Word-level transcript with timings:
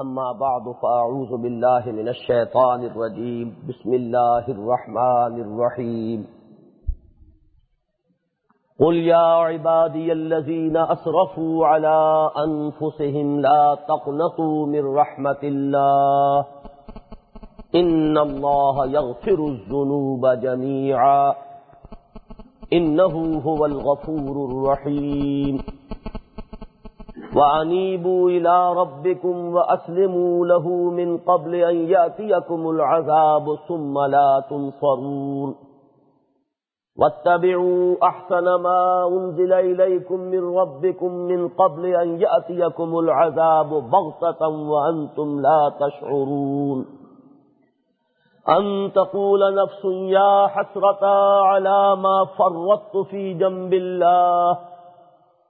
أما 0.00 0.32
بعد، 0.32 0.62
فأعوذ 0.82 1.42
بالله 1.42 1.82
من 1.86 2.08
الشيطان 2.08 2.84
الرجيم. 2.84 3.56
بسم 3.68 3.94
الله 3.94 4.48
الرحمن 4.48 5.40
الرحيم. 5.40 6.26
قل 8.80 8.94
يا 8.94 9.16
عبادي 9.16 10.12
الذين 10.12 10.76
أسرفوا 10.76 11.66
على 11.66 12.30
أنفسهم 12.46 13.40
لا 13.40 13.78
تقنطوا 13.88 14.66
من 14.66 14.94
رحمة 14.94 15.38
الله. 15.42 16.46
إن 17.74 18.18
الله 18.18 18.86
يغفر 18.86 19.46
الذنوب 19.46 20.26
جميعا. 20.26 21.34
إنه 22.72 23.40
هو 23.40 23.66
الغفور 23.66 24.50
الرحيم. 24.50 25.62
وأنيبوا 27.36 28.30
إلى 28.30 28.72
ربكم 28.72 29.54
وأسلموا 29.54 30.46
له 30.46 30.68
من 30.90 31.18
قبل 31.18 31.54
أن 31.54 31.76
يأتيكم 31.76 32.70
العذاب 32.70 33.58
ثم 33.68 33.98
لا 33.98 34.42
تنصرون. 34.50 35.54
واتبعوا 36.98 37.96
أحسن 38.02 38.54
ما 38.54 39.08
أنزل 39.08 39.52
إليكم 39.52 40.20
من 40.20 40.56
ربكم 40.56 41.12
من 41.12 41.48
قبل 41.48 41.86
أن 41.86 42.20
يأتيكم 42.20 42.98
العذاب 42.98 43.68
بغتة 43.68 44.48
وأنتم 44.48 45.40
لا 45.40 45.72
تشعرون. 45.80 46.86
أن 48.48 48.92
تقول 48.94 49.54
نفس 49.54 49.84
يا 50.18 50.46
حسرة 50.46 51.06
على 51.42 51.96
ما 51.96 52.24
فرطت 52.38 52.96
في 53.10 53.34
جنب 53.34 53.72
الله 53.74 54.73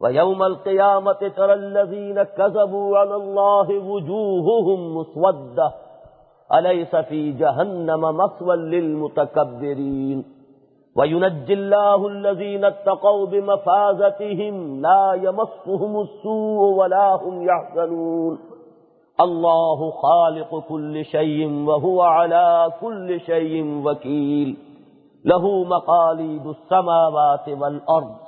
ويوم 0.00 0.42
القيامة 0.42 1.32
ترى 1.36 1.54
الذين 1.54 2.22
كذبوا 2.22 2.98
على 2.98 3.14
الله 3.14 3.78
وجوههم 3.78 4.96
مسودة. 4.96 5.74
أليس 6.54 6.96
في 6.96 7.32
جهنم 7.32 8.00
مصوى 8.00 8.56
للمتكبرين؟ 8.56 10.24
وينجي 10.96 11.52
الله 11.52 12.08
الذين 12.08 12.64
اتقوا 12.64 13.26
بمفازتهم 13.26 14.80
لا 14.80 15.12
يمصهم 15.14 16.00
السوء 16.00 16.74
ولا 16.78 17.14
هم 17.14 17.42
يحزنون. 17.42 18.38
الله 19.20 19.90
خالق 19.90 20.58
كل 20.68 21.04
شيء 21.04 21.64
وهو 21.66 22.02
على 22.02 22.72
كل 22.80 23.20
شيء 23.20 23.82
وكيل. 23.84 24.56
له 25.24 25.64
مقاليد 25.64 26.46
السماوات 26.46 27.48
والأرض. 27.48 28.27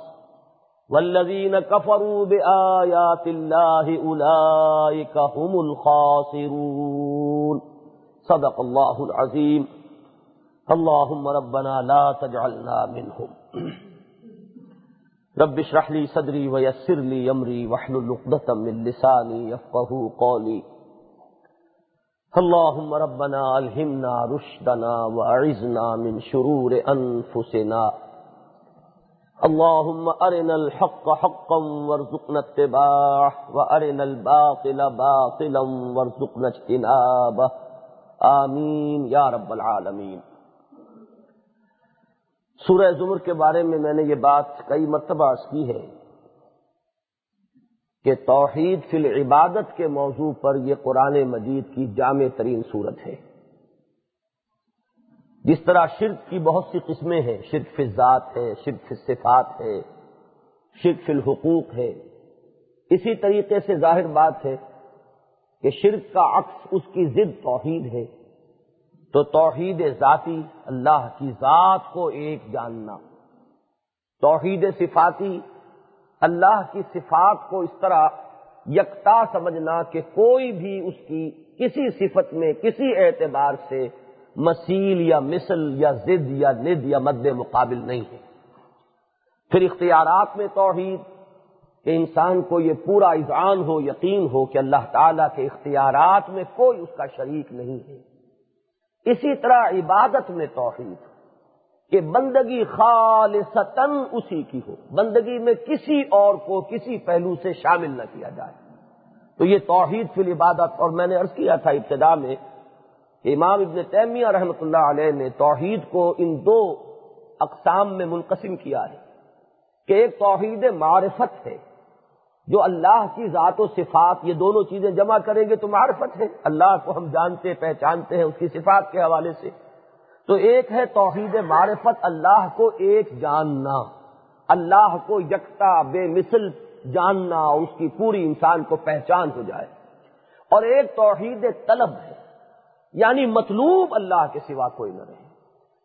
والذين 0.91 1.59
كفروا 1.59 2.25
بآيات 2.25 3.27
الله 3.27 3.87
أولئك 4.07 5.17
هم 5.17 5.59
الخاسرون. 5.59 7.61
صدق 8.21 8.59
الله 8.59 9.05
العظيم 9.05 9.67
اللهم 10.71 11.27
ربنا 11.27 11.81
لا 11.81 12.15
تجعلنا 12.21 12.85
منهم 12.85 13.27
رب 15.39 15.59
اشرح 15.59 15.91
لي 15.91 16.07
صدري 16.07 16.47
ويسر 16.47 16.95
لي 16.95 17.31
أمري 17.31 17.67
واحلل 17.67 18.11
عقدة 18.11 18.53
من 18.53 18.83
لساني 18.83 19.49
يفقهوا 19.49 20.09
قولي 20.17 20.63
اللهم 22.37 22.93
ربنا 22.93 23.57
ألهمنا 23.57 24.25
رشدنا 24.25 25.05
وأعذنا 25.05 25.95
من 25.95 26.19
شرور 26.19 26.81
أنفسنا 26.87 27.91
اللهم 29.43 30.09
أرنا 30.09 30.53
الحق 30.53 31.09
حقا 31.23 31.55
وارزقنا 31.87 32.39
اتباعه، 32.39 33.29
وأرنا 33.49 34.03
الباطل 34.03 34.81
باطلا 34.95 35.59
وارزقنا 35.95 36.47
اجتنابه. 36.47 37.47
آمین 38.19 39.05
یا 39.07 39.31
رب 39.31 39.51
العالمین. 39.51 40.19
سورہ 42.67 42.91
زمر 42.91 43.17
کے 43.17 43.33
بارے 43.33 43.63
میں 43.63 43.79
میں 43.79 43.93
نے 43.93 44.03
یہ 44.03 44.15
بات 44.15 44.45
کئی 44.67 44.85
مرتبہ 44.85 45.31
عرض 45.31 45.49
کی 45.49 45.69
ہے 45.69 45.87
کہ 48.03 48.15
توحید 48.15 48.79
فی 48.89 48.97
العبادت 48.97 49.77
کے 49.77 49.87
موضوع 49.87 50.33
پر 50.41 50.55
یہ 50.55 50.75
قرآن 50.83 51.23
مجید 51.23 51.75
کی 51.75 51.87
جامع 51.87 52.25
ترین 52.37 52.61
صورت 52.71 52.97
ہے۔ 53.07 53.30
جس 55.43 55.59
طرح 55.61 55.85
شرک 55.99 56.29
کی 56.29 56.39
بہت 56.39 56.65
سی 56.71 56.79
قسمیں 56.79 57.21
ہیں، 57.21 57.37
شرک 57.51 57.75
فی 57.75 57.85
ذات 57.85 58.37
ہے، 58.37 58.53
شرک 58.65 58.87
فی 58.89 58.95
صفات 58.95 59.45
ہے، 59.61 59.81
شرک 60.83 61.05
فی 61.05 61.13
الحقوق 61.13 61.73
ہے۔ 61.77 61.89
اسی 62.89 63.15
طریقے 63.15 63.59
سے 63.59 63.75
ظاہر 63.75 64.07
بات 64.07 64.45
ہے 64.45 64.55
کہ 65.61 65.69
شرک 65.69 66.13
کا 66.13 66.37
عکس 66.37 66.67
اس 66.71 66.81
کی 66.93 67.05
ضد 67.05 67.43
توحید 67.43 67.93
ہے۔ 67.93 68.05
تو 69.13 69.23
توحید 69.23 69.81
ذاتی 69.99 70.41
اللہ 70.65 71.07
کی 71.17 71.31
ذات 71.31 71.81
کو 71.93 72.07
ایک 72.07 72.51
جاننا۔ 72.51 72.97
توحید 74.21 74.65
صفاتی 74.79 75.39
اللہ 76.21 76.61
کی 76.71 76.81
صفات 76.93 77.49
کو 77.49 77.59
اس 77.59 77.69
طرح 77.81 78.07
یکتا 78.65 79.23
سمجھنا 79.31 79.83
کہ 79.83 80.01
کوئی 80.01 80.51
بھی 80.51 80.87
اس 80.87 80.93
کی 81.07 81.31
کسی 81.31 81.89
صفت 81.89 82.33
میں، 82.33 82.53
کسی 82.53 82.97
اعتبار 82.97 83.53
سے 83.69 83.87
مسیل 84.35 85.01
یا 85.01 85.19
مثل 85.19 85.81
یا 85.81 85.91
زد 85.91 86.29
یا 86.29 86.51
ند 86.51 86.83
یا 86.83 86.99
مد 86.99 87.25
مقابل 87.25 87.77
نہیں 87.77 88.01
ہے۔ 88.11 88.17
پھر 89.51 89.61
اختیارات 89.61 90.37
میں 90.37 90.47
توحید، 90.53 90.99
کہ 91.83 91.95
انسان 91.95 92.41
کو 92.41 92.59
یہ 92.59 92.73
پورا 92.85 93.09
اذعان 93.09 93.63
ہو، 93.63 93.81
یقین 93.81 94.27
ہو 94.33 94.45
کہ 94.45 94.57
اللہ 94.57 94.85
تعالیٰ 94.91 95.27
کے 95.35 95.45
اختیارات 95.45 96.29
میں 96.29 96.43
کوئی 96.55 96.79
اس 96.79 96.89
کا 96.97 97.05
شریک 97.05 97.53
نہیں 97.53 97.79
ہے۔ 97.87 97.97
اسی 99.05 99.35
طرح 99.35 99.69
عبادت 99.69 100.29
میں 100.29 100.45
توحید، 100.45 100.95
کہ 101.91 102.01
بندگی 102.01 102.63
خالصتاً 102.63 103.89
اسی 104.11 104.43
کی 104.43 104.61
ہو۔ 104.67 104.75
بندگی 104.95 105.39
میں 105.39 105.53
کسی 105.53 106.01
اور 106.01 106.35
کو 106.35 106.61
کسی 106.61 106.97
پہلو 106.97 107.35
سے 107.35 107.53
شامل 107.53 107.97
نہ 107.97 108.03
کیا 108.13 108.29
جائے۔ 108.29 108.53
تو 109.37 109.45
یہ 109.45 109.57
توحید 109.57 110.07
فی 110.13 110.21
العبادت، 110.21 110.79
اور 110.79 110.89
میں 110.89 111.07
نے 111.07 111.15
عرض 111.15 111.33
کیا 111.33 111.55
تھا 111.55 111.69
ابتدا 111.69 112.15
میں 112.15 112.35
امام 113.25 113.59
ابن 113.59 113.83
تیمیہ 113.83 114.27
رحمۃ 114.27 114.61
اللہ 114.61 114.77
علیہ 114.77 115.11
نے 115.11 115.29
توحید 115.29 115.79
کو 115.91 116.15
ان 116.17 116.45
دو 116.45 116.75
اقسام 117.39 117.97
میں 117.97 118.05
منقسم 118.05 118.55
کیا 118.55 118.89
ہے 118.89 118.97
کہ 119.87 119.93
ایک 119.93 120.19
توحید 120.19 120.63
معرفت 120.63 121.47
ہے، 121.47 121.57
جو 122.47 122.63
اللہ 122.63 123.05
کی 123.15 123.27
ذات 123.27 123.59
و 123.59 123.67
صفات، 123.67 124.17
یہ 124.23 124.33
دونوں 124.33 124.63
چیزیں 124.63 124.91
جمع 124.91 125.17
کریں 125.17 125.49
گے 125.49 125.55
تو 125.55 125.67
معرفت 125.67 126.21
ہے۔ 126.21 126.25
اللہ 126.43 126.75
کو 126.85 126.97
ہم 126.97 127.05
جانتے، 127.05 127.53
پہچانتے 127.53 128.17
ہیں 128.17 128.23
اس 128.23 128.33
کی 128.39 128.47
صفات 128.47 128.91
کے 128.91 129.01
حوالے 129.01 129.33
سے۔ 129.33 129.49
تو 130.27 130.33
ایک 130.33 130.71
ہے 130.71 130.85
توحید 130.85 131.35
معرفت، 131.35 131.99
اللہ 132.01 132.47
کو 132.55 132.71
ایک 132.77 133.19
جاننا۔ 133.19 133.83
اللہ 134.47 134.95
کو 135.07 135.19
یکتا، 135.21 135.81
بے 135.81 136.07
مثل 136.07 136.49
جاننا، 136.91 137.45
اس 137.45 137.69
کی 137.77 137.87
پوری 137.87 138.25
انسان 138.25 138.63
کو 138.63 138.75
پہچان 138.75 139.29
ہو 139.35 139.41
جائے۔ 139.41 139.65
اور 140.51 140.63
ایک 140.63 140.95
توحید 140.95 141.45
طلب 141.67 141.89
ہے۔ 141.89 142.21
یعنی 142.93 143.25
مطلوب 143.25 143.95
اللہ 143.95 144.25
کے 144.33 144.39
سوا 144.47 144.69
کوئی 144.69 144.91
نہ 144.91 145.01
رہے۔ 145.01 145.31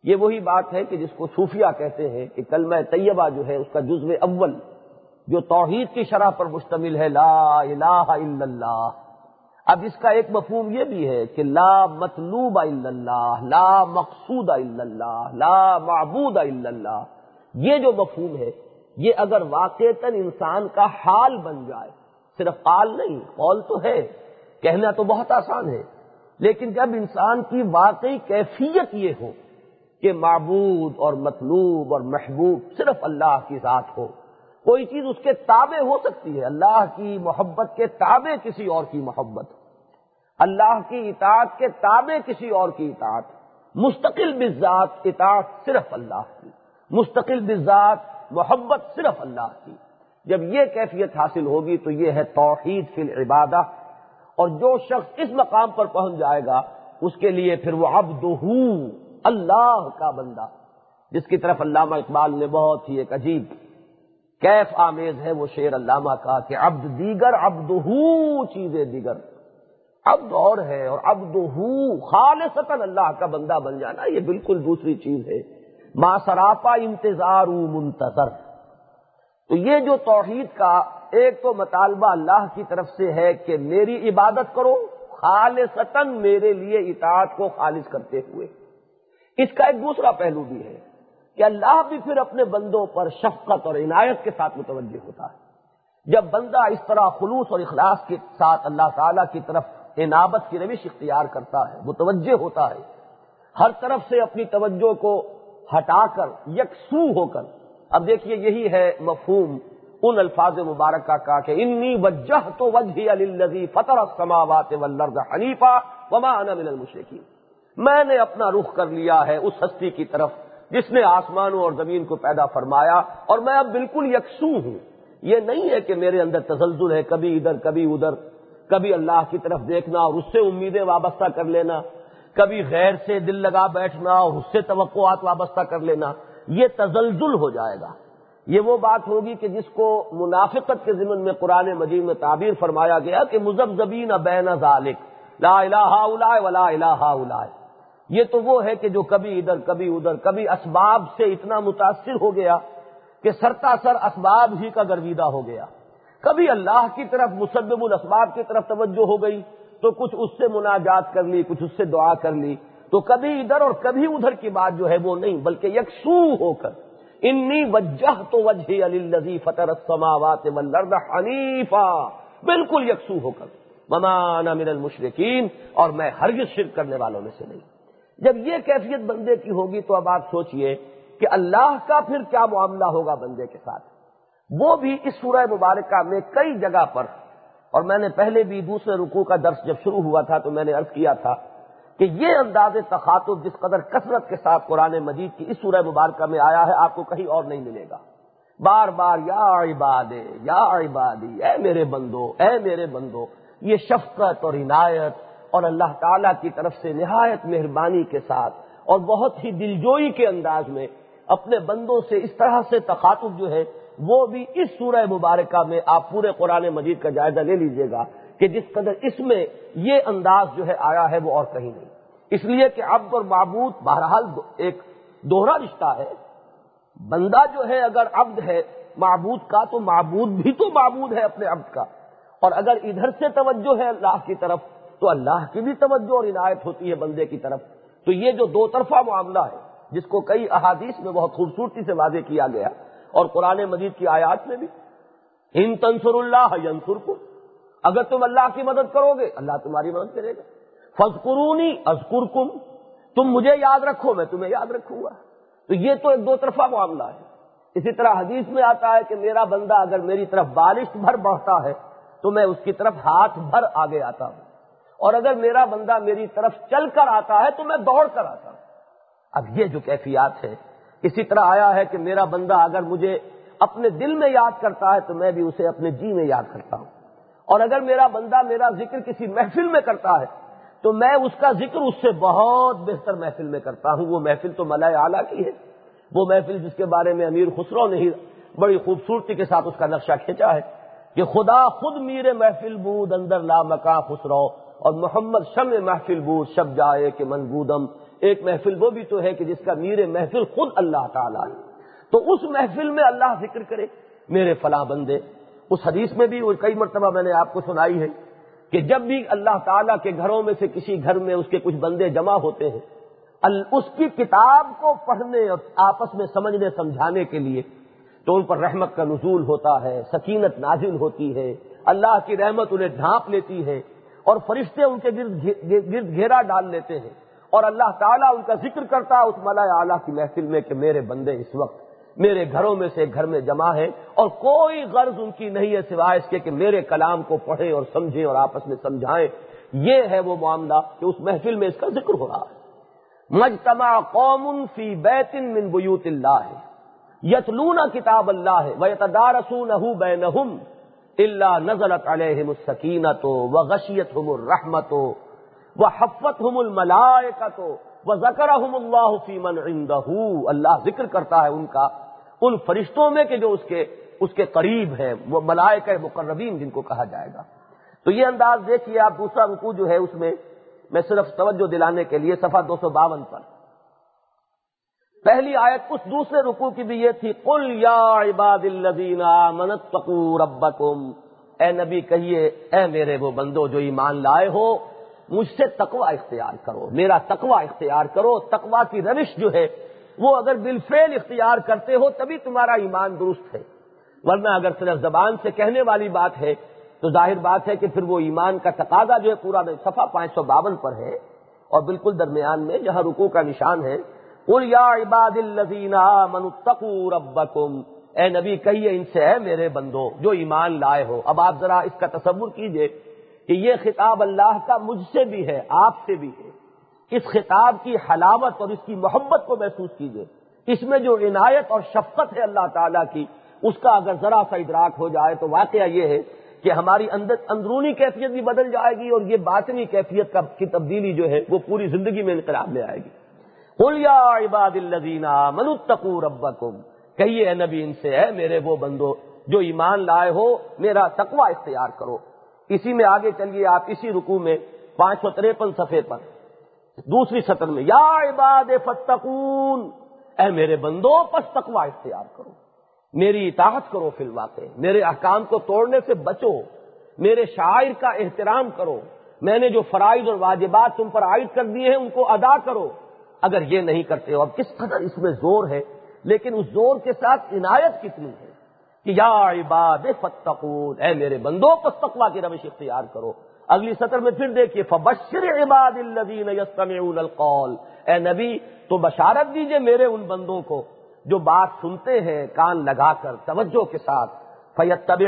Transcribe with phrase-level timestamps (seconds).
[0.03, 3.55] یہ وہی بات ہے کہ جس کو صوفیہ کہتے ہیں کہ کلمہ طیبہ جو ہے
[3.55, 4.59] اس کا جزو اول،
[5.27, 8.89] جو توحید کی شرح پر مشتمل ہے، لا الہ الا اللہ۔
[9.65, 14.49] اب اس کا ایک مفہوم یہ بھی ہے کہ لا مطلوب الا اللہ، لا مقصود
[14.49, 17.03] الا اللہ، لا معبود الا اللہ۔
[17.53, 18.51] یہ جو مفہوم ہے،
[18.97, 21.89] یہ اگر واقع انسان کا حال بن جائے،
[22.37, 24.07] صرف قال نہیں، قول تو ہے،
[24.61, 25.96] کہنا تو بہت آسان ہے۔
[26.39, 29.31] لیکن جب انسان کی واقعی کیفیت یہ ہو
[30.01, 34.07] کہ معبود اور مطلوب اور محبوب صرف اللہ کی ذات ہو،
[34.65, 38.83] کوئی چیز اس کے تابع ہو سکتی ہے۔ اللہ کی محبت کے تابع کسی اور
[38.91, 39.45] کی محبت،
[40.39, 43.23] اللہ کی اطاعت کے تابع کسی اور کی اطاعت۔
[43.75, 46.49] مستقل بذات اطاعت صرف اللہ کی،
[46.91, 47.97] مستقل بذات
[48.31, 49.75] محبت صرف اللہ کی۔
[50.25, 53.61] جب یہ کیفیت حاصل ہوگی تو یہ ہے توحید فی العبادہ۔
[54.37, 56.61] اور جو شخص اس مقام پر پہنچ جائے گا،
[57.01, 58.25] اس کے لیے پھر وہ عبد
[59.23, 60.47] اللہ کا بندہ۔
[61.11, 63.43] جس کی طرف علامہ اقبال نے بہت ہی ایک عجیب
[64.41, 67.71] کیف آمیز ہے وہ شیر علامہ کا کہ عبد دیگر عبد
[68.53, 69.13] چیزیں دیگر۔
[70.05, 71.37] عبد اور ہے اور عبد
[72.03, 75.41] خالصتا اللہ کا بندہ بن جانا یہ بالکل دوسری چیز ہے۔
[75.95, 78.29] ما سراپا انتظار منتظر۔
[79.49, 84.09] تو یہ جو توحید کا ایک تو مطالبہ اللہ کی طرف سے ہے کہ میری
[84.09, 84.75] عبادت کرو،
[85.09, 88.47] خالصتاً میرے لیے اطاعت کو خالص کرتے ہوئے۔
[89.37, 90.79] اس کا ایک دوسرا پہلو بھی ہے
[91.35, 95.37] کہ اللہ بھی پھر اپنے بندوں پر شفقت اور عنایت کے ساتھ متوجہ ہوتا ہے۔
[96.05, 99.63] جب بندہ اس طرح خلوص اور اخلاص کے ساتھ اللہ تعالی کی طرف
[99.97, 102.81] عنابت کی روش اختیار کرتا ہے، متوجہ ہوتا ہے،
[103.59, 105.21] ہر طرف سے اپنی توجہ کو
[105.77, 107.41] ہٹا کر، یکسو ہو کر۔
[107.89, 109.57] اب دیکھیے، یہی ہے مفہوم
[110.03, 115.79] ان الفاظ مبارکہ کا کہ انی وجہ تو وجہ علی فطر السماوات والارض حنیفہ
[116.11, 117.21] وما انا من المشرکین۔
[117.77, 120.29] میں نے اپنا رخ کر لیا ہے اس ہستی کی طرف
[120.69, 124.77] جس نے آسمانوں اور زمین کو پیدا فرمایا اور میں اب بالکل یکسو ہوں۔
[125.21, 128.09] یہ نہیں ہے کہ میرے اندر تزلزل ہے، کبھی ادھر کبھی ادھر۔
[128.67, 131.81] کبھی اللہ کی طرف دیکھنا اور اس سے امیدیں وابستہ کر لینا۔
[132.33, 136.13] کبھی غیر سے دل لگا بیٹھنا اور اس سے توقعات وابستہ کر لینا۔
[136.47, 138.06] یہ تزلزل ہو جائے گا۔
[138.47, 142.53] یہ وہ بات ہوگی کہ جس کو منافقت کے ضمن میں قرآن مجید میں تعبیر
[142.59, 144.97] فرمایا گیا کہ مزب زبین بین ذالک،
[145.39, 146.05] لا الہ
[146.41, 147.45] ولا الہ
[148.09, 152.15] یہ تو وہ ہے کہ جو کبھی ادھر کبھی ادھر، کبھی اسباب سے اتنا متاثر
[152.21, 152.57] ہو گیا
[153.23, 155.65] کہ سرتا سر اسباب ہی کا گرویدہ ہو گیا۔
[156.23, 159.41] کبھی اللہ کی طرف مسبب الاسباب کی طرف توجہ ہو گئی،
[159.81, 162.55] تو کچھ اس سے مناجات کر لی، کچھ اس سے دعا کر لی۔
[162.89, 166.53] تو کبھی ادھر اور کبھی ادھر کی بات جو ہے وہ نہیں، بلکہ یکسو ہو
[166.53, 166.86] کر۔
[167.21, 172.07] انی وجہ تو وجہ علی فتح السماوات والارض حنیفا،
[172.43, 173.45] بالکل یکسو ہو کر۔
[173.89, 177.59] ممانا من المشرقین اور میں ہرگز شرک کرنے والوں میں سے نہیں۔
[178.17, 180.75] جب یہ کیفیت بندے کی ہوگی تو اب آپ سوچئے
[181.19, 183.83] کہ اللہ کا پھر کیا معاملہ ہوگا بندے کے ساتھ۔
[184.49, 187.03] وہ بھی اس سورہ مبارکہ میں کئی جگہ پر۔
[187.67, 190.63] اور میں نے پہلے بھی دوسرے رکوع کا درس جب شروع ہوا تھا تو میں
[190.63, 191.35] نے عرض کیا تھا
[191.99, 196.25] کہ یہ انداز تخاتب جس قدر کثرت کے ساتھ قرآن مجید کی اس سورہ مبارکہ
[196.25, 197.97] میں آیا ہے، آپ کو کہیں اور نہیں ملے گا۔
[198.59, 200.11] بار بار، یا عباد
[200.41, 203.25] یا عبادی، اے میرے بندو، اے میرے بندو،
[203.61, 205.13] یہ شفقت اور عنایت
[205.51, 208.53] اور اللہ تعالی کی طرف سے نہایت مہربانی کے ساتھ
[208.85, 210.87] اور بہت ہی دلجوئی کے انداز میں
[211.27, 213.63] اپنے بندوں سے اس طرح سے تخاتب جو ہے،
[213.99, 218.03] وہ بھی اس سورہ مبارکہ میں آپ پورے قرآن مجید کا جائزہ لے لیجیے گا۔
[218.39, 219.45] کہ جس قدر اس میں
[219.75, 221.89] یہ انداز جو ہے آیا ہے وہ اور کہیں نہیں۔
[222.29, 224.23] اس لیے کہ عبد اور معبود بہرحال
[224.57, 224.79] ایک
[225.21, 226.13] دوہرا رشتہ ہے۔
[227.09, 228.61] بندہ جو ہے اگر عبد ہے
[228.97, 231.81] معبود کا تو معبود بھی تو معبود ہے اپنے عبد کا۔
[232.39, 234.59] اور اگر ادھر سے توجہ ہے اللہ کی طرف
[234.99, 237.61] تو اللہ کی بھی توجہ اور عنایت ہوتی ہے بندے کی طرف۔
[238.05, 239.57] تو یہ جو دو طرفہ معاملہ ہے،
[239.91, 242.67] جس کو کئی احادیث میں بہت خوبصورتی سے واضح کیا گیا
[243.11, 244.67] اور قرآن مجید کی آیات میں بھی۔
[245.55, 247.15] ہند تنسر اللہ ینسر کو
[247.87, 250.41] اگر تم اللہ کی مدد کرو گے، اللہ تمہاری مدد کرے گا۔
[250.97, 252.49] فض قرونی ازکر کم
[253.15, 255.09] تم مجھے یاد رکھو، میں تمہیں یاد رکھوں گا۔
[255.67, 257.27] تو یہ تو ایک دو طرفہ معاملہ ہے۔
[257.75, 261.63] اسی طرح حدیث میں آتا ہے کہ میرا بندہ اگر میری طرف بارش بھر بڑھتا
[261.63, 261.73] ہے،
[262.21, 264.41] تو میں اس کی طرف ہاتھ بھر آگے آتا ہوں۔
[264.97, 268.49] اور اگر میرا بندہ میری طرف چل کر آتا ہے، تو میں دوڑ کر آتا
[268.49, 268.57] ہوں۔
[269.31, 270.55] اب یہ جو کیفیات ہے
[271.03, 273.19] اسی طرح آیا ہے کہ میرا بندہ اگر مجھے
[273.59, 276.77] اپنے دل میں یاد کرتا ہے، تو میں بھی اسے اپنے جی میں یاد کرتا
[276.77, 276.96] ہوں۔
[277.47, 280.25] اور اگر میرا بندہ میرا ذکر کسی محفل میں کرتا ہے،
[280.81, 284.51] تو میں اس کا ذکر اس سے بہت بہتر محفل میں کرتا ہوں۔ وہ محفل
[284.51, 285.51] تو ملائے اعلیٰ کی ہے۔
[286.15, 288.09] وہ محفل جس کے بارے میں امیر خسرو نے ہی
[288.59, 290.61] بڑی خوبصورتی کے ساتھ اس کا نقشہ کھینچا ہے
[291.15, 294.47] کہ خدا خود میر محفل بود اندر لا مکا خسرو
[294.79, 297.85] اور محمد شم محفل بود شب جائے کہ من بودم
[298.19, 301.53] ایک محفل وہ بھی تو ہے کہ جس کا میر محفل خود اللہ تعالیٰ ہے۔
[302.11, 303.85] تو اس محفل میں اللہ ذکر کرے،
[304.29, 305.19] میرے فلاں بندے
[305.71, 308.07] اس حدیث میں بھی کئی مرتبہ میں نے آپ کو سنائی ہے
[308.73, 311.75] کہ جب بھی اللہ تعالیٰ کے گھروں میں سے کسی گھر میں اس کے کچھ
[311.81, 312.85] بندے جمع ہوتے ہیں
[313.43, 317.61] اس کی کتاب کو پڑھنے اور آپس میں سمجھنے، سمجھانے کے لیے
[318.27, 321.53] تو ان پر رحمت کا نزول ہوتا ہے، سکینت نازل ہوتی ہے،
[321.85, 323.77] اللہ کی رحمت انہیں ڈھانپ لیتی ہے
[324.25, 327.09] اور فرشتے ان کے گرد گرد گھیرا ڈال لیتے ہیں
[327.53, 330.73] اور اللہ تعالیٰ ان کا ذکر کرتا ہے اس ملا اعلیٰ کی محفل میں کہ
[330.75, 331.86] میرے بندے اس وقت
[332.17, 335.81] میرے گھروں میں سے گھر میں جمع ہے اور کوئی غرض ان کی نہیں ہے
[335.89, 339.27] سوائے اس کے کہ میرے کلام کو پڑھیں اور سمجھیں اور آپس میں سمجھائیں۔
[339.73, 342.55] یہ ہے وہ معاملہ کہ اس محفل میں اس کا ذکر ہو رہا ہے۔
[343.29, 346.47] مجتمع قوم فی بیت من بیوت اللہ
[347.23, 350.57] یتلون کتاب اللہ ویتدارسونہ بینہم۔
[351.17, 354.93] اللہ نزلت علیہم السکینت و غشیتہم الرحمت
[355.75, 357.59] و حفتہم الملائکت
[358.05, 359.99] و ذکرہم اللہ فی من عندہ
[360.47, 361.87] اللہ ذکر کرتا ہے ان کا
[362.41, 363.85] ان فرشتوں میں کہ جو اس کے
[364.19, 367.43] اس کے قریب ہیں، وہ ملائکہ مقربین جن کو کہا جائے گا۔
[368.03, 370.31] تو یہ انداز دیکھیے آپ دوسرا رکو جو ہے اس میں
[370.91, 373.39] میں صرف توجہ دلانے کے لیے صفحہ دو سو باون پر۔
[375.23, 379.21] پہلی آیت اس دوسرے رکو کی بھی یہ تھی کل یا عباد الذین
[379.53, 381.11] منتقو ربکم۔
[381.59, 384.77] اے نبی کہیے، اے میرے وہ بندو جو ایمان لائے ہو،
[385.29, 389.86] مجھ سے تقوا اختیار کرو، میرا تقوا اختیار کرو تقوا کی روش جو ہے
[390.17, 393.63] وہ اگر بالفعل اختیار کرتے ہو تبھی تمہارا ایمان درست ہے۔
[394.23, 396.53] ورنہ اگر صرف زبان سے کہنے والی بات ہے،
[397.01, 400.33] تو ظاہر بات ہے کہ پھر وہ ایمان کا تقاضا جو ہے پورا صفحہ پانچ
[400.35, 401.15] سو باون پر ہے
[401.69, 403.97] اور بالکل درمیان میں جہاں رکو کا نشان ہے۔
[404.61, 405.93] یا عباد الزین
[407.13, 407.81] ربکم
[408.13, 411.79] اے نبی، کہیے ان سے ہے میرے بندو، جو ایمان لائے ہو۔ اب آپ ذرا
[411.79, 412.87] اس کا تصور کیجیے
[413.47, 416.46] کہ یہ خطاب اللہ کا مجھ سے بھی ہے، آپ سے بھی ہے۔
[417.11, 420.25] اس خطاب کی حلاوت اور اس کی محبت کو محسوس کیجیے۔
[420.67, 423.25] اس میں جو عنایت اور شفقت ہے اللہ تعالیٰ کی،
[423.63, 426.17] اس کا اگر ذرا سا ادراک ہو جائے تو واقعہ یہ ہے
[426.63, 431.13] کہ ہماری اندر اندرونی کیفیت بھی بدل جائے گی اور یہ باطنی کیفیت کی تبدیلی
[431.13, 433.09] جو ہے وہ پوری زندگی میں انقلاب لے آئے گی۔
[434.45, 436.75] عباد الزینہ منتقو ربکم۔
[437.17, 439.13] کہیے نبی ان سے ہے میرے وہ بندو
[439.47, 442.17] جو ایمان لائے ہو، میرا تقوی اختیار کرو۔
[442.69, 444.57] اسی میں آگے چلیے، آپ اسی رکو میں
[444.95, 446.17] پانچ سو تریپن صفحے پر۔
[447.05, 449.89] دوسری سطر میں، یا عباد فتقون
[450.37, 452.49] اے میرے بندو، پس تقوی اختیار کرو۔
[453.13, 456.61] میری اطاعت کرو فی الواقع، میرے احکام کو توڑنے سے بچو،
[457.17, 458.99] میرے شاعر کا احترام کرو۔
[459.41, 462.57] میں نے جو فرائض اور واجبات تم پر عائد کر دیے ہیں، ان کو ادا
[462.57, 462.89] کرو۔
[463.41, 465.81] اگر یہ نہیں کرتے ہو، اب کس قدر اس میں زور ہے؟
[466.23, 468.51] لیکن اس زور کے ساتھ عنایت کتنی ہے؟
[469.03, 473.33] کہ یا عباد فتقون اے میرے بندو، پس تقوا کی روش اختیار کرو۔
[473.67, 478.57] اگلی سطر میں پھر دیکھیے، فبشر عباد الذین یستمعون القول اے نبی،
[478.87, 480.83] تو بشارت دیجیے میرے ان بندوں کو
[481.25, 484.31] جو بات سنتے ہیں، کان لگا کر توجہ کے ساتھ۔
[484.77, 485.23] فیت طب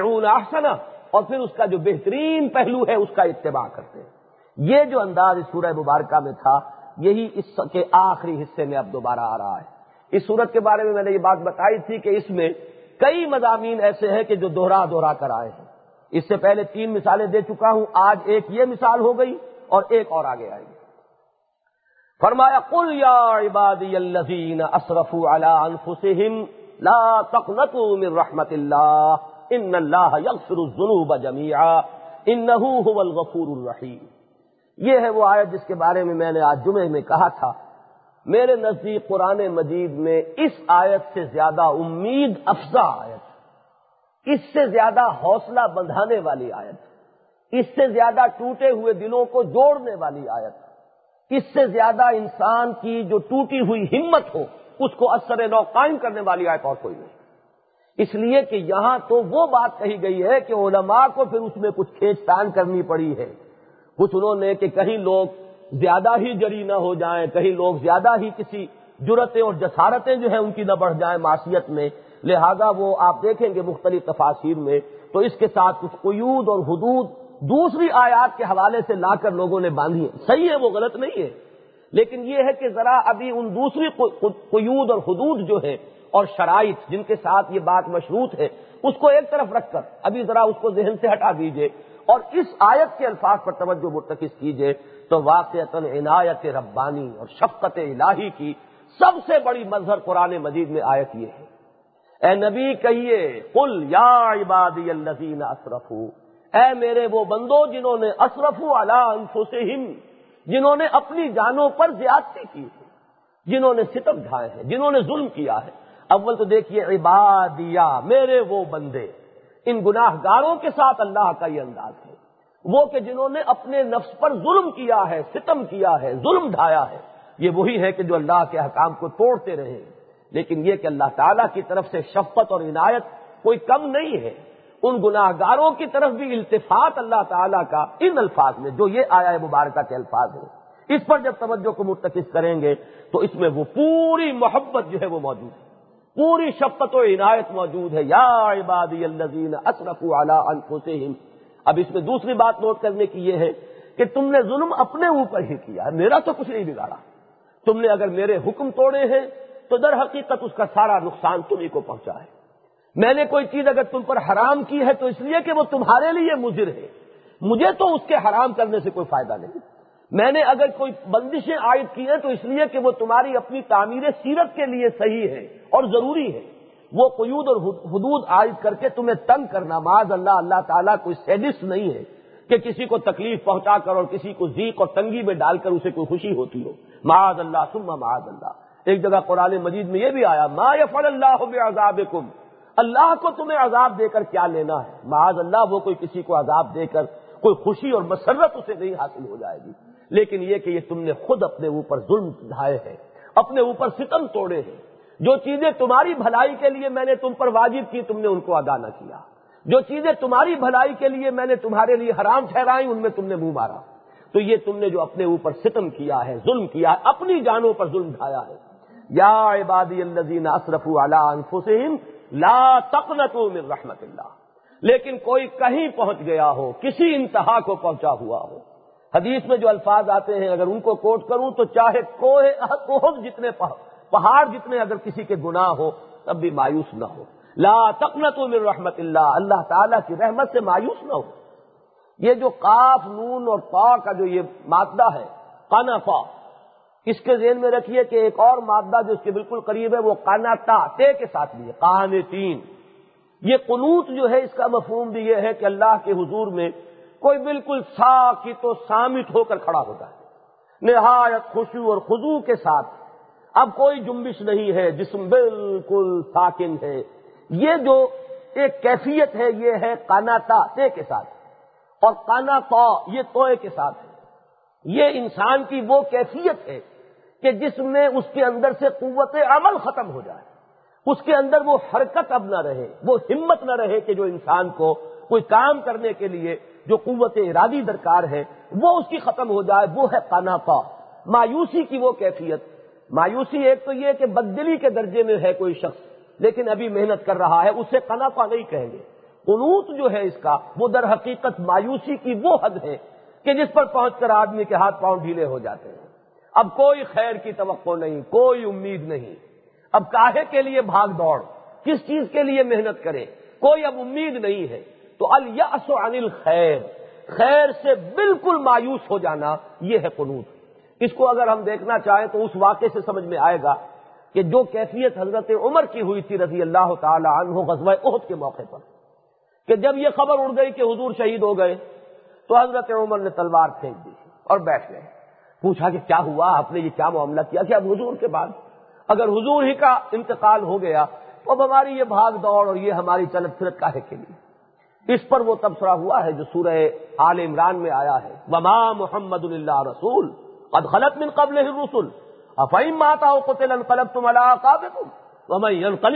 [1.12, 4.10] اور پھر اس کا جو بہترین پہلو ہے، اس کا اتباع کرتے ہیں۔
[4.58, 6.60] یہ جو انداز اس سورہ مبارکہ میں تھا،
[6.98, 9.66] یہی اس کے آخری حصے میں اب دوبارہ آ رہا ہے۔
[10.12, 12.50] اس صورت کے بارے میں میں نے یہ بات بتائی تھی کہ اس میں
[12.98, 15.69] کئی مضامین ایسے ہیں کہ جو دوہرا دوہرا کر آئے ہیں۔
[16.12, 19.38] اس سے پہلے تین مثالیں دے چکا ہوں، آج ایک یہ مثال ہو گئی
[19.68, 20.74] اور ایک اور آگے آئے گی۔
[22.22, 26.44] فرمایا، قل یا عبادی الذین اسرفوا علی انفسهم
[26.80, 29.16] لا تقنطوا من رحمت اللہ،
[29.50, 31.80] ان اللہ یغفر الذنوب جميعا
[32.26, 34.06] انه هو الغفور الرحیم۔
[34.78, 37.52] یہ ہے وہ آیت جس کے بارے میں میں نے آج جمعے میں کہا تھا۔
[38.26, 43.29] میرے نزدیک قرآن مجید میں اس آیت سے زیادہ امید افزا آیت
[44.28, 46.76] اس سے زیادہ حوصلہ بندھانے والی آیت،
[47.54, 50.54] اس سے زیادہ ٹوٹے ہوئے دلوں کو جوڑنے والی آیت،
[51.32, 54.44] اس سے زیادہ انسان کی جو ٹوٹی ہوئی ہمت ہو،
[54.80, 57.18] اس کو اثر نو قائم کرنے والی آیت اور کوئی نہیں۔
[57.98, 61.58] اس لیے کہ یہاں تو وہ بات کہی گئی ہے کہ علماء کو پھر اس
[61.58, 63.34] میں کچھ کھینچ تان کرنی پڑی ہے۔
[63.98, 65.28] کچھ انہوں نے کہ کہیں لوگ
[65.72, 68.66] زیادہ ہی جری نہ ہو جائیں، کہیں لوگ زیادہ ہی کسی
[69.00, 71.90] جرتیں اور جسارتیں جو ہیں ان کی نہ بڑھ جائیں معاشیت میں
[72.24, 74.80] لہذا وہ آپ دیکھیں گے مختلف تفاصیر میں
[75.12, 77.10] تو اس کے ساتھ کچھ قیود اور حدود
[77.42, 80.96] دوسری آیات کے حوالے سے لا کر لوگوں نے باندھی ہے صحیح ہے، وہ غلط
[80.96, 81.30] نہیں ہے۔
[81.94, 83.90] لیکن یہ ہے کہ ذرا ابھی ان دوسری
[84.52, 85.78] قیود اور حدود جو ہے
[86.12, 88.48] اور شرائط جن کے ساتھ یہ بات مشروط ہے،
[88.84, 91.68] اس کو ایک طرف رکھ کر ابھی ذرا اس کو ذہن سے ہٹا دیجیے
[92.06, 94.74] اور اس آیت کے الفاظ پر توجہ مرتکز کیجیے
[95.10, 98.54] تو واقع عنایت ربانی اور شفقت الہی کی
[99.00, 101.49] سب سے بڑی مظہر قرآن مجید میں آیت یہ ہے۔
[102.24, 103.20] اے نبی کہیے،
[103.54, 106.08] قل یا عبادی الذین اسرفو
[106.54, 109.92] اے میرے وہ بندو جنہوں نے اشرف انفسہم،
[110.46, 112.86] جنہوں نے اپنی جانوں پر زیادتی کی ہے،
[113.46, 115.72] جنہوں نے ستم ڈھائے ہیں، جنہوں نے ظلم کیا ہے۔
[116.10, 119.08] اول تو دیکھیے، عبادیہ، میرے وہ بندے،
[119.66, 122.16] ان گناہ گاروں کے ساتھ اللہ کا یہ انداز ہے۔
[122.66, 126.90] وہ کہ جنہوں نے اپنے نفس پر ظلم کیا ہے، ستم کیا ہے، ظلم ڈھایا
[126.92, 126.98] ہے،
[127.38, 129.99] یہ وہی ہے کہ جو اللہ کے حکام کو توڑتے رہے۔
[130.32, 133.04] لیکن یہ کہ اللہ تعالیٰ کی طرف سے شفقت اور عنایت
[133.44, 134.34] کوئی کم نہیں ہے۔
[134.84, 139.02] ان گناہ گاروں کی طرف بھی التفات اللہ تعالیٰ کا ان الفاظ میں، جو یہ
[139.10, 140.60] آیا ہے مبارکہ کے الفاظ ہیں۔
[140.90, 142.76] اس پر جب توجہ کو مرتکز کریں گے
[143.12, 145.70] تو اس میں وہ پوری محبت جو ہے وہ موجود ہے۔
[146.16, 151.14] پوری شفقت و عنایت موجود ہے۔ یا عبادی الذین اسرفوا علی انفسہم۔
[151.66, 153.52] اب اس میں دوسری بات نوٹ کرنے کی یہ ہے
[153.98, 156.96] کہ تم نے ظلم اپنے اوپر ہی کیا میرا تو کچھ نہیں بگاڑا۔
[157.66, 159.28] تم نے اگر میرے حکم توڑے ہیں
[159.70, 162.40] تو در حقیقت اس کا سارا نقصان تمہیں کو پہنچا ہے۔
[162.96, 165.64] میں نے کوئی چیز اگر تم پر حرام کی ہے تو اس لیے کہ وہ
[165.64, 166.88] تمہارے لیے مضر ہے۔
[167.42, 169.60] مجھے تو اس کے حرام کرنے سے کوئی فائدہ نہیں۔
[170.12, 173.62] میں نے اگر کوئی بندشیں عائد کی ہیں تو اس لیے کہ وہ تمہاری اپنی
[173.62, 176.42] تعمیر سیرت کے لیے صحیح ہے اور ضروری ہے۔
[176.94, 181.16] وہ قیود اور حدود عائد کر کے تمہیں تنگ کرنا، معاذ اللہ اللہ تعالیٰ کوئی
[181.26, 182.04] سیڈسٹ نہیں ہے
[182.50, 185.72] کہ کسی کو تکلیف پہنچا کر اور کسی کو ذیق اور تنگی میں ڈال کر
[185.72, 186.72] اسے کوئی خوشی ہوتی ہو۔
[187.04, 191.06] معاذ اللہ سما معاذ اللہ۔ ایک جگہ قرآن مجید میں یہ بھی آیا، ما یفل
[191.06, 192.00] اللہ عذاب
[192.78, 196.40] اللہ کو تمہیں عذاب دے کر کیا لینا ہے؟ معاذ اللہ، وہ کوئی کسی کو
[196.40, 197.04] عذاب دے کر
[197.40, 199.72] کوئی خوشی اور مسرت اسے نہیں حاصل ہو جائے گی۔
[200.10, 202.96] لیکن یہ کہ یہ تم نے خود اپنے اوپر ظلم ڈھائے ہیں،
[203.36, 204.82] اپنے اوپر ستم توڑے ہیں۔
[205.20, 208.40] جو چیزیں تمہاری بھلائی کے لیے میں نے تم پر واجب کی، تم نے ان
[208.40, 209.18] کو ادا نہ کیا۔
[209.66, 213.26] جو چیزیں تمہاری بھلائی کے لیے میں نے تمہارے لیے حرام ٹھہرائی ان میں تم
[213.26, 213.80] نے منہ مارا۔
[214.32, 217.74] تو یہ تم نے جو اپنے اوپر ستم کیا ہے، ظلم کیا ہے، اپنی جانوں
[217.74, 218.69] پر ظلم ڈھایا ہے۔
[219.10, 221.96] یا عبادی الذین اسرفوا علی انفسہم
[222.32, 224.28] لا تقنطوا من رحمت اللہ۔
[224.82, 228.60] لیکن کوئی کہیں پہنچ گیا ہو، کسی انتہا کو پہنچا ہوا ہو۔
[229.16, 233.52] حدیث میں جو الفاظ آتے ہیں، اگر ان کو کوٹ کروں تو چاہے کوہ جتنے
[234.10, 235.92] پہاڑ جتنے اگر کسی کے گناہ ہو،
[236.24, 237.24] تب بھی مایوس نہ ہو۔
[237.58, 241.22] لا تقنت من رحمت اللہ۔ اللہ تعالیٰ کی رحمت سے مایوس نہ ہو۔
[242.20, 245.26] یہ جو قاف، نون اور پا کا جو یہ مادہ ہے
[245.70, 246.39] کانا پا
[247.06, 250.00] اس کے ذہن میں رکھیے کہ ایک اور مادہ جو اس کے بالکل قریب ہے
[250.00, 252.60] وہ کانا تا تے کے ساتھ بھی ہے کان تین
[253.42, 256.70] یہ قنوت جو ہے، اس کا مفہوم بھی یہ ہے کہ اللہ کے حضور میں
[257.20, 260.16] کوئی بالکل ساکت و سامت ہو کر کھڑا ہوتا ہے۔
[260.82, 262.88] نہایت خوشو اور خزو کے ساتھ۔
[263.54, 267.04] اب کوئی جنبش نہیں ہے، جسم بالکل ساکن ہے۔
[267.50, 268.08] یہ جو
[268.54, 271.30] ایک کیفیت ہے، یہ ہے کانا تا تے کے ساتھ۔
[272.02, 274.09] اور کانا تو یہ توئے کے ساتھ۔ ہے
[274.86, 276.80] یہ انسان کی وہ کیفیت ہے
[277.42, 280.42] کہ جس میں اس کے اندر سے قوت عمل ختم ہو جائے۔
[281.06, 284.70] اس کے اندر وہ حرکت اب نہ رہے، وہ ہمت نہ رہے کہ جو انسان
[284.70, 284.94] کو
[285.30, 288.44] کوئی کام کرنے کے لیے جو قوت ارادی درکار ہے،
[288.82, 290.58] وہ اس کی ختم ہو جائے، وہ ہے کانا
[291.26, 292.60] مایوسی کی وہ کیفیت۔
[293.12, 296.02] مایوسی ایک تو یہ کہ بدلی کے درجے میں ہے کوئی شخص،
[296.40, 298.98] لیکن ابھی محنت کر رہا ہے، اسے کنا نہیں کہیں گے۔
[299.46, 302.98] قنوت جو ہے اس کا، وہ در حقیقت مایوسی کی وہ حد ہے
[303.50, 306.08] کہ جس پر پہنچ کر آدمی کے ہاتھ پاؤں ڈھیلے ہو جاتے ہیں۔
[306.56, 309.36] اب کوئی خیر کی توقع نہیں، کوئی امید نہیں۔
[309.94, 311.40] اب کاہے کے لیے بھاگ دوڑ،
[311.84, 313.26] کس چیز کے لیے محنت کرے؟
[313.60, 314.82] کوئی اب امید نہیں ہے۔
[315.20, 316.78] تو الیاس عن خیر
[317.28, 322.28] خیر سے بالکل مایوس ہو جانا یہ ہے قنوت اس کو اگر ہم دیکھنا چاہیں
[322.28, 323.74] تو اس واقعے سے سمجھ میں آئے گا
[324.36, 328.36] کہ جو کیفیت حضرت عمر کی ہوئی تھی رضی اللہ تعالی عنہ غزوہ عہد کے
[328.36, 328.80] موقع پر،
[329.68, 331.76] کہ جب یہ خبر اڑ گئی کہ حضور شہید ہو گئے
[332.50, 334.10] تو حضرت عمر نے تلوار پھینک دی
[334.44, 335.02] اور بیٹھ گئے۔
[335.62, 338.48] پوچھا کہ کیا ہوا؟ آپ نے یہ کیا معاملہ کیا؟ کہ اب حضور کے بعد
[339.08, 341.06] اگر حضور ہی کا انتقال ہو گیا
[341.44, 344.50] تو اب ہماری یہ بھاگ دوڑ اور یہ ہماری چلت پھرت کاہے کے لیے؟
[345.14, 346.78] اس پر وہ تبصرہ ہوا ہے جو سورہ
[347.18, 350.32] آل عمران میں آیا ہے۔ وما محمد اللہ رسول
[350.72, 352.10] قد خلط من قبل رسول
[352.58, 354.54] افعیم ماتا قتل انقلب تم اللہ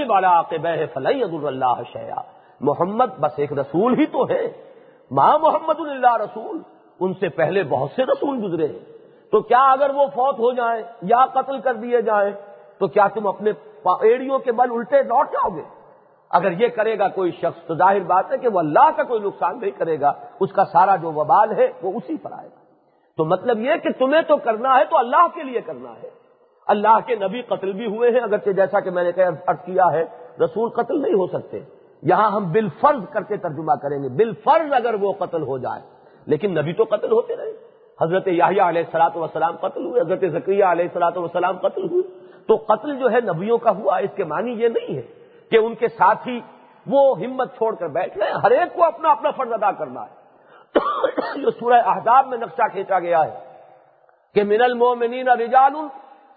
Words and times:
والا 0.10 0.41
بہ 0.41 0.86
فلئی 0.93 1.24
عد 1.24 1.43
اللہ 1.43 1.82
شیا 1.93 2.15
محمد 2.62 3.19
بس 3.19 3.32
ایک 3.38 3.54
رسول 3.54 4.00
ہی 4.00 4.06
تو 4.06 4.30
ہے۔ 4.30 4.73
ماں 5.12 5.39
محمد 5.39 5.80
اللہ 5.80 6.18
رسول، 6.18 6.62
ان 7.00 7.13
سے 7.13 7.30
پہلے 7.30 7.63
بہت 7.63 7.89
سے 7.96 8.04
رسول 8.04 8.46
گزرے۔ 8.46 8.68
ہیں 8.68 8.80
تو 9.32 9.42
کیا 9.42 9.72
اگر 9.72 9.89
وہ 9.89 10.06
فوت 10.06 10.39
ہو 10.39 10.52
جائیں 10.52 10.84
یا 11.02 11.26
قتل 11.26 11.62
کر 11.62 11.74
دیے 11.74 12.02
جائیں، 12.02 12.32
تو 12.78 12.88
کیا 12.88 13.08
تم 13.08 13.28
اپنے 13.28 13.52
ایڑیوں 13.86 14.39
کے 14.39 14.52
بل 14.52 14.72
الٹے 14.72 15.04
لوٹ 15.04 15.32
جاؤ 15.32 15.50
گے؟ 15.56 15.62
اگر 16.30 16.52
یہ 16.52 16.68
کرے 16.68 17.00
گا 17.00 17.08
کوئی 17.08 17.32
شخص 17.32 17.68
تو 17.68 17.76
ظاہر 17.76 18.00
بات 18.00 18.32
ہے 18.32 18.38
کہ 18.38 18.48
وہ 18.48 18.60
اللہ 18.60 18.89
کا 18.96 19.04
کوئی 19.04 19.20
نقصان 19.20 19.60
نہیں 19.60 19.72
کرے 19.72 20.02
گا، 20.02 20.13
اس 20.39 20.52
کا 20.52 20.66
سارا 20.66 20.96
جو 20.96 21.12
وبال 21.12 21.52
ہے 21.52 21.72
وہ 21.82 21.92
اسی 21.96 22.18
پر 22.18 22.32
آئے 22.32 22.48
گا۔ 22.48 22.56
تو 23.18 23.26
مطلب 23.26 23.60
یہ 23.60 23.72
کہ 23.84 23.89
تمہیں 24.00 24.22
تو 24.22 24.38
کرنا 24.38 24.80
ہے 24.80 24.86
تو 24.86 24.98
اللہ 24.98 25.28
کے 25.34 25.44
لیے 25.44 25.62
کرنا 25.62 25.89
ہے۔ 26.04 26.10
اللہ 26.68 26.98
کے 27.06 27.16
نبی 27.16 27.42
قتل 27.42 27.72
بھی 27.72 27.86
ہوئے 27.86 28.12
ہیں، 28.12 28.20
اگرچہ 28.20 28.50
جیسا 28.50 28.80
کہ 28.80 28.89
میں 28.89 29.04
نے 29.04 29.24
ارد 29.24 29.66
کیا 29.66 29.92
ہے، 29.92 30.06
رسول 30.44 30.70
قتل 30.70 31.02
نہیں 31.02 31.13
ہو 31.13 31.28
سکتے۔ 31.28 31.60
یہاں 32.06 32.32
ہم 32.32 32.52
بال 32.52 32.68
فرض 32.82 33.10
کر 33.10 33.24
کے 33.24 33.38
ترجمہ 33.38 33.74
کریں 33.82 34.04
گے۔ 34.04 34.10
بال 34.10 34.34
فرض 34.34 34.74
اگر 34.74 34.94
وہ 34.94 35.13
قتل 35.13 35.42
ہو 35.42 35.58
جائے۔ 35.58 35.82
لیکن 36.26 36.52
نبی 36.52 36.74
تو 36.74 36.84
قتل 36.84 37.12
ہوتے 37.12 37.36
رہے۔ 37.36 37.52
حضرت 38.02 38.28
یاہیا 38.28 38.70
علیہ 38.70 38.82
السلاط 38.86 39.18
وسلام 39.18 39.56
قتل 39.56 39.86
ہوئے، 39.86 40.02
حضرت 40.02 40.22
ذکریہ 40.32 40.66
علیہ 40.66 40.86
السلاط 40.86 41.18
وسلام 41.18 41.58
قتل 41.58 41.89
ہوئے۔ 41.89 42.04
تو 42.48 42.56
قتل 42.56 43.00
جو 43.00 43.12
ہے 43.12 43.20
نبیوں 43.22 43.58
کا 43.58 43.72
ہوا، 43.72 43.98
اس 43.98 44.10
کے 44.16 44.24
معنی 44.24 44.52
یہ 44.52 44.68
نہیں 44.68 44.96
ہے 44.96 45.02
کہ 45.52 45.58
ان 45.58 45.76
کے 45.76 45.88
ساتھی 45.88 46.42
وہ 46.88 47.20
ہمت 47.20 47.58
چھوڑ 47.58 47.76
کر 47.76 47.88
بیٹھ 47.88 48.18
رہے 48.18 48.32
ہر 48.44 48.52
ایک 48.52 48.74
کو 48.74 48.84
اپنا 48.84 49.12
اپنا 49.12 49.32
فرض 49.32 49.54
ادا 49.54 49.72
کرنا 49.72 50.02
ہے۔ 50.02 50.24
جو 51.36 51.52
سورہ 51.52 51.82
احزاب 51.86 52.28
میں 52.28 52.38
نقشہ 52.38 52.68
کھینچا 52.72 53.00
گیا 53.00 53.26
ہے 53.26 53.39
کہ 54.36 54.44
من 54.44 54.62
المومنین 54.62 55.28
رجال 55.28 55.74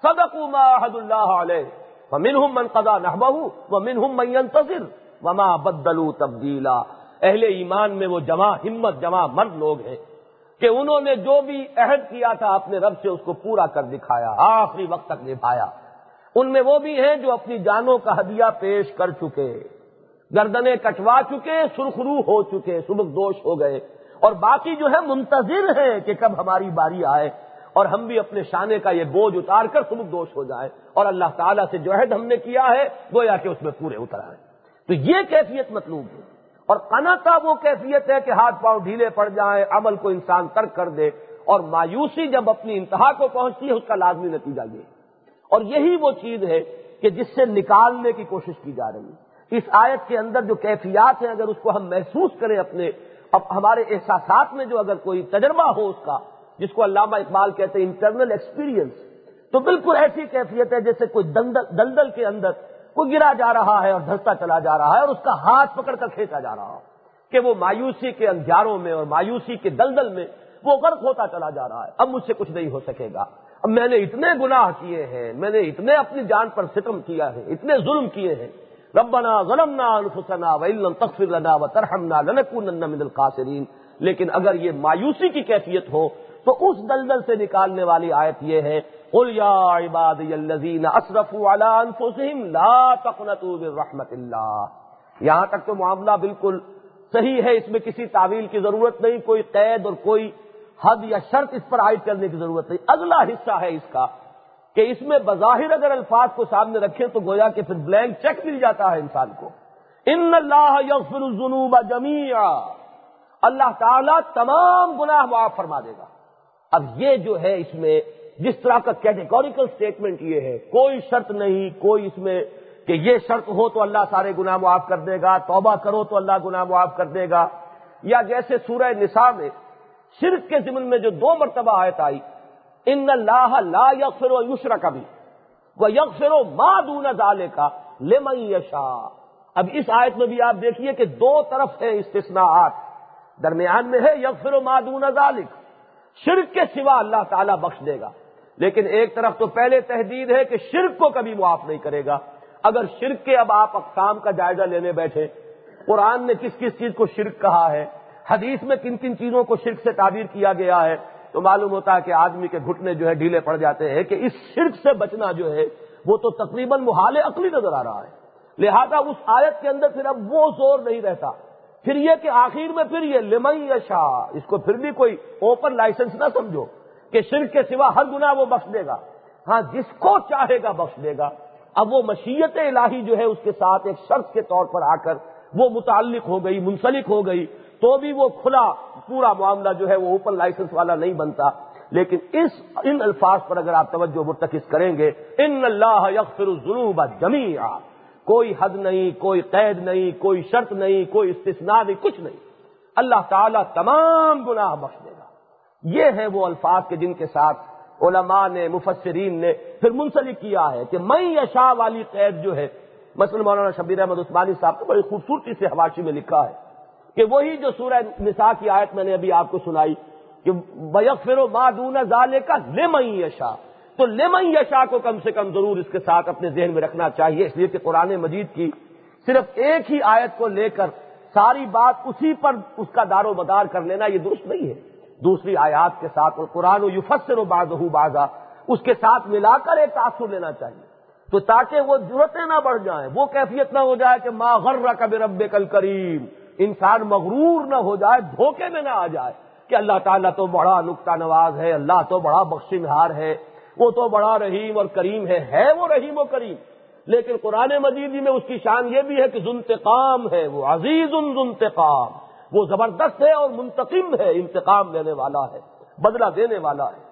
صدقوا 0.02 0.46
ما 0.46 0.76
عهد 0.76 0.96
الله 0.96 1.40
عليه 1.40 1.68
فمنهم 2.10 2.54
من 2.54 2.66
قضى 2.66 2.94
نحبه 3.02 3.48
ومنهم 3.70 4.16
من 4.16 4.34
ينتظر 4.34 5.05
وما 5.26 5.56
بدلوا 5.56 6.12
تبدیلا 6.18 6.82
اہل 7.22 7.42
ایمان 7.42 7.90
میں 7.90 8.06
وہ 8.06 8.20
جمع 8.20 8.54
ہمت، 8.54 9.00
جمع 9.00 9.26
مرد 9.26 9.56
لوگ 9.56 9.80
ہیں 9.80 9.96
کہ 10.60 10.66
انہوں 10.66 11.00
نے 11.00 11.16
جو 11.16 11.40
بھی 11.40 11.66
عہد 11.76 12.10
کیا 12.10 12.32
تھا 12.32 12.54
اپنے 12.54 12.78
رب 12.78 12.94
سے 13.02 13.08
اس 13.08 13.20
کو 13.24 13.32
پورا 13.32 13.66
کر 13.66 13.82
دکھایا، 13.82 14.34
آخری 14.38 14.86
وقت 14.88 15.06
تک 15.06 15.28
نبھایا۔ 15.28 15.66
ان 16.34 16.52
میں 16.52 16.60
وہ 16.60 16.78
بھی 16.78 17.00
ہیں 17.00 17.16
جو 17.16 17.32
اپنی 17.32 17.58
جانوں 17.58 17.98
کا 17.98 18.20
ہدیہ 18.20 18.44
پیش 18.60 18.92
کر 18.92 19.10
چکے 19.10 19.64
گردنے 20.34 20.76
کٹوا 20.76 21.20
چکے، 21.30 21.58
سرخرو 21.76 22.20
ہو 22.20 22.42
چکے، 22.42 22.80
سبک 22.80 23.06
دوش 23.06 23.36
ہو 23.44 23.60
گئے۔ 23.60 23.80
اور 24.20 24.32
باقی 24.32 24.76
جو 24.76 24.86
ہے 24.86 25.00
منتظر 25.06 25.68
ہیں 25.80 26.00
کہ 26.00 26.14
کب 26.14 26.32
ہماری 26.38 26.70
باری 26.70 27.04
آئے 27.04 27.30
اور 27.72 27.86
ہم 27.86 28.06
بھی 28.06 28.18
اپنے 28.18 28.42
شانے 28.42 28.78
کا 28.78 28.90
یہ 28.90 29.04
بوجھ 29.04 29.36
اتار 29.36 29.64
کر 29.64 29.82
سبک 29.82 30.12
دوش 30.12 30.28
ہو 30.36 30.44
جائے 30.44 30.68
اور 30.94 31.06
اللہ 31.06 31.24
تعالیٰ 31.36 31.64
سے 31.70 31.78
جو 31.78 31.92
عہد 31.92 32.12
ہم 32.12 32.24
نے 32.24 32.36
کیا 32.36 32.66
ہے، 32.68 32.88
گویا 33.14 33.36
کہ 33.36 33.48
اس 33.48 33.62
میں 33.62 33.72
پورے 33.78 33.96
اتر 33.96 34.18
آئے۔ 34.18 34.45
تو 34.88 34.94
یہ 34.94 35.14
کیفیت 35.28 35.70
مطلوب 35.70 36.04
ہے۔ 36.14 36.20
اور 36.66 36.76
قناتا 36.76 37.38
وہ 37.44 37.54
کیفیت 37.54 38.10
ہے 38.10 38.20
کہ 38.24 38.30
ہاتھ 38.30 38.62
پاؤں 38.62 38.80
ڈھیلے 38.80 39.08
پڑ 39.08 39.28
جائیں، 39.28 39.64
عمل 39.70 39.96
کو 39.96 40.08
انسان 40.08 40.48
ترک 40.48 40.74
کر 40.74 40.88
دے 40.88 41.10
اور 41.44 41.60
مایوسی 41.60 42.28
جب 42.28 42.50
اپنی 42.50 42.78
انتہا 42.78 43.12
کو 43.12 43.28
پہنچتی 43.28 43.66
ہے، 43.66 43.72
اس 43.72 43.82
کا 43.86 43.94
لازمی 43.94 44.28
نتیجہ 44.28 44.62
یہ 44.72 44.80
اور 45.50 45.60
یہی 45.60 45.96
وہ 46.00 46.10
چیز 46.12 46.44
ہے 46.44 46.60
کہ 47.00 47.10
جس 47.10 47.26
سے 47.34 47.44
نکالنے 47.44 48.12
کی 48.12 48.24
کوشش 48.24 48.58
کی 48.64 48.72
جا 48.72 48.92
رہی 48.92 49.08
ہے۔ 49.08 49.26
اس 49.56 49.62
آیت 49.72 50.08
کے 50.08 50.18
اندر 50.18 50.42
جو 50.42 50.54
کیفیات 50.54 51.22
ہیں، 51.22 51.30
اگر 51.30 51.48
اس 51.48 51.56
کو 51.62 51.70
ہم 51.70 51.88
محسوس 51.88 52.30
کریں 52.40 52.58
اپنے، 52.58 52.90
اب 53.32 53.40
ہمارے 53.50 53.84
احساسات 53.90 54.54
میں 54.54 54.64
جو 54.64 54.78
اگر 54.78 54.94
کوئی 54.94 55.22
تجربہ 55.22 55.72
ہو 55.76 55.88
اس 55.88 55.96
کا، 56.04 56.18
جس 56.58 56.72
کو 56.72 56.84
علامہ 56.84 57.16
اقبال 57.16 57.52
کہتے 57.52 57.78
ہیں 57.78 57.86
انٹرنل 57.86 58.30
ایکسپیرینس 58.30 58.92
تو 59.52 59.58
بالکل 59.60 59.96
ایسی 59.96 60.26
کیفیت 60.26 60.72
ہے 60.72 60.80
جیسے 60.80 61.06
کوئی 61.06 61.24
دلدل 61.24 61.78
دلدل 61.78 62.10
کے 62.10 62.26
اندر 62.26 62.50
کوئی 62.96 63.12
گرا 63.12 63.32
جا 63.38 63.54
رہا 63.54 63.82
ہے 63.82 63.90
اور 63.90 64.00
دھستا 64.00 64.34
چلا 64.34 64.58
جا 64.58 64.78
رہا 64.78 64.94
ہے 64.94 65.00
اور 65.00 65.08
اس 65.08 65.16
کا 65.24 65.32
ہاتھ 65.32 65.76
پکڑ 65.76 65.96
کر 65.96 66.06
کھینچا 66.06 66.40
جا 66.40 66.56
رہا 66.56 66.68
ہو 66.68 66.78
کہ 67.30 67.38
وہ 67.38 67.54
مایوسی 67.58 68.12
کے 68.12 68.28
انجاروں 68.28 68.78
میں 68.78 68.92
اور 68.92 69.04
مایوسی 69.04 69.56
کے 69.56 69.70
دلدل 69.70 70.08
میں 70.08 70.26
وہ 70.64 70.76
غرق 70.76 71.02
ہوتا 71.02 71.26
چلا 71.26 71.50
جا 71.50 71.68
رہا 71.68 71.86
ہے۔ 71.86 71.90
اب 71.98 72.08
مجھ 72.08 72.24
سے 72.26 72.32
کچھ 72.38 72.50
نہیں 72.50 72.70
ہو 72.70 72.80
سکے 72.80 73.08
گا۔ 73.14 73.24
اب 73.62 73.70
میں 73.70 73.88
نے 73.88 73.96
اتنے 73.96 74.26
گناہ 74.40 74.70
کیے 74.80 75.06
ہیں، 75.06 75.32
میں 75.32 75.50
نے 75.50 75.58
اتنے 75.58 75.94
اپنی 75.94 76.24
جان 76.24 76.48
پر 76.48 76.66
ستم 76.66 77.00
کیا 77.00 77.34
ہے، 77.34 77.44
اتنے 77.46 77.78
ظلم 77.78 78.08
کیے 78.08 78.34
ہیں۔ 78.34 78.48
ربنا 78.94 79.42
ظلمنا 79.42 79.96
انفسنا 79.96 80.54
وإن 80.54 80.92
تغفر 80.94 81.26
لنا 81.26 81.54
وترحمنا 81.54 82.20
لنكونن 82.20 82.90
من 82.90 83.00
الخاسرین۔ 83.00 83.64
لیکن 83.98 84.28
اگر 84.32 84.54
یہ 84.54 84.72
مایوسی 84.72 85.28
کی 85.28 85.42
کیفیت 85.42 85.92
ہو 85.92 86.08
تو 86.46 86.56
اس 86.60 86.76
دلدل 86.78 87.22
سے 87.22 87.34
نکالنے 87.36 87.82
والی 87.82 88.12
آیت 88.12 88.34
یہ 88.40 88.62
ہے، 88.62 88.80
قل 89.10 89.30
یا 89.36 89.76
عبادی 89.76 90.32
الذین 90.32 90.86
اسرفوا 90.86 91.54
علی 91.54 91.64
انفسهم 91.64 92.44
لا 92.44 92.94
تقنطوا 92.94 93.56
من 93.60 93.78
رحمت 93.78 94.12
اللہ 94.12 94.66
یہاں 95.20 95.46
تک 95.46 95.66
تو 95.66 95.74
معاملہ 95.74 96.10
بالکل 96.20 96.58
صحیح 97.12 97.42
ہے، 97.42 97.56
اس 97.56 97.68
میں 97.68 97.80
کسی 97.80 98.06
تعویل 98.06 98.46
کی 98.46 98.60
ضرورت 98.60 99.00
نہیں، 99.00 99.18
کوئی 99.18 99.42
قید 99.42 99.86
اور 99.86 99.92
کوئی 99.92 100.30
حد 100.84 101.04
یا 101.04 101.18
شرط 101.30 101.54
اس 101.54 101.68
پر 101.68 101.80
عائد 101.80 102.06
کرنے 102.06 102.28
کی 102.28 102.36
ضرورت 102.36 102.70
نہیں۔ 102.70 102.84
اگلا 102.88 103.22
حصہ 103.22 103.60
ہے 103.60 103.68
اس 103.68 103.92
کا، 103.92 104.06
کہ 104.74 104.90
اس 104.90 105.02
میں 105.02 105.18
بظاہر 105.18 105.70
اگر 105.70 105.90
الفاظ 105.90 106.28
کو 106.34 106.44
سامنے 106.44 106.78
رکھیں 106.78 107.06
تو 107.06 107.20
گویا 107.20 107.48
کہ 107.48 107.62
پھر 107.62 107.74
بلینک 107.74 108.14
چیک 108.22 108.46
مل 108.46 108.58
جاتا 108.58 108.90
ہے 108.90 108.98
انسان 108.98 109.30
کو۔ 109.40 109.48
ان 110.06 110.34
اللہ 110.34 110.76
یغفر 110.88 111.22
الذنوب 111.22 111.76
جميعا۔ 111.90 112.72
اللہ 113.42 113.70
تعالیٰ 113.78 114.20
تمام 114.34 115.02
گناہ 115.02 115.26
معاف 115.26 115.56
فرما 115.56 115.80
دے 115.80 115.92
گا۔ 115.98 116.15
اب 116.72 116.84
یہ 116.96 117.16
جو 117.16 117.40
ہے 117.40 117.54
اس 117.56 117.74
میں 117.74 118.00
جس 118.38 118.54
طرح 118.62 118.78
کا 118.78 118.92
کیٹیگوریکل 118.92 119.66
سٹیٹمنٹ 119.66 120.22
یہ 120.22 120.40
ہے، 120.40 120.58
کوئی 120.58 121.00
شرط 121.10 121.30
نہیں، 121.30 121.70
کوئی 121.80 122.06
اس 122.06 122.18
میں 122.18 122.44
کہ 122.86 122.92
یہ 122.92 123.18
شرط 123.28 123.48
ہو 123.48 123.68
تو 123.68 123.82
اللہ 123.82 123.98
سارے 124.10 124.32
گناہ 124.38 124.56
معاف 124.56 124.88
کر 124.88 124.98
دے 124.98 125.20
گا، 125.22 125.38
توبہ 125.38 125.74
کرو 125.76 126.04
تو 126.04 126.16
اللہ 126.16 126.32
گناہ 126.44 126.64
معاف 126.64 126.96
کر 126.96 127.06
دے 127.06 127.30
گا۔ 127.30 127.48
یا 128.02 128.22
جیسے 128.22 128.58
سورہ 128.66 128.92
نساء 128.98 129.30
میں 129.30 129.48
شرک 130.20 130.48
کے 130.48 130.60
ضمن 130.60 130.82
میں 130.82 130.98
جو 130.98 131.10
دو 131.10 131.34
مرتبہ 131.34 131.80
آیت 131.80 132.00
آئی، 132.00 132.18
ان 132.86 133.10
اللہ 133.10 133.60
لا 133.60 133.90
یغفر 133.90 134.30
و 134.30 134.42
یشرا 134.42 134.76
کا 134.76 134.88
بھی 134.88 135.00
وہ 135.76 135.92
یغفر 135.92 136.30
و 136.30 136.42
دون 136.86 137.06
ظالے 137.16 137.46
کا 137.54 137.68
لمن 138.00 138.38
یشا 138.38 139.08
اب 139.54 139.66
اس 139.72 139.84
آیت 139.88 140.16
میں 140.16 140.26
بھی 140.26 140.42
آپ 140.42 140.56
دیکھیے 140.62 140.92
کہ 140.92 141.04
دو 141.04 141.42
طرف 141.42 141.82
ہے 141.82 141.98
استثناءات۔ 141.98 142.72
درمیان 143.42 143.86
میں 143.86 144.00
ہے 144.00 144.14
یغفر 144.18 144.54
و 144.54 144.60
دون 144.60 145.04
ذالک۔ 145.14 145.65
شرک 146.24 146.54
کے 146.54 146.60
سوا 146.74 146.98
اللہ 146.98 147.22
تعالیٰ 147.30 147.56
بخش 147.56 147.86
دے 147.86 148.00
گا۔ 148.00 148.10
لیکن 148.56 148.86
ایک 148.86 149.14
طرف 149.14 149.38
تو 149.38 149.46
پہلے 149.46 149.80
تحدید 149.80 150.30
ہے 150.30 150.44
کہ 150.44 150.56
شرک 150.56 150.98
کو 150.98 151.08
کبھی 151.08 151.34
معاف 151.34 151.60
نہیں 151.66 151.78
کرے 151.78 152.06
گا۔ 152.06 152.18
اگر 152.62 152.80
شرک 153.00 153.24
کے 153.24 153.36
اب 153.36 153.52
آپ 153.52 153.76
اقسام 153.76 154.18
کا 154.18 154.30
جائزہ 154.30 154.62
لینے 154.62 154.92
بیٹھے، 154.92 155.26
قرآن 155.86 156.26
نے 156.26 156.32
کس 156.40 156.52
کس 156.58 156.78
چیز 156.78 156.92
کو 156.96 157.06
شرک 157.06 157.40
کہا 157.40 157.72
ہے؟ 157.72 157.86
حدیث 158.30 158.62
میں 158.62 158.76
کن 158.76 158.96
کن 158.96 159.18
چیزوں 159.18 159.44
کو 159.44 159.56
شرک 159.56 159.80
سے 159.84 159.92
تعبیر 159.92 160.24
کیا 160.32 160.52
گیا 160.52 160.84
ہے؟ 160.84 160.96
تو 161.32 161.40
معلوم 161.40 161.70
ہوتا 161.70 161.96
ہے 161.96 162.00
کہ 162.00 162.12
آدمی 162.12 162.48
کے 162.48 162.58
گھٹنے 162.58 162.94
جو 162.94 163.08
ہے 163.08 163.14
ڈھیلے 163.14 163.40
پڑ 163.40 163.56
جاتے 163.56 163.90
ہیں 163.90 164.02
کہ 164.02 164.14
اس 164.14 164.32
شرک 164.54 164.76
سے 164.82 164.92
بچنا 164.92 165.32
جو 165.32 165.52
ہے، 165.52 165.62
وہ 166.06 166.16
تو 166.16 166.30
تقریباً 166.30 166.84
محال 166.84 167.16
عقلی 167.16 167.48
نظر 167.48 167.72
آ 167.72 167.84
رہا 167.84 168.04
ہے۔ 168.04 168.26
لہذا 168.58 168.96
اس 168.96 169.16
آیت 169.26 169.62
کے 169.62 169.68
اندر 169.68 169.88
پھر 169.88 170.06
اب 170.06 170.32
وہ 170.32 170.50
زور 170.50 170.78
نہیں 170.78 171.00
رہتا۔ 171.00 171.30
پھر 171.84 171.96
یہ 171.96 172.10
کہ 172.22 172.28
آخر 172.28 172.72
میں 172.74 172.84
پھر 172.84 173.02
یہ 173.02 173.20
لمئی 173.20 173.66
یا 173.66 174.04
اس 174.32 174.44
کو 174.46 174.58
پھر 174.58 174.74
بھی 174.74 174.90
کوئی 174.90 175.16
اوپن 175.40 175.76
لائسنس 175.76 176.14
نہ 176.14 176.24
سمجھو 176.34 176.64
کہ 177.12 177.20
شرک 177.20 177.52
کے 177.52 177.62
سوا 177.62 177.94
ہر 177.94 178.04
گنا 178.04 178.32
وہ 178.32 178.44
بخش 178.44 178.72
دے 178.72 178.86
گا۔ 178.86 178.96
ہاں 179.48 179.62
جس 179.72 179.84
کو 179.98 180.18
چاہے 180.18 180.62
گا 180.62 180.72
بخش 180.72 181.02
دے 181.02 181.16
گا۔ 181.18 181.30
اب 181.74 181.92
وہ 181.92 182.02
مشیت 182.02 182.56
الہی 182.56 183.02
جو 183.02 183.16
ہے، 183.16 183.24
اس 183.24 183.38
کے 183.44 183.52
ساتھ 183.52 183.86
ایک 183.86 183.96
شرط 184.08 184.32
کے 184.32 184.42
طور 184.42 184.64
پر 184.64 184.82
آ 184.82 184.96
کر 184.96 185.14
وہ 185.54 185.68
متعلق 185.68 186.28
ہو 186.28 186.44
گئی، 186.44 186.60
منسلک 186.60 187.04
ہو 187.08 187.26
گئی، 187.26 187.46
تو 187.80 187.98
بھی 187.98 188.12
وہ 188.12 188.28
کھلا 188.28 188.72
پورا 189.06 189.32
معاملہ 189.32 189.68
جو 189.72 189.88
ہے، 189.88 189.96
وہ 189.96 190.08
اوپن 190.08 190.36
لائسنس 190.36 190.72
والا 190.72 190.94
نہیں 190.94 191.12
بنتا۔ 191.12 191.44
لیکن 191.90 192.16
اس، 192.32 192.62
ان 192.84 193.02
الفاظ 193.02 193.40
پر 193.48 193.56
اگر 193.56 193.72
آپ 193.72 193.92
توجہ 193.92 194.26
مرتکز 194.26 194.68
کریں 194.68 194.98
گے، 194.98 195.08
ان 195.38 195.64
اللہ 195.64 196.10
یغفر 196.14 196.46
الذنوب 196.46 197.04
جميعا 197.20 197.78
کوئی 198.26 198.52
حد 198.60 198.76
نہیں، 198.76 199.20
کوئی 199.20 199.40
قید 199.40 199.78
نہیں، 199.78 200.10
کوئی 200.22 200.42
شرط 200.42 200.72
نہیں، 200.72 201.04
کوئی 201.12 201.30
استثناء 201.30 201.82
نہیں، 201.86 202.02
کچھ 202.02 202.20
نہیں۔ 202.20 202.36
اللہ 202.96 203.20
تعالیٰ 203.28 203.62
تمام 203.74 204.44
گناہ 204.44 204.74
بخش 204.74 205.04
دے 205.04 205.10
گا۔ 205.18 205.24
یہ 205.82 206.04
ہے 206.16 206.26
وہ 206.26 206.46
الفاظ 206.46 206.82
کے 206.88 206.96
جن 206.96 207.14
کے 207.14 207.26
ساتھ 207.26 207.58
علماء 208.00 208.48
نے، 208.48 208.68
مفسرین 208.68 209.34
نے 209.34 209.52
پھر 209.52 209.90
منسلک 209.90 210.40
کیا 210.40 210.72
ہے 210.72 210.84
کہ 210.84 210.98
میں 210.98 211.22
یشا 211.22 211.72
والی 211.72 212.02
قید 212.10 212.42
جو 212.42 212.56
ہے، 212.56 212.68
مثلا 213.16 213.42
مولانا 213.42 213.70
شبیر 213.70 213.98
احمد 213.98 214.18
عثمانی 214.18 214.52
صاحب 214.60 214.74
نے 214.78 214.84
بڑی 214.84 215.02
خوبصورتی 215.02 215.54
سے 215.58 215.66
حواشی 215.66 216.02
میں 216.02 216.12
لکھا 216.12 216.48
ہے 216.48 216.52
کہ 217.16 217.24
وہی 217.30 217.56
جو 217.56 217.70
سورہ 217.70 218.00
نساء 218.20 218.52
کی 218.58 218.70
آیت 218.70 218.94
میں 218.94 219.04
نے 219.04 219.14
ابھی 219.14 219.32
آپ 219.32 219.50
کو 219.50 219.58
سنائی 219.64 219.94
کہ 220.44 220.52
بیکفر 220.92 221.38
و 221.38 221.48
مادون 221.48 221.96
زالے 222.08 222.40
کا 222.40 222.56
لمئی 222.56 223.22
یشا 223.22 223.54
تو 223.96 224.06
لمئی 224.06 224.52
یشا 224.52 224.84
کو 224.84 224.98
کم 224.98 225.18
سے 225.22 225.32
کم 225.32 225.52
ضرور 225.52 225.76
اس 225.76 225.86
کے 225.92 225.98
ساتھ 225.98 226.28
اپنے 226.28 226.50
ذہن 226.50 226.70
میں 226.70 226.82
رکھنا 226.82 227.10
چاہیے، 227.10 227.46
اس 227.46 227.56
لیے 227.56 227.66
کہ 227.66 227.78
قرآن 227.82 228.16
مجید 228.16 228.46
کی 228.54 228.70
صرف 229.26 229.44
ایک 229.54 229.90
ہی 229.90 230.02
آیت 230.02 230.38
کو 230.38 230.48
لے 230.48 230.68
کر 230.68 230.86
ساری 231.34 231.66
بات 231.66 231.94
اسی 232.04 232.34
پر 232.34 232.52
اس 232.76 232.88
کا 232.92 233.04
دار 233.10 233.24
و 233.24 233.34
مدار 233.34 233.66
کر 233.66 233.80
لینا 233.80 234.06
یہ 234.06 234.18
درست 234.18 234.46
نہیں 234.46 234.68
ہے۔ 234.68 234.74
دوسری 235.24 235.56
آیات 235.56 236.00
کے 236.00 236.08
ساتھ 236.08 236.34
اور 236.36 236.46
قرآن 236.52 236.82
و 236.82 236.88
یوفسر 236.88 237.38
و 237.38 237.44
باز 237.44 237.72
بازا 237.92 238.26
اس 238.68 238.80
کے 238.80 238.94
ساتھ 238.94 239.28
ملا 239.28 239.58
کر 239.58 239.76
ایک 239.76 239.90
تاثر 239.90 240.28
لینا 240.28 240.52
چاہیے۔ 240.52 240.96
تو 241.30 241.40
تاکہ 241.40 241.80
وہ 241.80 241.96
ضرورتیں 241.96 242.46
نہ 242.46 242.60
بڑھ 242.64 242.82
جائیں، 242.84 243.08
وہ 243.14 243.26
کیفیت 243.26 243.72
نہ 243.72 243.78
ہو 243.78 243.94
جائے 243.94 244.18
کہ 244.22 244.30
ماں 244.30 244.58
غر 244.58 244.94
کب 244.98 245.14
رب 245.14 245.42
کل 245.50 245.64
کریم 245.64 246.24
انسان 246.58 247.02
مغرور 247.02 247.64
نہ 247.66 247.74
ہو 247.74 247.96
جائے، 247.96 248.20
دھوکے 248.20 248.68
میں 248.68 248.82
نہ 248.82 248.88
آ 248.88 249.06
جائے 249.06 249.32
کہ 249.68 249.74
اللہ 249.74 249.98
تعالیٰ 250.04 250.30
تو 250.36 250.46
بڑا 250.46 250.80
نقطہ 250.80 251.10
نواز 251.10 251.58
ہے، 251.58 251.72
اللہ 251.72 252.02
تو 252.08 252.18
بڑا 252.18 252.42
بخشنہار 252.42 253.10
ہے۔ 253.10 253.34
وہ 253.78 253.90
تو 253.90 254.08
بڑا 254.08 254.38
رحیم 254.38 254.78
اور 254.78 254.86
کریم 254.86 255.26
ہے 255.26 255.40
ہے 255.52 255.72
وہ 255.72 255.88
رحیم 255.88 256.18
و 256.18 256.24
کریم۔ 256.24 256.54
لیکن 257.06 257.36
قرآن 257.42 257.68
مجید 257.80 258.10
میں 258.10 258.32
اس 258.32 258.42
کی 258.46 258.58
شان 258.58 258.94
یہ 258.94 259.02
بھی 259.02 259.22
ہے 259.22 259.28
کہ 259.28 259.40
زنتقام 259.40 260.32
ہے 260.32 260.46
وہ، 260.46 260.66
عزیز 260.66 261.08
انتقام 261.14 262.08
وہ 262.52 262.66
زبردست 262.66 263.22
ہے 263.22 263.32
اور 263.32 263.50
منتقم 263.50 264.14
ہے، 264.20 264.30
انتقام 264.30 264.92
دینے 264.92 265.12
والا 265.12 265.52
ہے، 265.52 265.60
بدلہ 265.98 266.24
دینے 266.36 266.58
والا 266.58 266.86
ہے۔ 266.86 267.06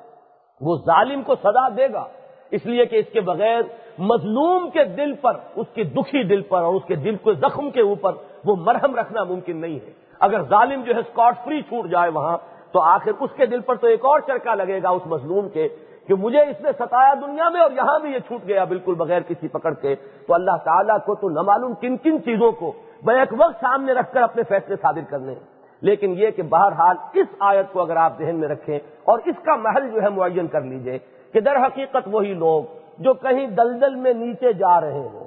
وہ 0.61 0.77
ظالم 0.77 1.23
کو 1.23 1.35
سزا 1.35 1.69
دے 1.69 1.93
گا۔ 1.93 2.05
اس 2.51 2.67
لیے 2.67 2.87
کہ 2.87 2.97
اس 2.97 3.07
کے 3.13 3.21
بغیر 3.21 3.61
مظلوم 3.99 4.71
کے 4.71 4.85
دل 4.85 5.15
پر، 5.15 5.37
اس 5.57 5.67
کے 5.75 5.85
دکھی 5.85 6.23
دل 6.23 6.43
پر 6.43 6.63
اور 6.63 6.75
اس 6.75 6.83
کے 6.87 6.95
دل 6.95 7.17
کے 7.17 7.35
زخم 7.35 7.71
کے 7.71 7.81
اوپر 7.81 8.13
وہ 8.45 8.57
مرہم 8.57 8.95
رکھنا 8.95 9.25
ممکن 9.25 9.57
نہیں 9.57 9.87
ہے۔ 9.87 9.93
اگر 10.21 10.43
ظالم 10.43 10.83
جو 10.83 10.95
ہے 10.95 11.01
اسکاٹ 11.01 11.35
فری 11.45 11.63
چھوٹ 11.63 11.87
جائے 11.87 12.11
وہاں، 12.11 12.39
تو 12.73 12.81
آخر 12.81 13.11
اس 13.21 13.31
کے 13.37 13.47
دل 13.47 13.61
پر 13.61 13.75
تو 13.75 13.87
ایک 13.87 14.05
اور 14.05 14.21
چرکا 14.21 14.55
لگے 14.55 14.83
گا، 14.83 14.89
اس 14.89 15.03
مظلوم 15.07 15.49
کے۔ 15.49 15.69
کہ 16.09 16.15
مجھے 16.15 16.41
اس 16.41 16.61
نے 16.61 16.71
ستایا 16.79 17.15
دنیا 17.15 17.49
میں 17.49 17.61
اور 17.61 17.71
یہاں 17.71 17.99
بھی 17.99 18.13
یہ 18.13 18.19
چھوٹ 18.19 18.49
گیا 18.49 18.65
بالکل 18.65 18.95
بغیر 18.95 19.21
کسی 19.21 19.49
پکڑ 19.49 19.75
کے۔ 19.75 19.95
تو 20.27 20.35
اللہ 20.35 20.57
تعالیٰ 20.65 20.99
کو 21.05 21.15
تو 21.15 21.29
نہ 21.29 21.41
معلوم 21.41 21.75
کن 21.75 21.97
کن 21.97 22.23
چیزوں 22.25 22.53
کو 22.53 22.73
بیک 23.03 23.35
وقت 23.39 23.61
سامنے 23.61 23.93
رکھ 23.93 24.13
کر 24.13 24.23
اپنے 24.23 24.43
فیصلے 24.43 24.77
صادر 24.83 25.11
کرنے۔ 25.11 25.35
لیکن 25.81 26.15
یہ 26.19 26.31
کہ 26.31 26.43
بہرحال 26.43 26.97
اس 27.13 27.27
آیت 27.41 27.73
کو 27.73 27.81
اگر 27.81 27.97
آپ 27.97 28.19
ذہن 28.19 28.37
میں 28.37 28.49
رکھیں 28.49 28.79
اور 29.05 29.19
اس 29.25 29.35
کا 29.45 29.57
محل 29.57 29.91
جو 29.91 30.03
ہے 30.03 30.09
معین 30.09 30.47
کر 30.47 30.61
لیجیے 30.61 30.99
کہ 31.33 31.41
در 31.41 31.57
حقیقت 31.57 32.09
وہی 32.11 32.35
لوگ 32.35 32.63
جو 32.99 33.15
کہیں 33.15 33.47
دلدل 33.47 33.95
میں 33.95 34.13
نیچے 34.13 34.53
جا 34.53 34.81
رہے 34.81 35.09
ہوں۔ 35.13 35.25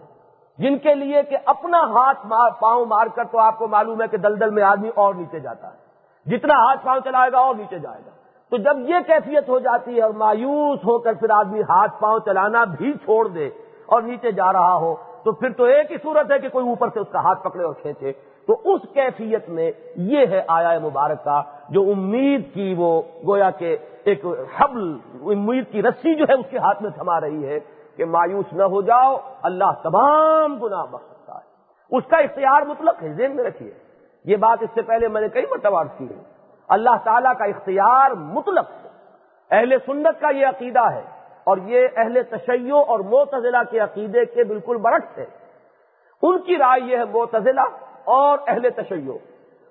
جن 0.58 0.78
کے 0.78 0.96
لیے 0.96 1.24
کہ 1.24 1.38
اپنا 1.46 1.78
ہاتھ 1.78 2.26
مار 2.26 2.50
پاؤں 2.60 2.86
مار 2.86 3.08
کر 3.16 3.24
تو 3.24 3.40
آپ 3.40 3.58
کو 3.58 3.68
معلوم 3.68 4.02
ہے 4.02 4.08
کہ 4.08 4.18
دلدل 4.18 4.50
میں 4.50 4.64
آدمی 4.64 4.90
اور 4.96 5.14
نیچے 5.14 5.40
جاتا 5.40 5.68
ہے۔ 5.68 5.78
جتنا 6.30 6.54
ہاتھ 6.54 6.86
پاؤں 6.86 7.00
چلائے 7.04 7.32
گا 7.32 7.38
اور 7.38 7.56
نیچے 7.56 7.80
جائے 7.80 8.02
گا۔ 8.06 8.17
تو 8.50 8.58
جب 8.58 8.78
یہ 8.80 8.96
کیفیت 9.08 9.50
ہو 9.50 9.60
جاتی 9.60 9.98
ہے 9.98 10.02
اور 10.02 10.12
مایوس 10.12 10.80
ہو 10.86 11.00
کر 11.00 11.14
پھر 11.14 11.30
آدمی 11.30 11.62
ہاتھ 11.62 12.00
پاؤں 12.00 12.20
چلانا 12.26 12.64
بھی 12.64 12.94
چھوڑ 12.94 13.28
دے 13.28 13.50
اور 13.86 14.02
نیچے 14.02 14.32
جا 14.32 14.54
رہا 14.54 14.76
ہو، 14.76 14.96
تو 15.24 15.32
پھر 15.32 15.50
تو 15.50 15.64
ایک 15.64 15.92
ہی 15.92 15.98
صورت 16.04 16.32
ہے 16.32 16.40
کہ 16.40 16.50
کوئی 16.50 16.70
اوپر 16.70 16.88
سے 16.94 17.00
اس 17.00 17.08
کا 17.12 17.20
ہاتھ 17.20 17.44
پکڑے 17.44 17.64
اور 17.64 17.74
کھینچے۔ 17.74 18.12
تو 18.48 18.62
اس 18.64 18.82
کیفیت 18.94 19.50
میں 19.50 19.72
یہ 19.96 20.26
ہے 20.26 20.42
آیا 20.48 20.80
مبارک 20.80 21.24
کا 21.24 21.42
جو 21.70 21.82
امید 21.82 22.54
کی 22.54 22.76
وہ 22.78 23.02
گویا 23.28 23.50
کہ 23.50 23.78
ایک 24.04 24.26
حبل، 24.58 24.98
امید 25.22 25.72
کی 25.72 25.82
رسی 25.82 26.16
جو 26.16 26.26
ہے 26.30 26.34
اس 26.34 26.46
کے 26.50 26.58
ہاتھ 26.58 26.84
میں 26.84 26.92
تھما 26.92 27.22
رہی 27.22 27.48
ہے 27.48 27.60
کہ 27.98 28.06
مایوس 28.06 28.54
نہ 28.54 28.64
ہو 28.64 28.82
جاؤ، 28.82 29.18
اللہ 29.42 29.72
تمام 29.84 30.60
گنا 30.60 30.86
بخ 30.86 31.02
سکتا 31.02 31.36
ہے۔ 31.36 31.46
اس 31.98 32.04
کا 32.10 32.18
اختیار 32.18 32.62
مطلق 32.62 33.04
ہے 33.04 33.14
ذہن 33.14 33.36
میں 33.36 33.44
رکھیے۔ 33.44 33.72
یہ 34.26 34.36
بات 34.36 34.58
اس 34.62 34.70
سے 34.74 34.82
پہلے 34.82 35.08
میں 35.08 35.22
نے 35.22 35.30
کئی 35.30 35.46
مرتبہ 35.52 35.84
کی 35.98 36.06
ہے۔ 36.06 36.37
اللہ 36.68 36.98
تعالیٰ 37.04 37.38
کا 37.38 37.44
اختیار 37.44 38.12
مطلق 38.12 38.70
ہے۔ 38.70 38.90
اہل 39.52 39.74
سنت 39.86 40.22
کا 40.22 40.30
یہ 40.30 40.46
عقیدہ 40.46 40.80
ہے 40.80 41.02
اور 41.44 41.58
یہ 41.58 41.88
اہل 41.96 42.24
تشیع 42.24 42.76
اور 42.88 43.00
موتزلہ 43.00 43.58
کے 43.72 43.80
عقیدے 43.80 44.26
کے 44.26 44.44
بالکل 44.44 44.78
برعکس 44.78 45.18
ہے۔ 45.18 45.26
ان 46.22 46.42
کی 46.42 46.58
رائے 46.58 46.82
یہ 46.82 46.98
ہے 46.98 47.06
موتزلہ 47.06 47.62
اور 48.04 48.38
اہل 48.48 48.70
تشیع۔ 48.70 49.12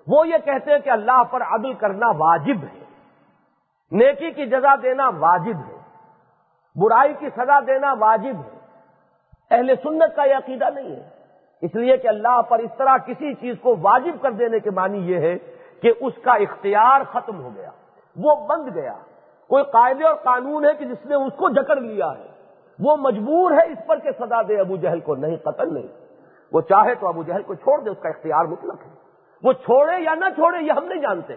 وہ 0.07 0.27
یہ 0.27 0.37
کہتے 0.45 0.71
ہیں 0.71 0.79
کہ 0.79 0.89
اللہ 0.89 1.23
پر 1.23 1.41
عدل 1.41 1.73
کرنا 1.73 2.07
واجب 2.07 2.63
ہے۔ 2.63 2.83
نیکی 3.91 4.31
کی 4.31 4.45
جزا 4.45 4.75
دینا 4.83 5.09
واجب 5.09 5.57
ہے۔ 5.67 5.77
برائی 6.75 7.13
کی 7.13 7.29
سزا 7.29 7.59
دینا 7.67 7.93
واجب 7.99 8.35
ہے۔ 8.35 8.59
اہل 9.51 9.71
سنت 9.83 10.15
کا 10.15 10.23
یہ 10.23 10.35
عقیدہ 10.35 10.69
نہیں 10.75 10.95
ہے۔ 10.95 11.09
اس 11.61 11.75
لیے 11.75 11.97
کہ 11.97 12.07
اللہ 12.07 12.41
پر 12.41 12.59
اس 12.59 12.71
طرح 12.77 12.97
کسی 12.97 13.33
چیز 13.33 13.55
کو 13.61 13.75
واجب 13.81 14.21
کر 14.21 14.31
دینے 14.31 14.59
کے 14.59 14.69
معنی 14.69 14.97
یہ 14.97 15.17
ہے 15.17 15.37
کہ 15.81 15.91
اس 15.99 16.13
کا 16.21 16.31
اختیار 16.31 17.01
ختم 17.11 17.43
ہو 17.43 17.49
گیا، 17.55 17.69
وہ 18.15 18.47
بند 18.47 18.75
گیا۔ 18.75 18.93
کوئی 19.47 19.63
قاعدے 19.63 20.03
اور 20.03 20.15
قانون 20.15 20.65
ہے 20.65 20.73
کہ 20.73 20.85
جس 20.85 21.05
نے 21.05 21.15
اس 21.15 21.33
کو 21.37 21.49
جکڑ 21.49 21.75
لیا 21.75 22.07
ہے۔ 22.17 22.27
وہ 22.79 22.97
مجبور 22.97 23.51
ہے 23.51 23.65
اس 23.65 23.87
پر 23.87 23.99
کہ 23.99 24.11
سزا 24.11 24.41
دے، 24.41 24.59
ابو 24.59 24.77
جہل 24.77 24.99
کو 24.99 25.15
نہیں، 25.15 25.37
قتل 25.37 25.73
نہیں۔ 25.73 25.87
وہ 26.53 26.61
چاہے 26.61 26.95
تو 26.95 27.07
ابو 27.07 27.23
جہل 27.23 27.41
کو 27.41 27.53
چھوڑ 27.53 27.79
دے، 27.81 27.89
اس 27.89 27.97
کا 28.01 28.09
اختیار 28.09 28.45
مطلق 28.45 28.75
ہے۔ 28.85 28.91
وہ 29.43 29.53
چھوڑے 29.53 30.03
یا 30.03 30.15
نہ 30.15 30.25
چھوڑے، 30.35 30.57
یہ 30.63 30.71
ہم 30.71 30.85
نہیں 30.85 31.01
جانتے۔ 31.01 31.33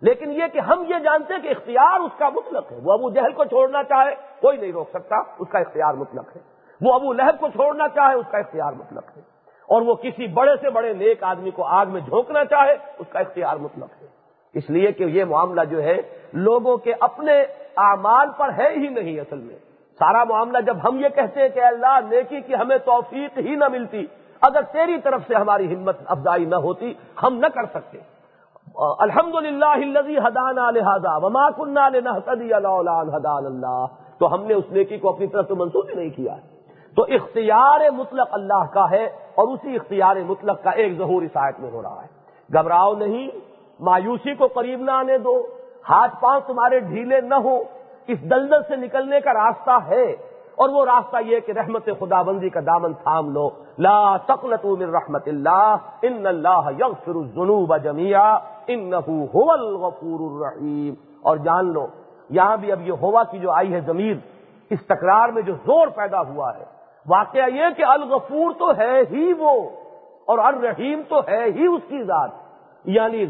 لیکن 0.00 0.32
یہ 0.32 0.42
کہ 0.52 0.58
ہم 0.58 0.84
یہ 0.88 0.98
جانتے 0.98 1.34
کہ 1.42 1.48
اختیار 1.48 2.00
اس 2.00 2.12
کا 2.18 2.28
مطلق 2.28 2.72
ہے۔ 2.72 2.78
وہ 2.82 2.92
ابو 2.92 3.10
جہل 3.10 3.32
کو 3.32 3.44
چھوڑنا 3.44 3.82
چاہے، 3.82 4.14
کوئی 4.40 4.56
نہیں 4.56 4.72
روک 4.72 4.90
سکتا، 4.90 5.16
اس 5.38 5.48
کا 5.48 5.58
اختیار 5.58 5.94
مطلق 5.94 6.36
ہے۔ 6.36 6.40
وہ 6.80 6.94
ابو 6.94 7.12
لہب 7.12 7.40
کو 7.40 7.48
چھوڑنا 7.48 7.88
چاہے، 7.88 8.14
اس 8.14 8.26
کا 8.30 8.38
اختیار 8.38 8.72
مطلق 8.72 9.16
ہے۔ 9.16 9.33
اور 9.66 9.82
وہ 9.82 9.94
کسی 9.94 10.26
بڑے 10.26 10.52
سے 10.60 10.70
بڑے 10.70 10.92
نیک 10.92 11.22
آدمی 11.22 11.50
کو 11.50 11.64
آگ 11.64 11.86
میں 11.86 12.00
جھونکنا 12.00 12.44
چاہے، 12.44 12.76
اس 12.98 13.06
کا 13.10 13.18
اختیار 13.18 13.56
مطلق 13.56 14.02
ہے۔ 14.02 14.06
اس 14.54 14.70
لیے 14.70 14.92
کہ 14.92 15.04
یہ 15.04 15.24
معاملہ 15.24 15.60
جو 15.70 15.82
ہے، 15.82 15.96
لوگوں 16.32 16.76
کے 16.76 16.92
اپنے 17.00 17.42
اعمال 17.76 18.28
پر 18.36 18.48
ہے 18.48 18.72
ہی 18.76 18.88
نہیں 18.88 19.20
اصل 19.20 19.38
میں۔ 19.38 19.56
سارا 19.98 20.24
معاملہ 20.24 20.58
جب 20.60 20.76
ہم 20.88 20.98
یہ 20.98 21.08
کہتے 21.08 21.40
ہیں 21.40 21.48
کہ 21.48 21.60
اللہ 21.60 21.98
نیکی 22.10 22.40
کی 22.40 22.54
ہمیں 22.54 22.78
توفیق 22.78 23.38
ہی 23.38 23.54
نہ 23.54 23.64
ملتی، 23.68 24.06
اگر 24.40 24.60
تیری 24.72 25.00
طرف 25.00 25.20
سے 25.26 25.34
ہماری 25.34 25.74
ہمت 25.74 25.96
افزائی 26.06 26.44
نہ 26.44 26.56
ہوتی، 26.56 26.94
ہم 27.22 27.36
نہ 27.36 27.46
کر 27.46 27.64
سکتے۔ 27.64 27.98
الحمد 28.98 29.34
للہ 29.34 30.18
حدان 30.18 30.74
لہٰذا 30.74 31.16
وما 31.16 31.50
کنہ 31.50 31.80
اللہ۔ 33.24 33.86
تو 34.18 34.34
ہم 34.34 34.44
نے 34.44 34.54
اس 34.54 34.64
نیکی 34.70 34.98
کو 34.98 35.08
اپنی 35.08 35.26
طرف 35.26 35.48
سے 35.48 35.54
منسوخ 35.54 35.86
نہیں 35.94 36.10
کیا۔ 36.10 36.36
تو 36.96 37.02
اختیار 37.02 37.80
مطلق 37.90 38.28
اللہ 38.32 38.64
کا 38.72 38.90
ہے 38.90 39.04
اور 39.34 39.48
اسی 39.48 39.74
اختیار 39.74 40.16
مطلق 40.16 40.62
کا 40.62 40.70
ایک 40.70 40.98
ظہور 40.98 41.22
اس 41.22 41.30
آیت 41.34 41.60
میں 41.60 41.70
ہو 41.70 41.82
رہا 41.82 42.02
ہے۔ 42.02 42.06
گھبراؤ 42.52 42.94
نہیں، 42.94 43.30
مایوسی 43.80 44.34
کو 44.34 44.46
قریب 44.46 44.80
نہ 44.80 44.90
آنے 44.90 45.18
دو، 45.18 45.40
ہاتھ 45.90 46.20
پاؤں 46.20 46.40
تمہارے 46.46 46.78
ڈھیلے 46.78 47.20
نہ 47.20 47.34
ہو 47.34 47.58
اس 48.06 48.20
دلدل 48.22 48.62
سے 48.68 48.76
نکلنے 48.76 49.20
کا 49.20 49.34
راستہ 49.34 49.78
ہے 49.86 50.16
اور 50.54 50.68
وہ 50.68 50.84
راستہ 50.84 51.16
یہ 51.26 51.40
کہ 51.40 51.52
رحمت 51.52 51.88
خدا 52.00 52.22
بندی 52.22 52.48
کا 52.48 52.60
دامن 52.66 52.92
تھام 52.92 53.30
لو۔ 53.30 53.50
لا 53.78 54.16
تقنطوا 54.16 54.76
من 54.78 54.94
رحمت 54.94 55.28
اللہ، 55.28 55.76
ان 56.02 56.26
اللہ 56.26 56.70
یغفر 56.78 57.14
الذنوب 57.14 57.76
جميعا 57.76 58.38
انه 58.66 59.16
هو 59.34 59.52
الغفور 59.52 60.20
الرحیم۔ 60.20 60.94
اور 61.22 61.36
جان 61.36 61.72
لو، 61.72 61.86
یہاں 62.30 62.56
بھی 62.56 62.72
اب 62.72 62.80
یہ 62.80 62.92
ہوا 62.92 63.22
کی 63.24 63.38
جو 63.38 63.50
آئی 63.50 63.72
ہے 63.72 63.80
ضمیر، 63.80 64.14
اس 64.70 64.86
تکرار 64.86 65.28
میں 65.28 65.42
جو 65.42 65.54
زور 65.54 65.86
پیدا 65.88 66.20
ہوا 66.20 66.58
ہے 66.58 66.73
واقعہ 67.06 67.48
یہ 67.50 67.74
کہ 67.76 67.84
الغفور 67.84 68.52
تو 68.58 68.70
ہے 68.78 69.00
ہی 69.10 69.32
وہ 69.38 69.54
اور 70.24 70.38
الرحیم 70.38 71.02
تو 71.08 71.20
ہے 71.28 71.44
ہی 71.56 71.66
اس 71.66 71.82
کی 71.88 72.02
ذات 72.02 72.30
یعنی 72.84 73.24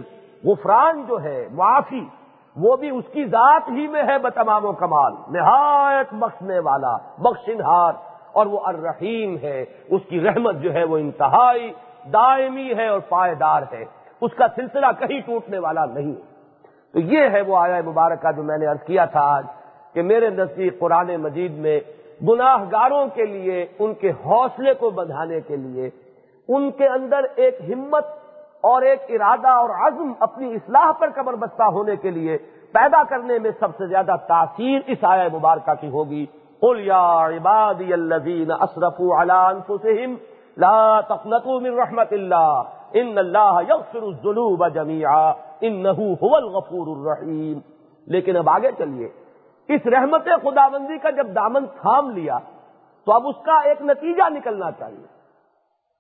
غفران 0.45 1.03
جو 1.09 1.23
ہے، 1.23 1.47
معافی، 1.53 2.05
وہ 2.57 2.77
بھی 2.77 2.91
اس 2.91 3.05
کی 3.13 3.25
ذات 3.25 3.69
ہی 3.69 3.87
میں 3.87 4.03
ہے 4.03 4.19
بتمام 4.19 4.65
و 4.65 4.73
کمال، 4.73 5.15
نہایت 5.29 6.13
بخشنے 6.15 6.59
والا، 6.59 6.95
بخشنہار 7.19 7.93
اور 8.33 8.47
وہ 8.47 8.61
الرحیم 8.65 9.37
ہے، 9.43 9.65
اس 9.89 10.03
کی 10.09 10.21
رحمت 10.21 10.57
جو 10.57 10.75
ہے 10.75 10.85
وہ 10.85 10.97
انتہائی 10.97 11.73
دائمی 12.13 12.71
ہے 12.77 12.87
اور 12.89 13.01
پائیدار 13.09 13.63
ہے، 13.73 13.85
اس 14.23 14.35
کا 14.35 14.47
سلسلہ 14.57 14.87
کہیں 14.99 15.21
ٹوٹنے 15.21 15.59
والا 15.59 15.85
نہیں 15.85 16.15
تو 16.95 17.01
یہ 17.13 17.29
ہے 17.33 17.41
وہ 17.41 17.57
آیا 17.59 17.81
مبارکہ 17.85 18.33
جو 18.33 18.43
میں 18.43 18.59
نے 18.59 18.67
ارض 18.67 18.83
کیا 18.87 19.05
تھا 19.05 19.21
آج 19.37 19.45
کہ 19.95 20.03
میرے 20.03 20.31
نزدیک 20.31 20.79
قرآن 20.79 21.11
مجید 21.21 21.53
میں 21.59 21.79
گناہ 22.29 22.65
گاروں 22.73 23.07
کے 23.15 23.25
لیے، 23.27 23.67
ان 23.79 23.95
کے 24.01 24.11
حوصلے 24.25 24.75
کو 24.75 24.91
بندھانے 24.99 25.41
کے 25.49 25.57
لیے، 25.57 25.91
ان 26.49 26.71
کے 26.79 26.87
اندر 26.89 27.25
ایک 27.37 27.59
ہمت 27.71 28.05
اور 28.71 28.83
ایک 28.83 29.01
ارادہ 29.09 29.49
اور 29.63 29.71
عزم 29.87 30.13
اپنی 30.27 30.53
اصلاح 30.55 30.91
پر 30.99 31.11
کمر 31.15 31.35
بستہ 31.43 31.63
ہونے 31.75 31.97
کے 32.03 32.11
لیے 32.11 32.37
پیدا 32.73 33.03
کرنے 33.09 33.39
میں 33.39 33.51
سب 33.59 33.77
سے 33.79 33.87
زیادہ 33.87 34.15
تاثیر 34.29 34.81
اس 34.87 35.05
آیا 35.09 35.29
مبارکہ 35.33 35.75
کی 35.81 35.89
ہوگی۔ 35.89 36.25
عبادی 36.63 37.93
الذین 37.93 38.51
اسرفوا 38.53 39.23
علی 39.23 39.39
انفسهم 39.39 40.15
لا 40.57 41.01
تقنطوا 41.09 41.59
من 41.61 41.75
رحمت 41.79 42.13
اللہ 42.13 43.01
ان 43.01 43.19
اللہ 43.19 43.59
یغفر 43.69 44.03
الذنوب 44.03 44.65
جميعا 44.75 45.27
انه 45.61 46.07
هو 46.23 46.33
الغفور 46.37 46.87
الرحیم 46.95 47.59
لیکن 48.07 48.37
اب 48.37 48.51
آگے 48.51 48.71
چلیے۔ 48.79 49.09
اس 49.68 49.87
رحمت 49.87 50.29
خدا 50.42 50.68
بندی 50.68 50.98
کا 50.98 51.11
جب 51.11 51.35
دامن 51.35 51.66
تھام 51.66 52.11
لیا 52.11 52.38
تو 53.07 53.12
اب 53.12 53.27
اس 53.27 53.37
کا 53.44 53.59
ایک 53.61 53.83
نتیجہ 53.83 54.29
نکلنا 54.29 54.70
چاہیے۔ 54.70 55.07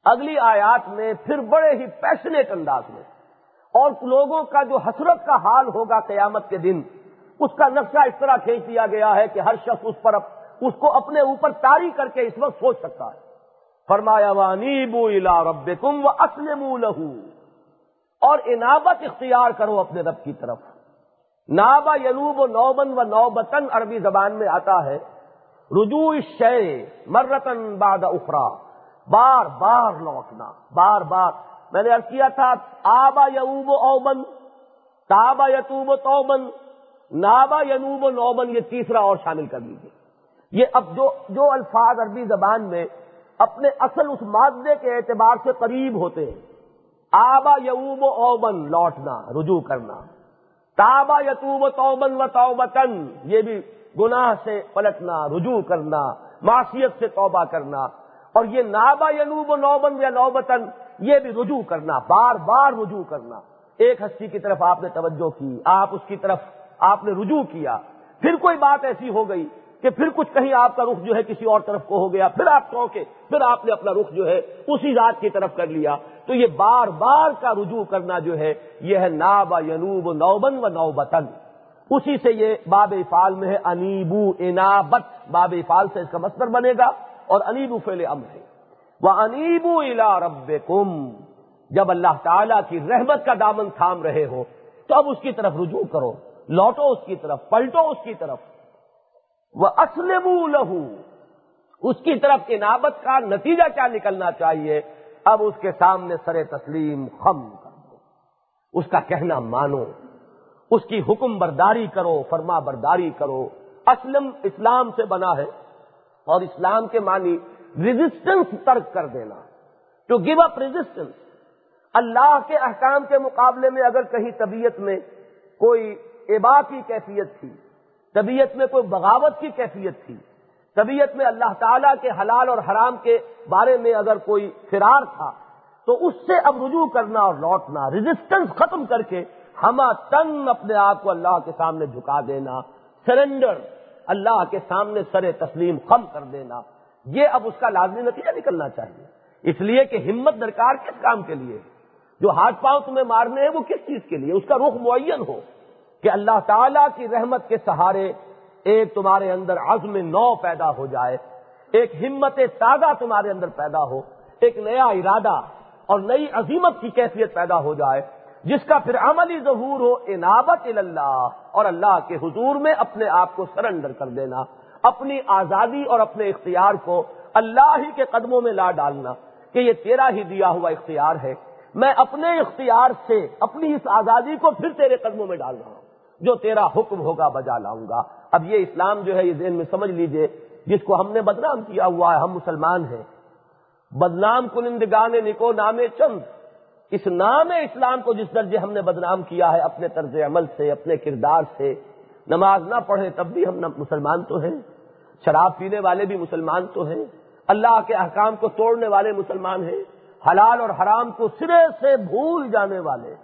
اگلی 0.04 0.38
آیات 0.38 0.88
میں 0.88 1.12
پھر 1.26 1.40
بڑے 1.40 1.70
ہی 1.70 1.86
پیشنیٹ 1.86 2.50
انداز 2.50 2.82
میں 2.88 3.02
اور 3.74 3.90
لوگوں 4.02 4.42
کا 4.42 4.62
جو 4.62 4.76
حسرت 4.76 5.26
کا 5.26 5.36
حال 5.36 5.68
ہوگا 5.68 6.00
قیامت 6.00 6.48
کے 6.50 6.58
دن، 6.58 6.82
اس 7.40 7.50
کا 7.56 7.68
نقشہ 7.68 7.98
اس 7.98 8.14
طرح 8.18 8.36
کھینچ 8.36 8.66
دیا 8.66 8.86
گیا 8.86 9.14
ہے 9.16 9.26
کہ 9.28 9.40
ہر 9.40 9.54
شخص 9.62 9.82
اس 9.82 10.02
پر 10.02 10.14
اس 10.60 10.74
کو 10.78 10.92
اپنے 10.92 11.20
اوپر 11.20 11.52
تاری 11.52 11.90
کر 11.90 12.08
کے 12.08 12.20
اس 12.20 12.32
وقت 12.38 12.60
سوچ 12.60 12.78
سکتا 12.78 13.04
ہے۔ 13.04 13.18
فرمایا 13.88 14.30
وانی 14.30 14.86
بو 14.86 15.06
الا 15.06 15.44
رب 15.44 15.70
کم 15.80 16.06
و 16.06 16.08
اسلم 16.08 16.62
اور 18.22 18.38
انابت 18.44 19.02
اختیار 19.02 19.50
کرو 19.50 19.80
اپنے 19.80 20.00
رب 20.00 20.24
کی 20.24 20.32
طرف۔ 20.32 20.58
نابا 21.48 21.96
یلوب 21.96 22.38
و 22.40 22.46
نوبن 22.46 22.98
و 22.98 23.02
نوبتن 23.02 23.66
عربی 23.72 23.98
زبان 23.98 24.32
میں 24.32 24.48
آتا 24.48 24.84
ہے، 24.84 24.98
رجوع 25.70 26.20
شے 26.38 26.86
مرتن 27.06 27.76
باد 27.76 28.04
اخرا 28.04 28.48
بار 29.10 29.46
بار 29.46 29.92
لوٹنا، 29.92 30.52
بار 30.74 31.00
بار۔ 31.00 31.32
میں 31.72 31.82
نے 31.82 31.92
ارد 31.94 32.08
کیا 32.08 32.28
تھا، 32.28 32.54
آبا 32.82 33.26
یوب 33.26 33.68
و 33.68 33.72
اوبن، 33.72 34.22
تابا 35.08 35.48
یتوب 35.48 35.88
و 35.88 35.96
توبن، 35.96 36.48
نابا 37.20 37.62
ینوب 37.62 38.04
و 38.04 38.10
نوبن، 38.10 38.50
یہ 38.50 38.60
تیسرا 38.60 39.00
اور 39.00 39.16
شامل 39.24 39.46
کر 39.46 39.60
لیجیے 39.60 39.90
یہ 40.52 40.66
اب 40.72 40.84
جو 40.96 41.10
جو 41.28 41.50
الفاظ 41.52 42.00
عربی 42.00 42.24
زبان 42.24 42.62
میں 42.62 42.86
اپنے 43.38 43.68
اصل 43.68 44.10
اس 44.10 44.22
مادے 44.22 44.74
کے 44.80 44.96
اعتبار 44.96 45.36
سے 45.44 45.52
قریب 45.52 45.94
ہوتے 45.96 46.24
ہیں۔ 46.24 46.40
آبا 47.12 47.54
یوب 47.62 48.02
و 48.02 48.08
اوبن، 48.08 48.70
لوٹنا، 48.70 49.22
رجوع 49.40 49.60
کرنا۔ 49.60 49.94
تابا 50.78 51.18
یتوب 51.20 51.68
توبن 51.68 52.20
و 52.20 52.26
توبتن 52.26 52.92
یہ 53.24 53.42
بھی 53.42 53.60
گناہ 53.98 54.32
سے 54.44 54.60
پلٹنا، 54.72 55.16
رجوع 55.28 55.60
کرنا 55.60 56.00
معاشیت 56.42 56.98
سے 56.98 57.08
توبہ 57.08 57.44
کرنا، 57.44 57.82
اور 58.34 58.44
یہ 58.44 58.62
نابا 58.62 59.10
ینوب 59.10 59.50
و 59.50 59.56
نوبن 59.56 60.00
یا 60.02 60.10
نوبتن 60.10 60.64
یہ 61.00 61.18
بھی 61.18 61.30
رجوع 61.32 61.60
کرنا، 61.62 61.98
بار 62.08 62.34
بار 62.46 62.72
رجوع 62.72 63.02
کرنا۔ 63.02 63.40
ایک 63.80 64.02
ہستی 64.02 64.26
کی 64.26 64.38
طرف 64.38 64.62
آپ 64.62 64.82
نے 64.82 64.88
توجہ 64.88 65.28
کی، 65.30 65.58
آپ 65.64 65.94
اس 65.94 66.00
کی 66.06 66.16
طرف 66.16 66.38
آپ 66.90 67.04
نے 67.04 67.12
رجوع 67.12 67.42
کیا۔ 67.42 67.76
پھر 68.22 68.36
کوئی 68.36 68.56
بات 68.56 68.84
ایسی 68.84 69.08
ہو 69.08 69.28
گئی 69.28 69.46
کہ 69.84 69.90
پھر 69.90 70.08
کچھ 70.14 70.34
کہیں 70.34 70.52
آپ 70.52 70.76
کا 70.76 70.84
رخ 70.84 71.02
جو 71.02 71.14
ہے 71.14 71.22
کسی 71.22 71.44
اور 71.44 71.60
طرف 71.60 71.86
کو 71.86 71.96
ہو 71.98 72.12
گیا، 72.12 72.28
پھر 72.28 72.46
آپ 72.46 72.70
چونکے 72.70 73.04
پھر 73.28 73.40
آپ 73.40 73.64
نے 73.64 73.72
اپنا 73.72 73.92
رخ 73.92 74.12
جو 74.12 74.28
ہے 74.28 74.38
اسی 74.38 74.94
ذات 74.94 75.20
کی 75.20 75.30
طرف 75.30 75.50
کر 75.56 75.66
لیا۔ 75.66 75.96
تو 76.26 76.34
یہ 76.34 76.46
بار 76.46 76.88
بار 76.88 77.30
کا 77.40 77.52
رجوع 77.52 77.84
کرنا 77.84 78.18
جو 78.18 78.38
ہے، 78.38 78.54
یہ 78.80 78.98
ہے 78.98 79.08
نابا 79.08 79.58
ینوب 79.60 80.12
نوبن 80.12 80.58
و 80.58 80.68
نوبتن 80.68 81.24
اسی 81.90 82.16
سے 82.16 82.32
یہ 82.32 82.54
باب 82.68 82.94
افال 82.98 83.34
میں 83.34 83.48
ہے، 83.48 83.56
انیبو 83.64 84.32
انابت۔ 84.38 85.30
باب 85.30 85.54
افال 85.58 85.86
سے 85.92 86.00
اس 86.00 86.10
کا 86.10 86.18
مصدر 86.18 86.46
بنے 86.46 86.72
گا 86.78 86.86
اور 87.26 87.40
انیبو 87.46 87.78
فیل 87.84 88.06
امر 88.06 88.34
ہے۔ 88.34 88.40
وہ 89.02 89.10
انیبو 89.10 89.80
الا 89.80 90.20
رب 90.20 90.52
جب 91.70 91.90
اللہ 91.90 92.16
تعالی 92.22 92.54
کی 92.68 92.80
رحمت 92.80 93.24
کا 93.24 93.34
دامن 93.40 93.70
تھام 93.76 94.02
رہے 94.02 94.24
ہو، 94.24 94.44
تو 94.86 94.94
اب 94.94 95.04
اس 95.08 95.18
کی 95.20 95.32
طرف 95.32 95.52
رجوع 95.62 95.84
کرو۔ 95.92 96.12
لوٹو 96.48 96.90
اس 96.90 96.98
کی 97.06 97.16
طرف، 97.16 97.50
پلٹو 97.50 97.90
اس 97.90 98.04
کی 98.04 98.14
طرف۔ 98.14 98.53
وہ 99.54 99.66
اسلم 99.66 100.46
لہو 100.46 101.00
اس 101.82 101.96
کی 101.96 102.18
طرف 102.18 102.40
انابت 102.48 103.04
کا 103.04 103.18
نتیجہ 103.18 103.62
کیا 103.74 103.86
نکلنا 103.86 104.32
چاہیے؟ 104.32 104.80
اب 105.24 105.42
اس 105.42 105.54
کے 105.60 105.72
سامنے 105.72 106.14
سر 106.24 106.44
تسلیم 106.44 107.06
خم 107.20 107.50
کر 107.50 107.70
دو۔ 107.90 107.96
اس 108.72 108.84
کا 108.86 109.00
کہنا 109.00 109.38
مانو۔ 109.38 109.84
اس 110.70 110.82
کی 110.84 111.02
حکم 111.08 111.38
برداری 111.38 111.86
کرو، 111.86 112.22
فرما 112.30 112.58
برداری 112.58 113.10
کرو۔ 113.10 113.48
اسلم 113.86 114.30
اسلام 114.42 114.90
سے 114.90 115.04
بنا 115.04 115.36
ہے 115.36 115.46
اور 116.24 116.40
اسلام 116.40 116.86
کے 116.86 117.00
معنی 117.00 117.38
ریزسٹنس 117.78 118.46
ترک 118.64 118.92
کر 118.92 119.06
دینا۔ 119.06 119.34
ٹو 120.08 120.18
گیو 120.18 120.42
اپ 120.42 120.58
ریزسٹنس 120.58 121.14
اللہ 121.94 122.38
کے 122.46 122.56
احکام 122.56 123.04
کے 123.08 123.18
مقابلے 123.18 123.70
میں 123.70 123.82
اگر 123.82 124.02
کہیں 124.02 124.30
طبیعت 124.38 124.78
میں 124.78 124.96
کوئی 125.58 125.94
ابا 126.28 126.62
کی 126.62 126.80
کیفیت 126.86 127.40
تھی 127.40 127.48
طبیعت 128.14 128.56
میں 128.56 128.66
کوئی 128.66 128.86
بغاوت 128.86 129.40
کی 129.40 129.48
کیفیت 129.50 130.06
تھی۔ 130.06 130.16
طبیعت 130.76 131.16
میں 131.16 131.26
اللہ 131.26 131.52
تعالیٰ 131.58 131.94
کے 132.00 132.08
حلال 132.08 132.48
اور 132.48 132.58
حرام 132.58 132.96
کے 133.02 133.18
بارے 133.48 133.76
میں 133.76 133.94
اگر 133.94 134.18
کوئی 134.18 134.50
فرار 134.70 135.04
تھا، 135.04 135.32
تو 135.86 136.06
اس 136.06 136.14
سے 136.26 136.32
اب 136.44 136.66
رجوع 136.66 136.86
کرنا 136.86 137.20
اور 137.20 137.34
لوٹنا 137.34 137.90
ریزسٹنس 137.90 138.50
ختم 138.50 138.86
کر 138.86 139.02
کے 139.02 139.24
ہما 139.62 139.92
تن 139.92 140.48
اپنے 140.48 140.74
آپ 140.74 141.02
کو 141.02 141.10
اللہ 141.10 141.38
کے 141.44 141.50
سامنے 141.56 141.86
جھکا 141.86 142.20
دینا 142.26 142.60
سرنڈر 143.06 143.58
اللہ 144.06 144.44
کے 144.50 144.58
سامنے 144.68 145.00
سر 145.12 145.32
تسلیم 145.32 145.76
خم 145.88 146.06
کر 146.12 146.20
دینا۔ 146.20 146.60
یہ 147.04 147.28
اب 147.32 147.42
اس 147.44 147.54
کا 147.60 147.68
لازمی 147.68 148.02
نتیجہ 148.02 148.36
نکلنا 148.36 148.68
چاہیے۔ 148.68 149.04
اس 149.42 149.60
لیے 149.60 149.84
کہ 149.84 149.96
ہمت 149.96 150.34
درکار 150.40 150.74
کس 150.74 151.00
کام 151.00 151.22
کے 151.22 151.34
لیے؟ 151.34 151.58
جو 152.20 152.30
ہاتھ 152.30 152.62
پاؤں 152.62 152.80
تمہیں 152.80 153.04
مارنے 153.04 153.40
ہیں 153.40 153.48
وہ 153.48 153.60
کس 153.60 153.86
چیز 153.86 154.00
کے 154.08 154.16
لیے؟ 154.16 154.32
اس 154.32 154.42
کا 154.48 154.54
رخ 154.56 154.74
معین 154.80 155.20
ہو۔ 155.28 155.40
کہ 156.04 156.10
اللہ 156.10 156.38
تعالی 156.46 156.80
کی 156.94 157.08
رحمت 157.08 157.48
کے 157.48 157.56
سہارے 157.64 158.12
ایک 158.64 158.94
تمہارے 158.94 159.30
اندر 159.32 159.56
عزم 159.58 159.96
نو 159.96 160.34
پیدا 160.34 160.70
ہو 160.70 160.86
جائے، 160.86 161.16
ایک 161.74 161.94
ہمت 162.02 162.38
تازہ 162.58 162.92
تمہارے 162.98 163.30
اندر 163.30 163.48
پیدا 163.56 163.82
ہو، 163.82 164.00
ایک 164.40 164.58
نیا 164.58 164.86
ارادہ 164.86 165.34
اور 165.88 166.00
نئی 166.00 166.26
عظیمت 166.32 166.80
کی 166.80 166.90
کیفیت 166.90 167.34
پیدا 167.34 167.58
ہو 167.58 167.74
جائے، 167.74 168.02
جس 168.44 168.64
کا 168.68 168.78
پھر 168.78 168.96
عملی 169.00 169.38
ظہور 169.40 169.80
ہو 169.80 169.92
انابت 170.06 170.66
اللہ 170.76 171.28
اور 171.50 171.64
اللہ 171.64 171.98
کے 172.08 172.16
حضور 172.16 172.56
میں 172.56 172.72
اپنے 172.78 173.08
آپ 173.08 173.36
کو 173.36 173.46
سرنڈر 173.54 173.92
کر 173.92 174.08
دینا، 174.18 174.42
اپنی 174.82 175.18
آزادی 175.26 175.82
اور 175.82 176.00
اپنے 176.00 176.28
اختیار 176.28 176.74
کو 176.84 177.02
اللہ 177.34 177.72
ہی 177.78 177.90
کے 177.94 178.04
قدموں 178.04 178.40
میں 178.40 178.52
لا 178.52 178.70
ڈالنا 178.70 179.12
کہ 179.54 179.58
یہ 179.58 179.72
تیرا 179.84 180.08
ہی 180.12 180.22
دیا 180.24 180.48
ہوا 180.48 180.70
اختیار 180.70 181.16
ہے۔ 181.22 181.34
میں 181.74 181.92
اپنے 181.96 182.38
اختیار 182.40 182.90
سے، 183.06 183.26
اپنی 183.40 183.72
اس 183.74 183.86
آزادی 183.86 184.36
کو 184.36 184.50
پھر 184.50 184.72
تیرے 184.76 184.96
قدموں 184.96 185.26
میں 185.26 185.36
ڈال 185.36 185.56
رہا 185.56 185.70
ہوں۔ 185.70 185.83
جو 186.24 186.34
تیرا 186.34 186.66
حکم 186.66 187.00
ہوگا 187.00 187.28
بجا 187.28 187.58
لاؤں 187.58 187.88
گا۔ 187.88 188.02
اب 188.32 188.44
یہ 188.44 188.58
اسلام 188.58 189.00
جو 189.00 189.16
ہے، 189.16 189.26
یہ 189.26 189.32
ذہن 189.38 189.52
میں 189.52 189.64
سمجھ 189.70 189.90
لیجیے، 189.90 190.26
جس 190.66 190.80
کو 190.84 191.00
ہم 191.00 191.12
نے 191.12 191.22
بدنام 191.22 191.62
کیا 191.62 191.86
ہوا 191.86 192.14
ہے، 192.14 192.20
ہم 192.20 192.32
مسلمان 192.32 192.84
ہیں۔ 192.84 193.02
بدنام 193.90 194.48
کنندگان 194.48 195.12
نکو 195.12 195.52
نام 195.52 195.78
چند۔ 195.98 196.18
اس 196.90 197.06
نام 197.06 197.50
اسلام 197.50 198.02
کو 198.02 198.14
جس 198.14 198.34
درجے 198.34 198.56
ہم 198.56 198.72
نے 198.72 198.82
بدنام 198.82 199.22
کیا 199.22 199.52
ہے، 199.52 199.58
اپنے 199.58 199.88
طرز 199.88 200.16
عمل 200.26 200.44
سے، 200.56 200.70
اپنے 200.70 200.96
کردار 200.96 201.42
سے۔ 201.56 201.74
نماز 202.26 202.62
نہ 202.68 202.74
پڑھے 202.86 203.10
تب 203.10 203.26
بھی 203.26 203.46
ہم 203.46 203.60
مسلمان 203.78 204.22
تو 204.22 204.36
ہیں۔ 204.36 204.54
شراب 205.24 205.58
پینے 205.58 205.80
والے 205.80 206.04
بھی 206.04 206.16
مسلمان 206.16 206.66
تو 206.66 206.82
ہیں۔ 206.82 207.04
اللہ 207.46 207.80
کے 207.86 207.94
احکام 207.94 208.36
کو 208.36 208.48
توڑنے 208.48 208.88
والے 208.88 209.12
مسلمان 209.12 209.64
ہیں۔ 209.64 209.82
حلال 210.30 210.60
اور 210.60 210.70
حرام 210.70 211.10
کو 211.10 211.28
سرے 211.38 211.66
سے 211.80 211.96
بھول 211.96 212.50
جانے 212.50 212.78
والے۔ 212.78 213.14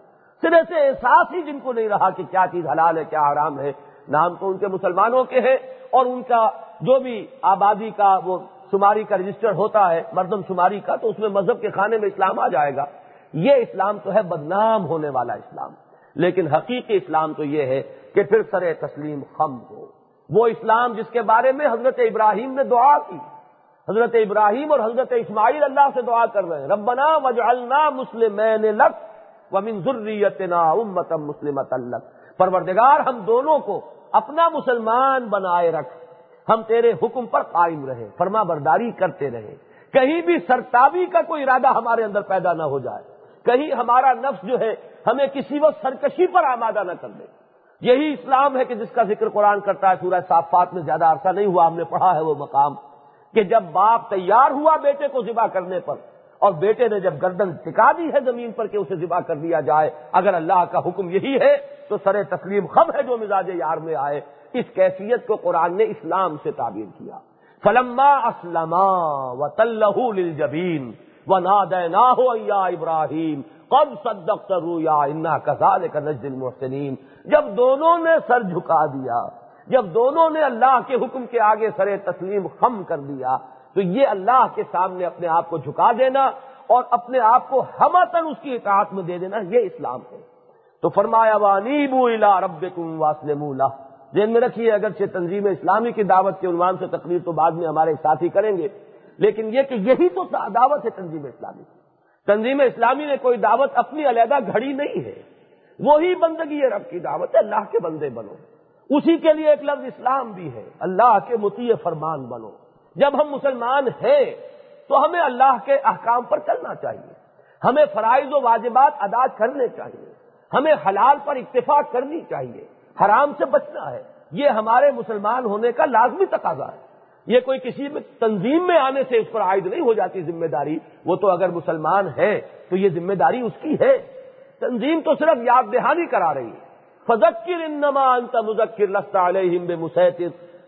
سرے 0.43 0.63
سے 0.69 0.89
احساس 0.89 1.27
ہی 1.33 1.43
جن 1.43 1.59
کو 1.61 1.73
نہیں 1.73 1.89
رہا 1.89 2.11
کہ 2.11 2.23
کیا 2.31 2.45
چیز 2.53 2.67
حلال 2.67 2.99
ہے، 2.99 3.05
کیا 3.05 3.33
حرام 3.33 3.59
ہے۔ 3.59 3.73
نام 4.09 4.35
تو 4.35 4.51
ان 4.51 4.59
کے 4.59 4.67
مسلمانوں 4.67 5.25
کے 5.25 5.41
ہیں 5.41 5.57
اور 5.91 6.07
ان 6.07 6.23
کا 6.23 6.51
جو 6.81 7.01
بھی 7.01 7.27
آبادی 7.43 7.91
کا 7.91 8.19
وہ 8.25 8.39
شماری 8.71 9.05
کا 9.05 9.17
رجسٹر 9.17 9.53
ہوتا 9.53 9.91
ہے، 9.91 10.03
مردم 10.13 10.41
شماری 10.49 10.81
کا، 10.81 10.97
تو 10.97 11.09
اس 11.09 11.19
میں 11.19 11.29
مذہب 11.29 11.61
کے 11.61 11.71
کھانے 11.71 11.99
میں 11.99 12.09
اسلام 12.09 12.39
آ 12.39 12.49
جائے 12.49 12.77
گا۔ 12.77 12.85
یہ 13.33 13.55
اسلام 13.55 13.99
تو 13.99 14.15
ہے 14.15 14.23
بدنام 14.23 14.87
ہونے 14.87 15.09
والا 15.09 15.33
اسلام۔ 15.33 15.71
لیکن 16.15 16.47
حقیقی 16.47 16.97
اسلام 16.97 17.33
تو 17.33 17.45
یہ 17.45 17.63
ہے 17.63 17.83
کہ 18.15 18.23
پھر 18.23 18.43
سر 18.51 18.87
تسلیم 18.87 19.21
خم 19.39 19.59
ہو۔ 19.71 19.87
وہ 20.31 20.47
اسلام 20.47 20.93
جس 20.93 21.11
کے 21.11 21.23
بارے 21.23 21.53
میں 21.53 21.67
حضرت 21.67 21.99
ابراہیم 21.99 22.55
نے 22.55 22.65
دعا 22.65 22.99
کی۔ 22.99 23.19
حضرت 23.89 24.15
ابراہیم 24.15 24.73
اور 24.73 24.81
حضرت 24.81 25.13
اسماعیل 25.13 25.63
اللہ 25.63 25.89
سے 25.95 26.03
دعا 26.03 26.27
کر 26.27 26.45
رہے 26.45 26.61
ہیں۔ 26.61 26.69
ربنا 26.69 27.17
وجعلنا 27.17 27.91
مسلمین 27.91 28.63
لک۔ 28.63 29.10
ومن 29.53 29.83
ذریتنا 29.83 30.71
امتا 30.71 31.17
مسلمتا 31.17 31.99
پروردگار، 32.37 33.01
ہم 33.01 33.19
دونوں 33.19 33.59
کو 33.59 33.81
اپنا 34.13 34.49
مسلمان 34.49 35.25
بنائے 35.25 35.73
رکھ۔ 35.73 35.89
ہم 36.49 36.63
تیرے 36.63 36.93
حکم 37.03 37.27
پر 37.27 37.43
قائم 37.43 37.87
رہے، 37.87 38.09
فرما 38.19 38.43
برداری 38.43 38.91
کرتے 38.91 39.31
رہے۔ 39.31 39.55
کہیں 39.93 40.21
بھی 40.21 40.39
سرتابی 40.39 41.07
کا 41.07 41.23
کوئی 41.23 41.43
ارادہ 41.43 41.69
ہمارے 41.69 42.05
اندر 42.05 42.21
پیدا 42.21 42.53
نہ 42.53 42.63
ہو 42.63 42.79
جائے۔ 42.79 43.03
کہیں 43.45 43.73
ہمارا 43.73 44.13
نفس 44.13 44.47
جو 44.47 44.61
ہے، 44.61 44.75
ہمیں 45.07 45.27
کسی 45.27 45.59
وقت 45.59 45.83
سرکشی 45.83 46.27
پر 46.27 46.45
آمادہ 46.45 46.83
نہ 46.85 46.93
کر 47.01 47.09
دے۔ 47.09 47.25
یہی 47.81 48.13
اسلام 48.13 48.57
ہے 48.57 48.65
کہ 48.65 48.75
جس 48.75 48.91
کا 48.91 49.03
ذکر 49.03 49.29
قرآن 49.29 49.61
کرتا 49.61 49.91
ہے، 49.91 49.95
سورہ 50.01 50.21
صافات 50.29 50.75
میں 50.75 50.83
زیادہ 50.83 51.05
عرصہ 51.05 51.29
نہیں 51.29 51.47
ہوا، 51.47 51.67
ہم 51.67 51.77
نے 51.77 51.85
پڑھا 51.85 52.15
ہے 52.15 52.21
وہ 52.21 52.35
مقام 52.39 52.75
کہ 53.35 53.43
جب 53.43 53.63
باپ 53.73 54.11
تیار 54.11 54.51
ہوا 54.51 54.77
بیٹے 54.77 55.09
کو 55.09 55.23
ذبح 55.23 55.47
کرنے 55.47 55.81
پر 55.81 55.95
اور 56.41 56.53
بیٹے 56.53 56.89
نے 56.89 57.01
جب 57.01 57.15
گردن 57.23 57.53
ٹکا 57.53 57.93
دی 57.93 58.09
ہے 58.15 58.21
زمین 58.25 58.53
پر 58.53 58.67
کہ 58.67 58.77
اسے 58.77 58.97
ذبح 58.97 59.19
کر 59.21 59.37
دیا 59.37 59.61
جائے، 59.61 59.91
اگر 60.13 60.35
اللہ 60.35 60.65
کا 60.73 60.79
حکم 60.79 61.11
یہی 61.11 61.41
ہے، 61.41 61.57
تو 61.89 61.97
سر 62.05 62.23
تسلیم 62.23 62.67
خب 62.67 62.91
ہے 62.95 63.03
جو 63.03 63.17
مزاج 63.17 63.49
یار 63.49 63.77
میں 63.77 63.95
آئے۔ 63.95 64.21
اس 64.53 64.65
کیفیت 64.75 65.27
کو 65.27 65.37
قرآن 65.37 65.77
نے 65.77 65.85
اسلام 65.85 66.37
سے 66.43 66.51
تعبیر 66.51 66.99
کیا۔ 66.99 67.19
فلما 67.63 68.13
اسلم 68.29 68.75
و 69.39 69.49
تلہ 69.49 70.31
جبین 70.39 70.93
و 71.27 71.39
نادا 71.39 72.13
ہو 72.13 72.37
یا 72.37 72.63
ابراہیم 72.65 73.43
کب 73.71 73.89
صدق 74.05 74.53
یا 74.81 74.93
انا 74.93 75.39
کزال 75.39 75.89
کا 75.89 76.01
نجد 76.01 76.25
المحسنین 76.25 76.95
جب 77.25 77.45
دونوں 77.57 77.99
نے 77.99 78.11
سر 78.27 78.43
جھکا 78.43 78.87
دیا، 78.87 79.29
جب 79.67 79.85
دونوں 79.85 80.31
نے 80.31 80.41
اللہ 80.41 80.79
کے 80.87 80.95
حکم 80.95 81.27
کے 81.27 81.41
آگے 81.41 81.69
سر 81.77 81.97
تسلیم 82.05 82.47
خم 82.61 82.83
کر 82.83 82.99
دیا 82.99 83.37
تو 83.75 83.81
یہ 83.81 84.07
اللہ 84.07 84.47
کے 84.55 84.63
سامنے 84.71 85.05
اپنے 85.05 85.27
آپ 85.27 85.51
کو 85.51 85.59
جھکا 85.59 85.93
دینا 85.99 86.31
اور 86.67 86.85
اپنے 86.91 87.19
آپ 87.19 87.51
کو 87.51 87.61
ہمتن 87.61 88.27
اس 88.27 88.37
کی 88.43 88.55
اطاعت 88.55 88.93
میں 88.93 89.03
دے 89.03 89.19
دینا، 89.19 89.37
یہ 89.37 89.59
اسلام 89.59 90.01
ہے۔ 90.13 90.19
تو 90.83 90.89
فرمایا 90.89 91.37
وانیبو 91.37 92.07
الا 92.07 92.41
ربکم 92.41 93.03
واسلموا 93.03 93.55
له۔ 93.55 93.77
ذہن 94.15 94.33
میں 94.33 94.41
رکھیے، 94.41 94.73
اگرچہ 94.73 95.05
تنظیم 95.13 95.47
اسلامی 95.47 95.93
کی 95.93 96.03
دعوت 96.03 96.41
کے 96.41 96.47
عنوان 96.47 96.77
سے 96.79 96.87
تقریر 96.87 97.19
تو 97.25 97.33
بعد 97.33 97.51
میں 97.51 97.69
ہمارے 97.69 97.95
ساتھی 97.95 98.29
کریں 98.29 98.57
گے، 98.57 98.69
لیکن 99.19 99.55
یہ 99.55 99.63
کہ 99.63 99.75
یہی 99.75 100.09
تو 100.09 100.25
دعوت 100.33 100.85
ہے 100.85 100.91
تنظیم 100.91 101.25
اسلامی 101.25 101.63
کی۔ 101.63 101.81
تنظیم 102.27 102.61
اسلامی 102.61 103.07
نے 103.07 103.17
کوئی 103.17 103.37
دعوت 103.37 103.71
اپنی 103.75 104.09
علیحدہ 104.09 104.39
گھڑی 104.53 104.73
نہیں 104.73 105.05
ہے۔ 105.05 105.23
وہی 105.81 106.15
بندگی 106.15 106.61
ہے 106.61 106.69
رب 106.69 106.91
کی 106.91 106.99
دعوت 106.99 107.35
ہے 107.35 107.41
اللہ 107.41 107.71
کے 107.71 107.79
بندے 107.79 108.09
بنو۔ 108.09 108.35
اسی 108.97 109.17
کے 109.17 109.33
لیے 109.33 109.49
ایک 109.49 109.65
لفظ 109.65 109.85
اسلام 109.85 110.33
بھی 110.33 110.55
ہے، 110.55 110.71
اللہ 110.79 111.19
کے 111.29 111.37
متی 111.37 111.75
فرمان 111.83 112.25
بنو۔ 112.25 112.51
جب 113.01 113.23
ہم 113.23 113.31
مسلمان 113.31 113.89
ہیں 113.89 114.35
تو 114.89 115.05
ہمیں 115.05 115.21
اللہ 115.21 115.57
کے 115.65 115.73
احکام 115.73 116.23
پر 116.23 116.39
چلنا 116.39 116.75
چاہیے۔ 116.75 117.13
ہمیں 117.65 117.85
فرائض 117.95 118.33
و 118.33 118.43
واجبات 118.43 118.93
ادا 119.01 119.27
کرنے 119.27 119.69
چاہیے۔ 119.69 120.13
ہمیں 120.55 120.75
حلال 120.87 121.17
پر 121.25 121.37
اتفاق 121.37 121.93
کرنی 121.93 122.21
چاہیے۔ 122.21 122.65
حرام 123.05 123.33
سے 123.39 123.45
بچنا 123.45 123.91
ہے۔ 123.91 124.03
یہ 124.33 124.49
ہمارے 124.49 124.91
مسلمان 124.91 125.45
ہونے 125.45 125.73
کا 125.73 125.85
لازمی 125.85 126.27
تقاضا 126.27 126.73
ہے۔ 126.73 126.79
یہ 127.27 127.41
کوئی 127.41 127.59
کسی 127.59 127.89
میں 127.89 128.01
تنظیم 128.19 128.67
میں 128.67 128.79
آنے 128.79 129.03
سے 129.09 129.17
اس 129.17 129.27
پر 129.33 129.41
عائد 129.41 129.67
نہیں 129.67 129.81
ہو 129.81 129.93
جاتی 129.93 130.23
ذمہ 130.23 130.47
داری۔ 130.47 130.79
وہ 131.07 131.17
تو 131.17 131.31
اگر 131.31 131.49
مسلمان 131.49 132.09
ہے 132.17 132.41
تو 132.69 132.77
یہ 132.77 132.89
ذمہ 132.89 133.15
داری 133.15 133.41
اس 133.41 133.53
کی 133.61 133.75
ہے۔ 133.81 133.99
تنظیم 134.61 135.01
تو 135.01 135.15
صرف 135.15 135.39
یاد 135.43 135.63
دہانی 135.73 136.07
کرا 136.07 136.35
رہی 136.35 136.51
ہے۔ 136.51 136.71
فضکر 137.07 137.63
انما 137.65 138.15
انت 138.15 138.37
مذکر 138.37 138.87
لستا 138.87 139.29
علیہم 139.29 139.67
بے 139.67 139.77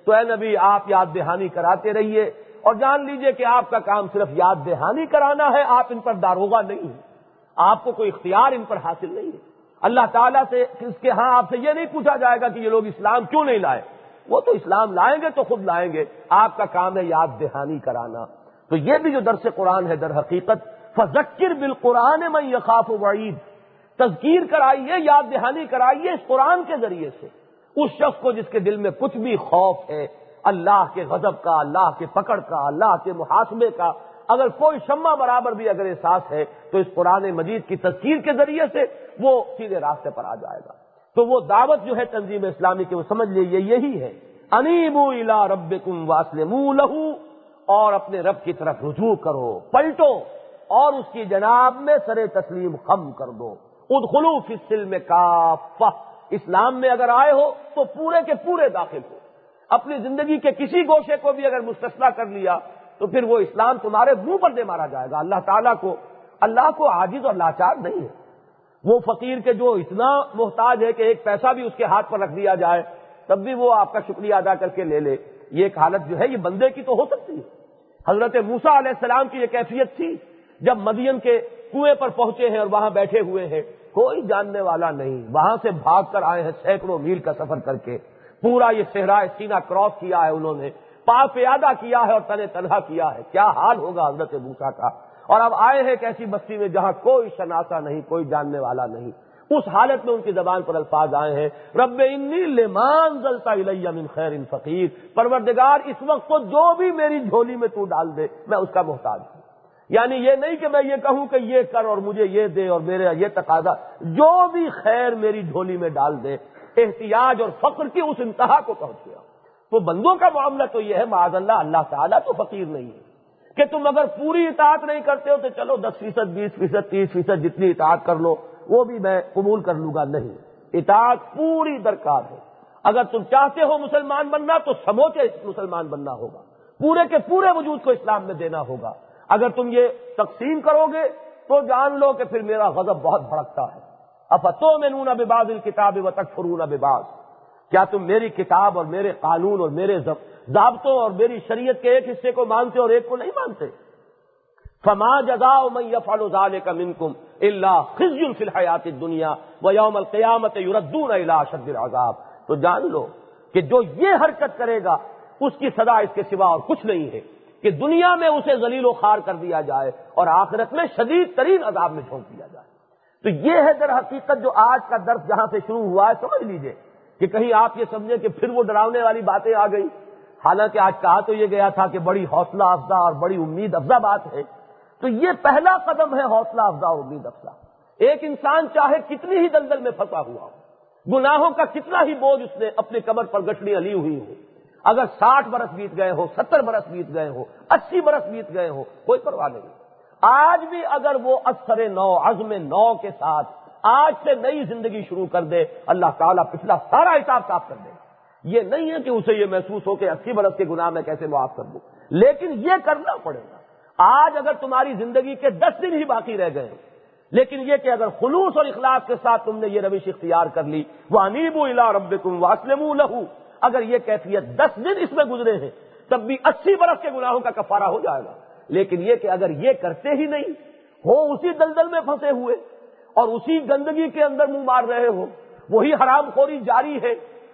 تو 0.05 0.13
اے 0.13 0.37
نبی، 0.37 0.57
آپ 0.57 0.83
یاد 0.87 1.07
دہانی 1.15 1.49
کراتے 1.49 1.93
رہیے 1.93 2.23
اور 2.63 2.75
جان 2.75 3.07
لیجیے 3.07 3.33
کہ 3.33 3.45
آپ 3.45 3.71
کا 3.71 3.79
کام 3.79 4.07
صرف 4.13 4.29
یاد 4.31 4.55
دہانی 4.67 5.07
کرانا 5.07 5.53
ہے، 5.53 5.63
آپ 5.67 5.87
ان 5.91 6.01
پر 6.01 6.15
داروغہ 6.15 6.63
نہیں 6.63 6.89
ہے 6.89 7.13
آپ 7.57 7.85
کو 7.85 7.93
کوئی 7.93 8.09
اختیار 8.09 8.53
ان 8.53 8.65
پر 8.69 8.77
حاصل 8.77 9.15
نہیں 9.15 9.27
ہے۔ 9.27 9.39
اللہ 9.81 10.01
تعالیٰ 10.13 10.43
سے 10.51 10.63
اس 10.63 10.95
کے 11.01 11.11
ہاں 11.11 11.37
آپ 11.37 11.45
سے 11.51 11.57
یہ 11.59 11.73
نہیں 11.73 11.87
پوچھا 11.93 12.17
جائے 12.17 12.41
گا 12.41 12.49
کہ 12.49 12.59
یہ 12.59 12.69
لوگ 12.69 12.87
اسلام 12.87 13.25
کیوں 13.25 13.45
نہیں 13.45 13.59
لائے۔ 13.59 13.83
وہ 14.29 14.41
تو 14.41 14.51
اسلام 14.51 14.93
لائیں 14.93 15.23
گے 15.23 15.31
تو 15.31 15.43
خود 15.43 15.65
لائیں 15.65 15.93
گے۔ 15.93 16.05
آپ 16.29 16.57
کا 16.57 16.65
کام 16.65 16.97
ہے 16.97 17.05
یاد 17.05 17.27
دہانی 17.41 17.79
کرانا۔ 17.79 18.25
تو 18.69 18.77
یہ 18.77 18.99
بھی 18.99 19.11
جو 19.11 19.21
درس 19.21 19.47
قرآن 19.57 19.87
ہے، 19.87 19.97
در 19.97 20.19
حقیقت 20.19 20.69
فذکر 20.95 21.55
بالقرآن 21.55 22.33
میں 22.33 22.43
یقاف 22.43 22.91
وعید 22.91 23.35
تذکیر 23.97 24.41
کرائیے، 24.51 24.93
یاد 24.99 25.23
دہانی 25.33 25.67
کرائیے 25.67 26.11
اس 26.11 26.21
قرآن 26.27 26.65
کے 26.65 26.77
ذریعے 26.77 27.11
سے۔ 27.21 27.42
اس 27.77 27.91
شخص 27.91 28.23
کو 28.23 28.33
جس 28.33 28.49
کے 28.51 28.59
دل 28.59 28.77
میں 28.77 28.91
کچھ 28.91 29.17
بھی 29.17 29.37
خوف 29.37 29.77
ہے، 29.91 30.07
اللہ 30.43 30.85
کے 30.95 31.05
غضب 31.05 31.43
کا، 31.43 31.59
اللہ 31.59 31.91
کے 31.99 32.07
پکڑ 32.07 32.41
کا، 32.41 32.67
اللہ 32.67 32.97
کے 33.05 33.13
محاسبے 33.13 33.71
کا، 33.71 33.93
اگر 34.29 34.49
کوئی 34.49 34.79
شمع 34.87 35.15
برابر 35.15 35.53
بھی 35.53 35.69
اگر 35.69 35.87
احساس 35.87 36.33
ہے، 36.33 36.45
تو 36.71 36.79
اس 36.79 36.87
قرآن 36.95 37.31
مجید 37.31 37.69
کی 37.69 37.77
تذکیر 37.77 38.17
کے 38.17 38.33
ذریعے 38.33 38.65
سے 38.73 38.85
وہ 39.21 39.45
سیدھے 39.57 39.81
راستے 39.81 40.11
پر 40.11 40.25
آ 40.25 40.35
جائے 40.35 40.61
گا۔ 40.67 40.73
تو 41.15 41.27
وہ 41.27 41.41
دعوت 41.41 41.85
جو 41.85 41.97
ہے 41.97 42.05
تنظیم 42.05 42.45
اسلامی 42.45 42.85
کی، 42.85 42.95
وہ 42.95 43.03
سمجھ 43.09 43.29
لیجیے 43.29 43.61
یہی 43.61 44.01
ہے۔ 44.01 44.13
انیبو 44.53 45.11
الا 45.11 45.49
رب 45.49 45.75
کم 45.85 46.11
واسلم 46.11 46.73
لہو، 46.73 47.11
اور 47.67 47.93
اپنے 47.93 48.21
رب 48.21 48.45
کی 48.45 48.53
طرف 48.53 48.77
رجوع 48.83 49.15
کرو، 49.15 49.59
پلٹو، 49.59 50.19
اور 50.69 50.93
اس 50.93 51.13
کی 51.13 51.25
جناب 51.25 51.75
میں 51.77 51.95
سر 52.07 52.27
تسلیم 52.27 52.77
خم 52.85 53.13
کر 53.13 53.27
دو۔ 53.27 53.55
ادخلوف 53.91 54.47
فصل 54.47 54.85
میں 54.85 54.99
کافہ۔ 54.99 55.91
اسلام 56.33 56.81
میں 56.81 56.91
اگر 56.91 57.09
آئے 57.09 57.33
ہو 57.33 57.53
تو 57.75 57.85
پورے 57.85 58.17
کے 58.27 58.35
پورے 58.35 58.69
داخل 58.69 58.99
ہو۔ 59.11 59.19
اپنی 59.69 59.99
زندگی 59.99 60.39
کے 60.39 60.51
کسی 60.51 60.83
گوشے 60.83 61.17
کو 61.17 61.33
بھی 61.33 61.47
اگر 61.47 61.61
مستثنا 61.61 62.11
کر 62.11 62.27
لیا 62.27 62.59
تو 62.99 63.07
پھر 63.07 63.25
وہ 63.25 63.39
اسلام 63.39 63.79
تمہارے 63.79 64.11
منہ 64.25 64.37
پر 64.37 64.51
دے 64.51 64.65
مارا 64.65 64.87
جائے 64.87 65.09
گا۔ 65.11 65.19
اللہ 65.19 65.35
تعالیٰ 65.47 65.75
کو، 65.81 65.97
اللہ 66.41 66.71
کو 66.77 66.91
عاجز 66.91 67.27
اور 67.27 67.35
لاچار 67.35 67.77
نہیں 67.77 68.03
ہے۔ 68.03 68.09
وہ 68.85 68.99
فقیر 68.99 69.39
کے 69.39 69.53
جو 69.53 69.73
اتنا 69.73 70.23
محتاج 70.35 70.85
ہے 70.85 70.93
کہ 70.93 71.03
ایک 71.03 71.25
پیسہ 71.25 71.53
بھی 71.53 71.63
اس 71.63 71.73
کے 71.77 71.85
ہاتھ 71.85 72.11
پر 72.11 72.21
رکھ 72.21 72.33
دیا 72.33 72.55
جائے، 72.55 72.83
تب 73.27 73.39
بھی 73.39 73.55
وہ 73.55 73.75
آپ 73.75 73.93
کا 73.93 73.99
شکریہ 74.09 74.35
ادا 74.35 74.55
کر 74.55 74.69
کے 74.69 74.85
لے 74.85 75.01
لے۔ 75.01 75.17
یہ 75.51 75.63
ایک 75.63 75.79
حالت 75.79 76.09
جو 76.09 76.19
ہے، 76.19 76.29
یہ 76.29 76.37
بندے 76.37 76.71
کی 76.71 76.83
تو 76.83 76.93
ہو 76.93 77.05
سکتی 77.05 77.37
ہے۔ 77.37 77.63
حضرت 78.09 78.37
موسا 78.37 78.79
علیہ 78.79 78.89
السلام 78.89 79.29
کی 79.29 79.39
یہ 79.39 79.47
کیفیت 79.47 79.97
تھی، 79.97 80.17
جب 80.61 80.77
مدین 80.77 81.19
کے 81.19 81.41
کنویں 81.73 81.95
پر 81.95 82.09
پہنچے 82.09 82.49
ہیں 82.49 82.59
اور 82.59 82.67
وہاں 82.71 82.91
بیٹھے 82.91 83.21
ہوئے 83.21 83.47
ہیں۔ 83.47 83.63
کوئی 83.95 84.23
جاننے 84.23 84.61
والا 84.61 84.91
نہیں۔ 84.91 85.35
وہاں 85.35 85.57
سے 85.63 85.71
بھاگ 85.71 86.03
کر 86.13 86.23
آئے 86.23 86.43
ہیں 86.43 86.51
سینکڑوں 86.63 86.99
میل 86.99 87.19
کا 87.19 87.33
سفر 87.33 87.59
کر 87.59 87.77
کے۔ 87.77 87.99
پورا 88.43 88.71
یہ 88.71 88.83
صحرا 88.93 89.21
سینا 89.39 89.59
کراس 89.59 89.93
کیا 90.01 90.25
ہے 90.25 90.31
انہوں 90.31 90.55
نے۔ 90.55 90.71
پا 91.05 91.27
پیادہ 91.27 91.67
کیا 91.81 92.07
ہے 92.07 92.13
اور 92.13 92.21
تنے 92.21 92.47
تنہا 92.47 92.81
کیا 92.81 93.15
ہے۔ 93.15 93.23
کیا 93.33 93.45
حال 93.45 93.79
ہوگا 93.79 94.09
حضرت 94.09 94.35
موسا 94.35 94.71
کا؟ 94.71 94.87
اور 95.27 95.41
اب 95.41 95.55
آئے 95.59 95.83
ہیں 95.83 95.91
ایک 95.91 96.05
ایسی 96.05 96.27
بستی 96.27 96.59
میں 96.59 96.69
جہاں 96.69 96.93
کوئی 96.93 97.29
شناسا 97.37 97.81
نہیں، 97.81 98.01
کوئی 98.09 98.25
جاننے 98.25 98.59
والا 98.59 98.87
نہیں۔ 98.87 99.11
اس 99.51 99.69
حالت 99.69 100.05
میں 100.05 100.15
ان 100.15 100.23
کی 100.23 100.33
زبان 100.33 100.63
پر 100.63 100.75
الفاظ 100.75 101.15
آئے 101.15 101.33
ہیں۔ 101.33 101.49
رب 101.75 102.03
انی 102.11 102.47
لمان 102.47 103.23
زلتا 103.23 103.55
من 103.91 104.07
خیر 104.15 104.33
ان 104.33 104.45
فقیر۔ 104.51 104.89
پروردگار، 105.15 105.79
اس 105.85 105.97
وقت 106.07 106.29
تو 106.29 106.39
جو 106.39 106.75
بھی 106.75 106.91
میری 106.91 107.21
جھولی 107.21 107.57
میں 107.57 107.69
تو 107.69 107.85
ڈال 107.85 108.17
دے، 108.17 108.27
میں 108.49 108.59
اس 108.59 108.69
کا 108.75 108.83
محتاج 108.83 109.21
ہوں۔ 109.21 109.42
یعنی 109.93 110.17
یہ 110.17 110.33
نہیں 110.33 110.57
کہ 110.57 110.69
میں 110.69 110.83
یہ 110.85 110.97
کہوں 111.03 111.27
کہ 111.27 111.37
یہ 111.37 111.63
کر 111.63 111.85
اور 111.85 111.99
مجھے 111.99 112.25
یہ 112.25 112.49
دے 112.49 112.69
اور 112.69 112.81
میرے 112.81 113.09
یہ 113.17 113.27
تقاضا، 113.35 113.73
جو 114.01 114.49
بھی 114.49 114.69
خیر 114.71 115.15
میری 115.15 115.43
جھولی 115.43 115.77
میں 115.77 115.89
ڈال 115.89 116.23
دے، 116.23 116.35
احتیاج 116.77 117.43
اور 117.43 117.51
فخر 117.61 117.89
کی 117.89 118.01
اس 118.01 118.17
انتہا 118.19 118.61
کو 118.61 118.75
پہنچ 118.75 119.07
گیا۔ 119.07 119.17
تو 119.71 119.81
بندوں 119.81 120.15
کا 120.15 120.29
معاملہ 120.35 120.63
تو 120.73 120.81
یہ 120.81 120.95
ہے، 120.95 121.05
معاذ 121.05 121.35
اللہ 121.35 121.53
اللہ 121.53 121.83
تعالیٰ 121.91 122.19
تو 122.27 122.45
فقیر 122.45 122.65
نہیں 122.67 122.87
ہے۔ 122.87 123.13
کہ 123.57 123.65
تم 123.65 123.87
اگر 123.87 124.07
پوری 124.07 124.47
اطاعت 124.47 124.85
نہیں 124.85 125.01
کرتے 125.01 125.31
ہو 125.31 125.37
تو 125.37 125.49
چلو 125.49 125.77
دس 125.77 125.99
فیصد، 125.99 126.29
بیس 126.35 126.53
فیصد، 126.59 126.91
تیس 126.91 127.13
فیصد 127.13 127.45
جتنی 127.45 127.71
اطاعت 127.71 127.99
کر 128.05 128.17
لو، 128.17 128.35
وہ 128.69 128.85
بھی 128.85 128.99
میں 128.99 129.21
قبول 129.35 129.63
کر 129.63 129.75
لوں 129.75 129.95
گا 129.95 130.05
نہیں۔ 130.05 130.39
اطاعت 130.73 131.19
پوری 131.37 131.79
درکار 131.79 132.23
ہے۔ 132.31 132.39
اگر 132.83 133.05
تم 133.05 133.25
چاہتے 133.25 133.63
ہو 133.63 133.79
مسلمان 133.79 134.29
بننا 134.29 134.59
تو 134.59 134.73
سموچے 134.73 135.21
مسلمان 135.45 135.87
بننا 135.87 136.13
ہوگا۔ 136.13 136.43
پورے 136.79 137.01
کے 137.11 137.19
پورے 137.19 137.47
وجود 137.51 137.83
کو 137.83 137.91
اسلام 137.91 138.25
میں 138.25 138.35
دینا 138.35 138.61
ہوگا۔ 138.61 138.93
اگر 139.33 139.49
تم 139.49 139.69
یہ 139.73 139.89
تقسیم 140.17 140.61
کرو 140.61 140.87
گے 140.93 141.09
تو 141.49 141.61
جان 141.61 141.99
لو 142.01 142.13
کہ 142.13 142.25
پھر 142.25 142.43
میرا 142.43 142.69
غضب 142.69 143.03
بہت 143.03 143.23
بھڑکتا 143.29 143.75
ہے۔ 143.75 143.81
افتوں 144.31 144.79
میں 144.79 144.91
نون 144.91 145.09
بباز 145.19 145.51
الکتاب 145.51 145.99
و 146.05 146.11
تک 146.11 146.35
فرون 146.35 146.61
کیا 147.71 147.85
تم 147.85 148.03
میری 148.03 148.29
کتاب 148.29 148.79
اور 148.79 148.87
میرے 148.87 149.13
قانون 149.13 149.61
اور 149.61 149.69
میرے 149.69 149.99
ضابطوں 149.99 150.99
اور 150.99 151.11
میری 151.11 151.39
شریعت 151.49 151.83
کے 151.83 151.91
ایک 151.91 152.09
حصے 152.09 152.33
کو 152.33 152.45
مانتے 152.45 152.81
اور 152.81 152.91
ایک 152.91 153.09
کو 153.09 153.17
نہیں 153.17 153.31
مانتے؟ 153.37 153.67
فما 154.85 155.21
جزا 155.21 155.69
من 155.73 155.85
يفعل 155.85 156.29
ذلك 156.33 156.69
منكم 156.69 157.13
الا 157.41 157.81
خزي 157.81 158.33
في 158.33 158.45
الحياه 158.45 158.85
الدنيا 158.87 159.35
ويوم 159.63 159.97
القيامه 159.97 160.55
يردون 160.57 161.11
الى 161.11 161.33
اشد 161.33 161.69
العذاب۔ 161.69 162.15
تو 162.47 162.55
جان 162.55 162.91
لو 162.91 163.07
کہ 163.53 163.61
جو 163.61 163.83
یہ 163.83 164.09
حرکت 164.25 164.59
کرے 164.59 164.85
گا، 164.85 164.97
اس 165.41 165.53
کی 165.59 165.71
سزا 165.71 165.99
اس 165.99 166.11
کے 166.15 166.23
سوا 166.23 166.47
اور 166.47 166.61
کچھ 166.67 166.87
نہیں 166.87 167.11
ہے۔ 167.15 167.21
کہ 167.63 167.71
دنیا 167.71 168.15
میں 168.15 168.29
اسے 168.29 168.57
ذلیل 168.57 168.85
و 168.85 168.93
خار 168.93 169.19
کر 169.19 169.35
دیا 169.35 169.61
جائے 169.61 169.91
اور 170.15 170.27
آخرت 170.27 170.73
میں 170.73 170.85
شدید 170.97 171.37
ترین 171.37 171.65
عذاب 171.65 171.93
میں 171.93 172.03
جھونک 172.09 172.39
دیا 172.39 172.47
جائے۔ 172.53 172.67
تو 173.23 173.29
یہ 173.29 173.63
ہے 173.63 173.73
در 173.73 173.99
حقیقت 173.99 174.43
جو 174.43 174.51
آج 174.55 174.81
کا 174.89 174.97
درس 174.97 175.29
جہاں 175.29 175.47
سے 175.51 175.59
شروع 175.67 175.83
ہوا 175.83 176.09
ہے، 176.09 176.13
سمجھ 176.21 176.43
لیجیے 176.43 176.73
کہ 177.21 177.27
کہیں 177.27 177.53
آپ 177.53 177.79
یہ 177.79 177.85
سمجھیں 177.91 178.17
کہ 178.17 178.29
پھر 178.29 178.51
وہ 178.51 178.63
ڈراؤنے 178.63 179.03
والی 179.03 179.23
باتیں 179.23 179.55
آ 179.55 179.67
گئی 179.67 179.87
حالانکہ 180.45 180.79
آج 180.79 180.93
کہا 181.01 181.21
تو 181.21 181.33
یہ 181.33 181.47
گیا 181.47 181.69
تھا 181.69 181.87
کہ 181.87 181.99
بڑی 181.99 182.25
حوصلہ 182.33 182.65
افزا 182.65 182.97
اور 182.97 183.13
بڑی 183.13 183.37
امید 183.37 183.75
افزا 183.75 183.99
بات 183.99 184.33
ہے۔ 184.33 184.43
تو 185.01 185.09
یہ 185.09 185.29
پہلا 185.43 185.77
قدم 185.79 186.15
ہے 186.15 186.23
حوصلہ 186.23 186.63
افزا 186.63 186.87
اور 186.87 186.99
امید 186.99 187.27
افزا۔ 187.27 187.51
ایک 187.99 188.19
انسان 188.23 188.67
چاہے 188.75 188.99
کتنی 189.09 189.37
ہی 189.37 189.49
دلدل 189.49 189.81
میں 189.81 189.91
پھنسا 189.91 190.21
ہوا 190.21 190.43
ہو، 190.43 190.51
گناہوں 191.07 191.51
کا 191.51 191.65
کتنا 191.65 192.03
ہی 192.03 192.15
بوجھ 192.15 192.43
اس 192.43 192.57
نے 192.59 192.71
اپنے 192.77 193.01
کمر 193.01 193.25
پر 193.25 193.41
گٹڑیاں 193.41 193.81
لی 193.81 193.93
ہوئی 193.93 194.21
ہو 194.21 194.35
اگر 194.85 195.05
ساٹھ 195.19 195.49
برس 195.49 195.75
بیت 195.75 195.97
گئے 195.97 196.11
ہو، 196.11 196.27
ستر 196.37 196.63
برس 196.63 196.89
بیت 196.89 197.15
گئے 197.15 197.29
ہو، 197.29 197.45
اسی 197.71 198.01
برس 198.01 198.25
بیت 198.29 198.55
گئے 198.55 198.69
ہو، 198.69 198.85
کوئی 199.07 199.21
پرواہ 199.21 199.49
نہیں۔ 199.49 199.69
آج 200.21 200.65
بھی 200.65 200.83
اگر 200.91 201.17
وہ 201.23 201.39
اثر 201.45 201.89
نو، 201.89 202.19
عزم 202.19 202.53
نو 202.53 202.95
کے 202.95 203.11
ساتھ 203.11 203.49
آج 203.83 204.15
سے 204.25 204.35
نئی 204.35 204.65
زندگی 204.65 205.03
شروع 205.09 205.27
کر 205.33 205.43
دے، 205.43 205.65
اللہ 205.87 206.07
تعالیٰ 206.19 206.45
پچھلا 206.53 206.77
سارا 206.91 207.13
حساب 207.13 207.43
صاف 207.49 207.69
کر 207.69 207.75
دے۔ 207.85 207.91
یہ 208.45 208.61
نہیں 208.61 208.91
ہے 208.91 208.97
کہ 209.01 209.11
اسے 209.11 209.33
یہ 209.33 209.47
محسوس 209.51 209.87
ہو 209.87 209.97
کہ 209.97 210.11
اسی 210.11 210.33
برس 210.33 210.57
کے 210.57 210.65
گناہ 210.65 210.91
میں 210.91 211.03
کیسے 211.03 211.27
معاف 211.27 211.57
کر 211.57 211.63
دوں۔ 211.63 211.81
لیکن 212.11 212.53
یہ 212.57 212.73
کرنا 212.85 213.17
پڑے 213.23 213.41
گا۔ 213.51 213.57
آج 213.99 214.37
اگر 214.37 214.53
تمہاری 214.53 214.95
زندگی 214.95 215.35
کے 215.35 215.51
دس 215.51 215.83
دن 215.83 215.93
ہی 215.93 216.05
باقی 216.05 216.39
رہ 216.39 216.49
گئے، 216.55 216.69
لیکن 217.31 217.61
یہ 217.61 217.77
کہ 217.77 217.89
اگر 217.89 218.09
خلوص 218.09 218.57
اور 218.57 218.65
اخلاص 218.65 219.07
کے 219.07 219.15
ساتھ 219.23 219.45
تم 219.45 219.57
نے 219.57 219.69
یہ 219.69 219.81
روش 219.81 220.09
اختیار 220.09 220.47
کر 220.47 220.63
لی 220.63 220.85
وہ 221.11 221.21
انیب 221.21 221.59
الا 221.59 221.93
رب 221.93 222.15
تم 222.23 222.43
واسلم 222.43 222.95
لہو 222.95 223.21
اگر 223.63 223.83
یہ 223.83 223.99
کیفیت 223.99 224.43
دس 224.43 224.77
دن 224.77 224.99
اس 225.01 225.13
میں 225.13 225.25
گزرے 225.25 225.57
ہیں، 225.57 225.71
تب 226.09 226.21
بھی 226.21 226.37
اسی 226.45 226.75
برس 226.75 227.03
کے 227.03 227.11
گناہوں 227.11 227.41
کا 227.41 227.51
کفارہ 227.51 227.85
ہو 227.85 228.01
جائے 228.01 228.23
گا۔ 228.25 228.33
لیکن 228.69 229.03
یہ 229.03 229.17
کہ 229.17 229.31
اگر 229.31 229.51
یہ 229.51 229.73
کرتے 229.73 230.09
ہی 230.09 230.27
نہیں 230.27 230.51
ہو 231.07 231.33
اسی 231.33 231.49
دلدل 231.51 231.89
میں 231.89 232.01
پھنسے 232.01 232.31
ہوئے 232.31 232.57
اور 233.15 233.29
اسی 233.29 233.69
گندگی 233.71 234.11
کے 234.11 234.25
اندر 234.25 234.47
منہ 234.47 234.63
مار 234.63 234.85
رہے 234.85 235.07
ہو 235.07 235.27
وہی 235.71 235.95
حرام 235.95 236.31
خوری 236.35 236.61
جاری 236.61 236.99
ہے 237.03 237.13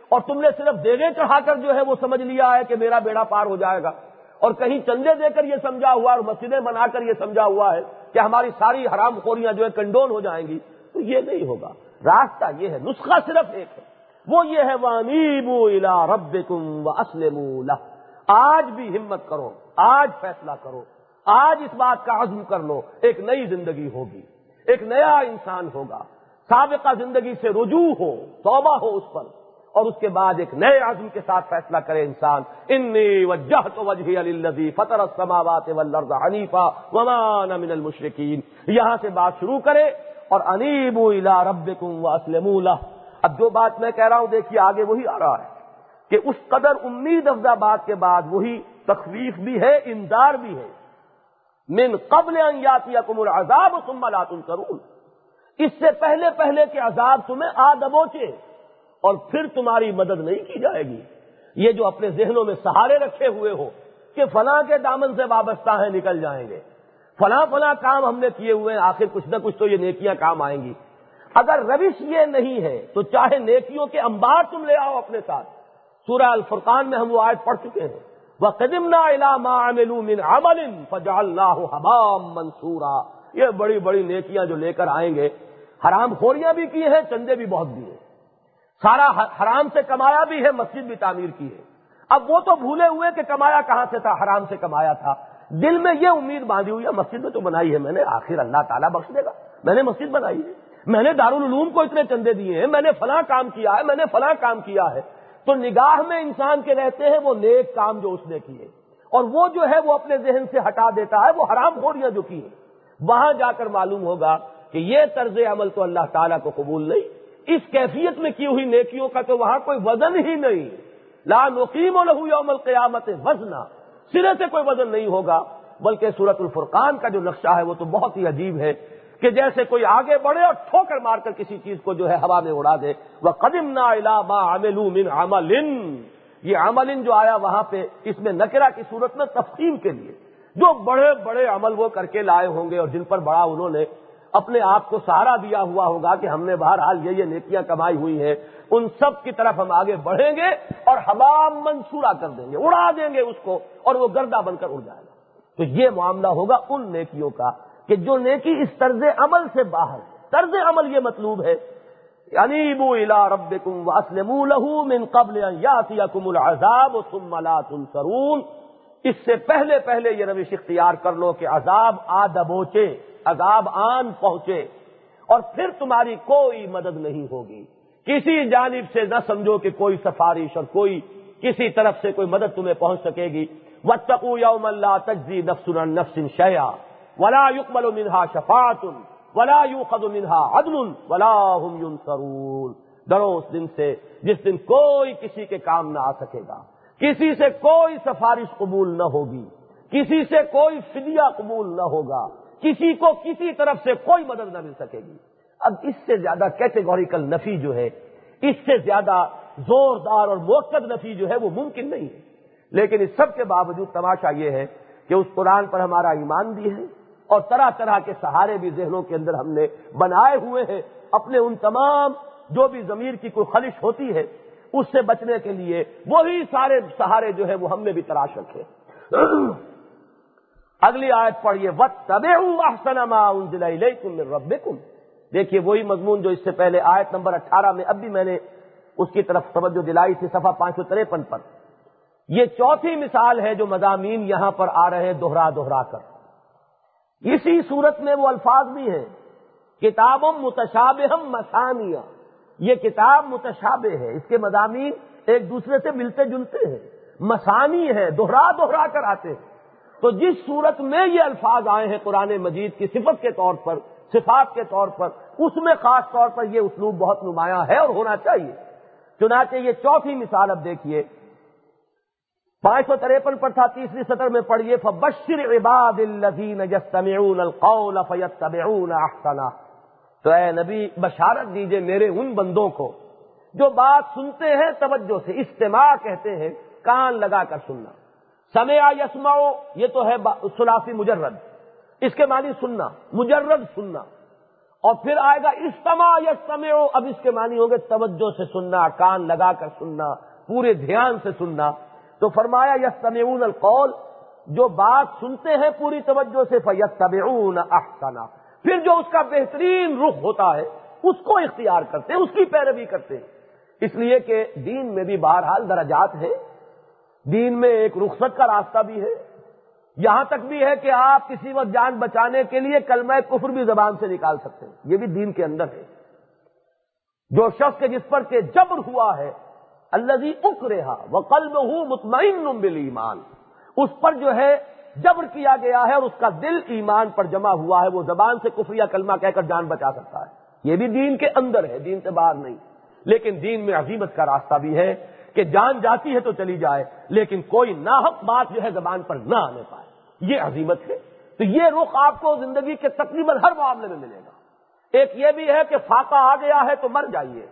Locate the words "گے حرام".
85.14-86.14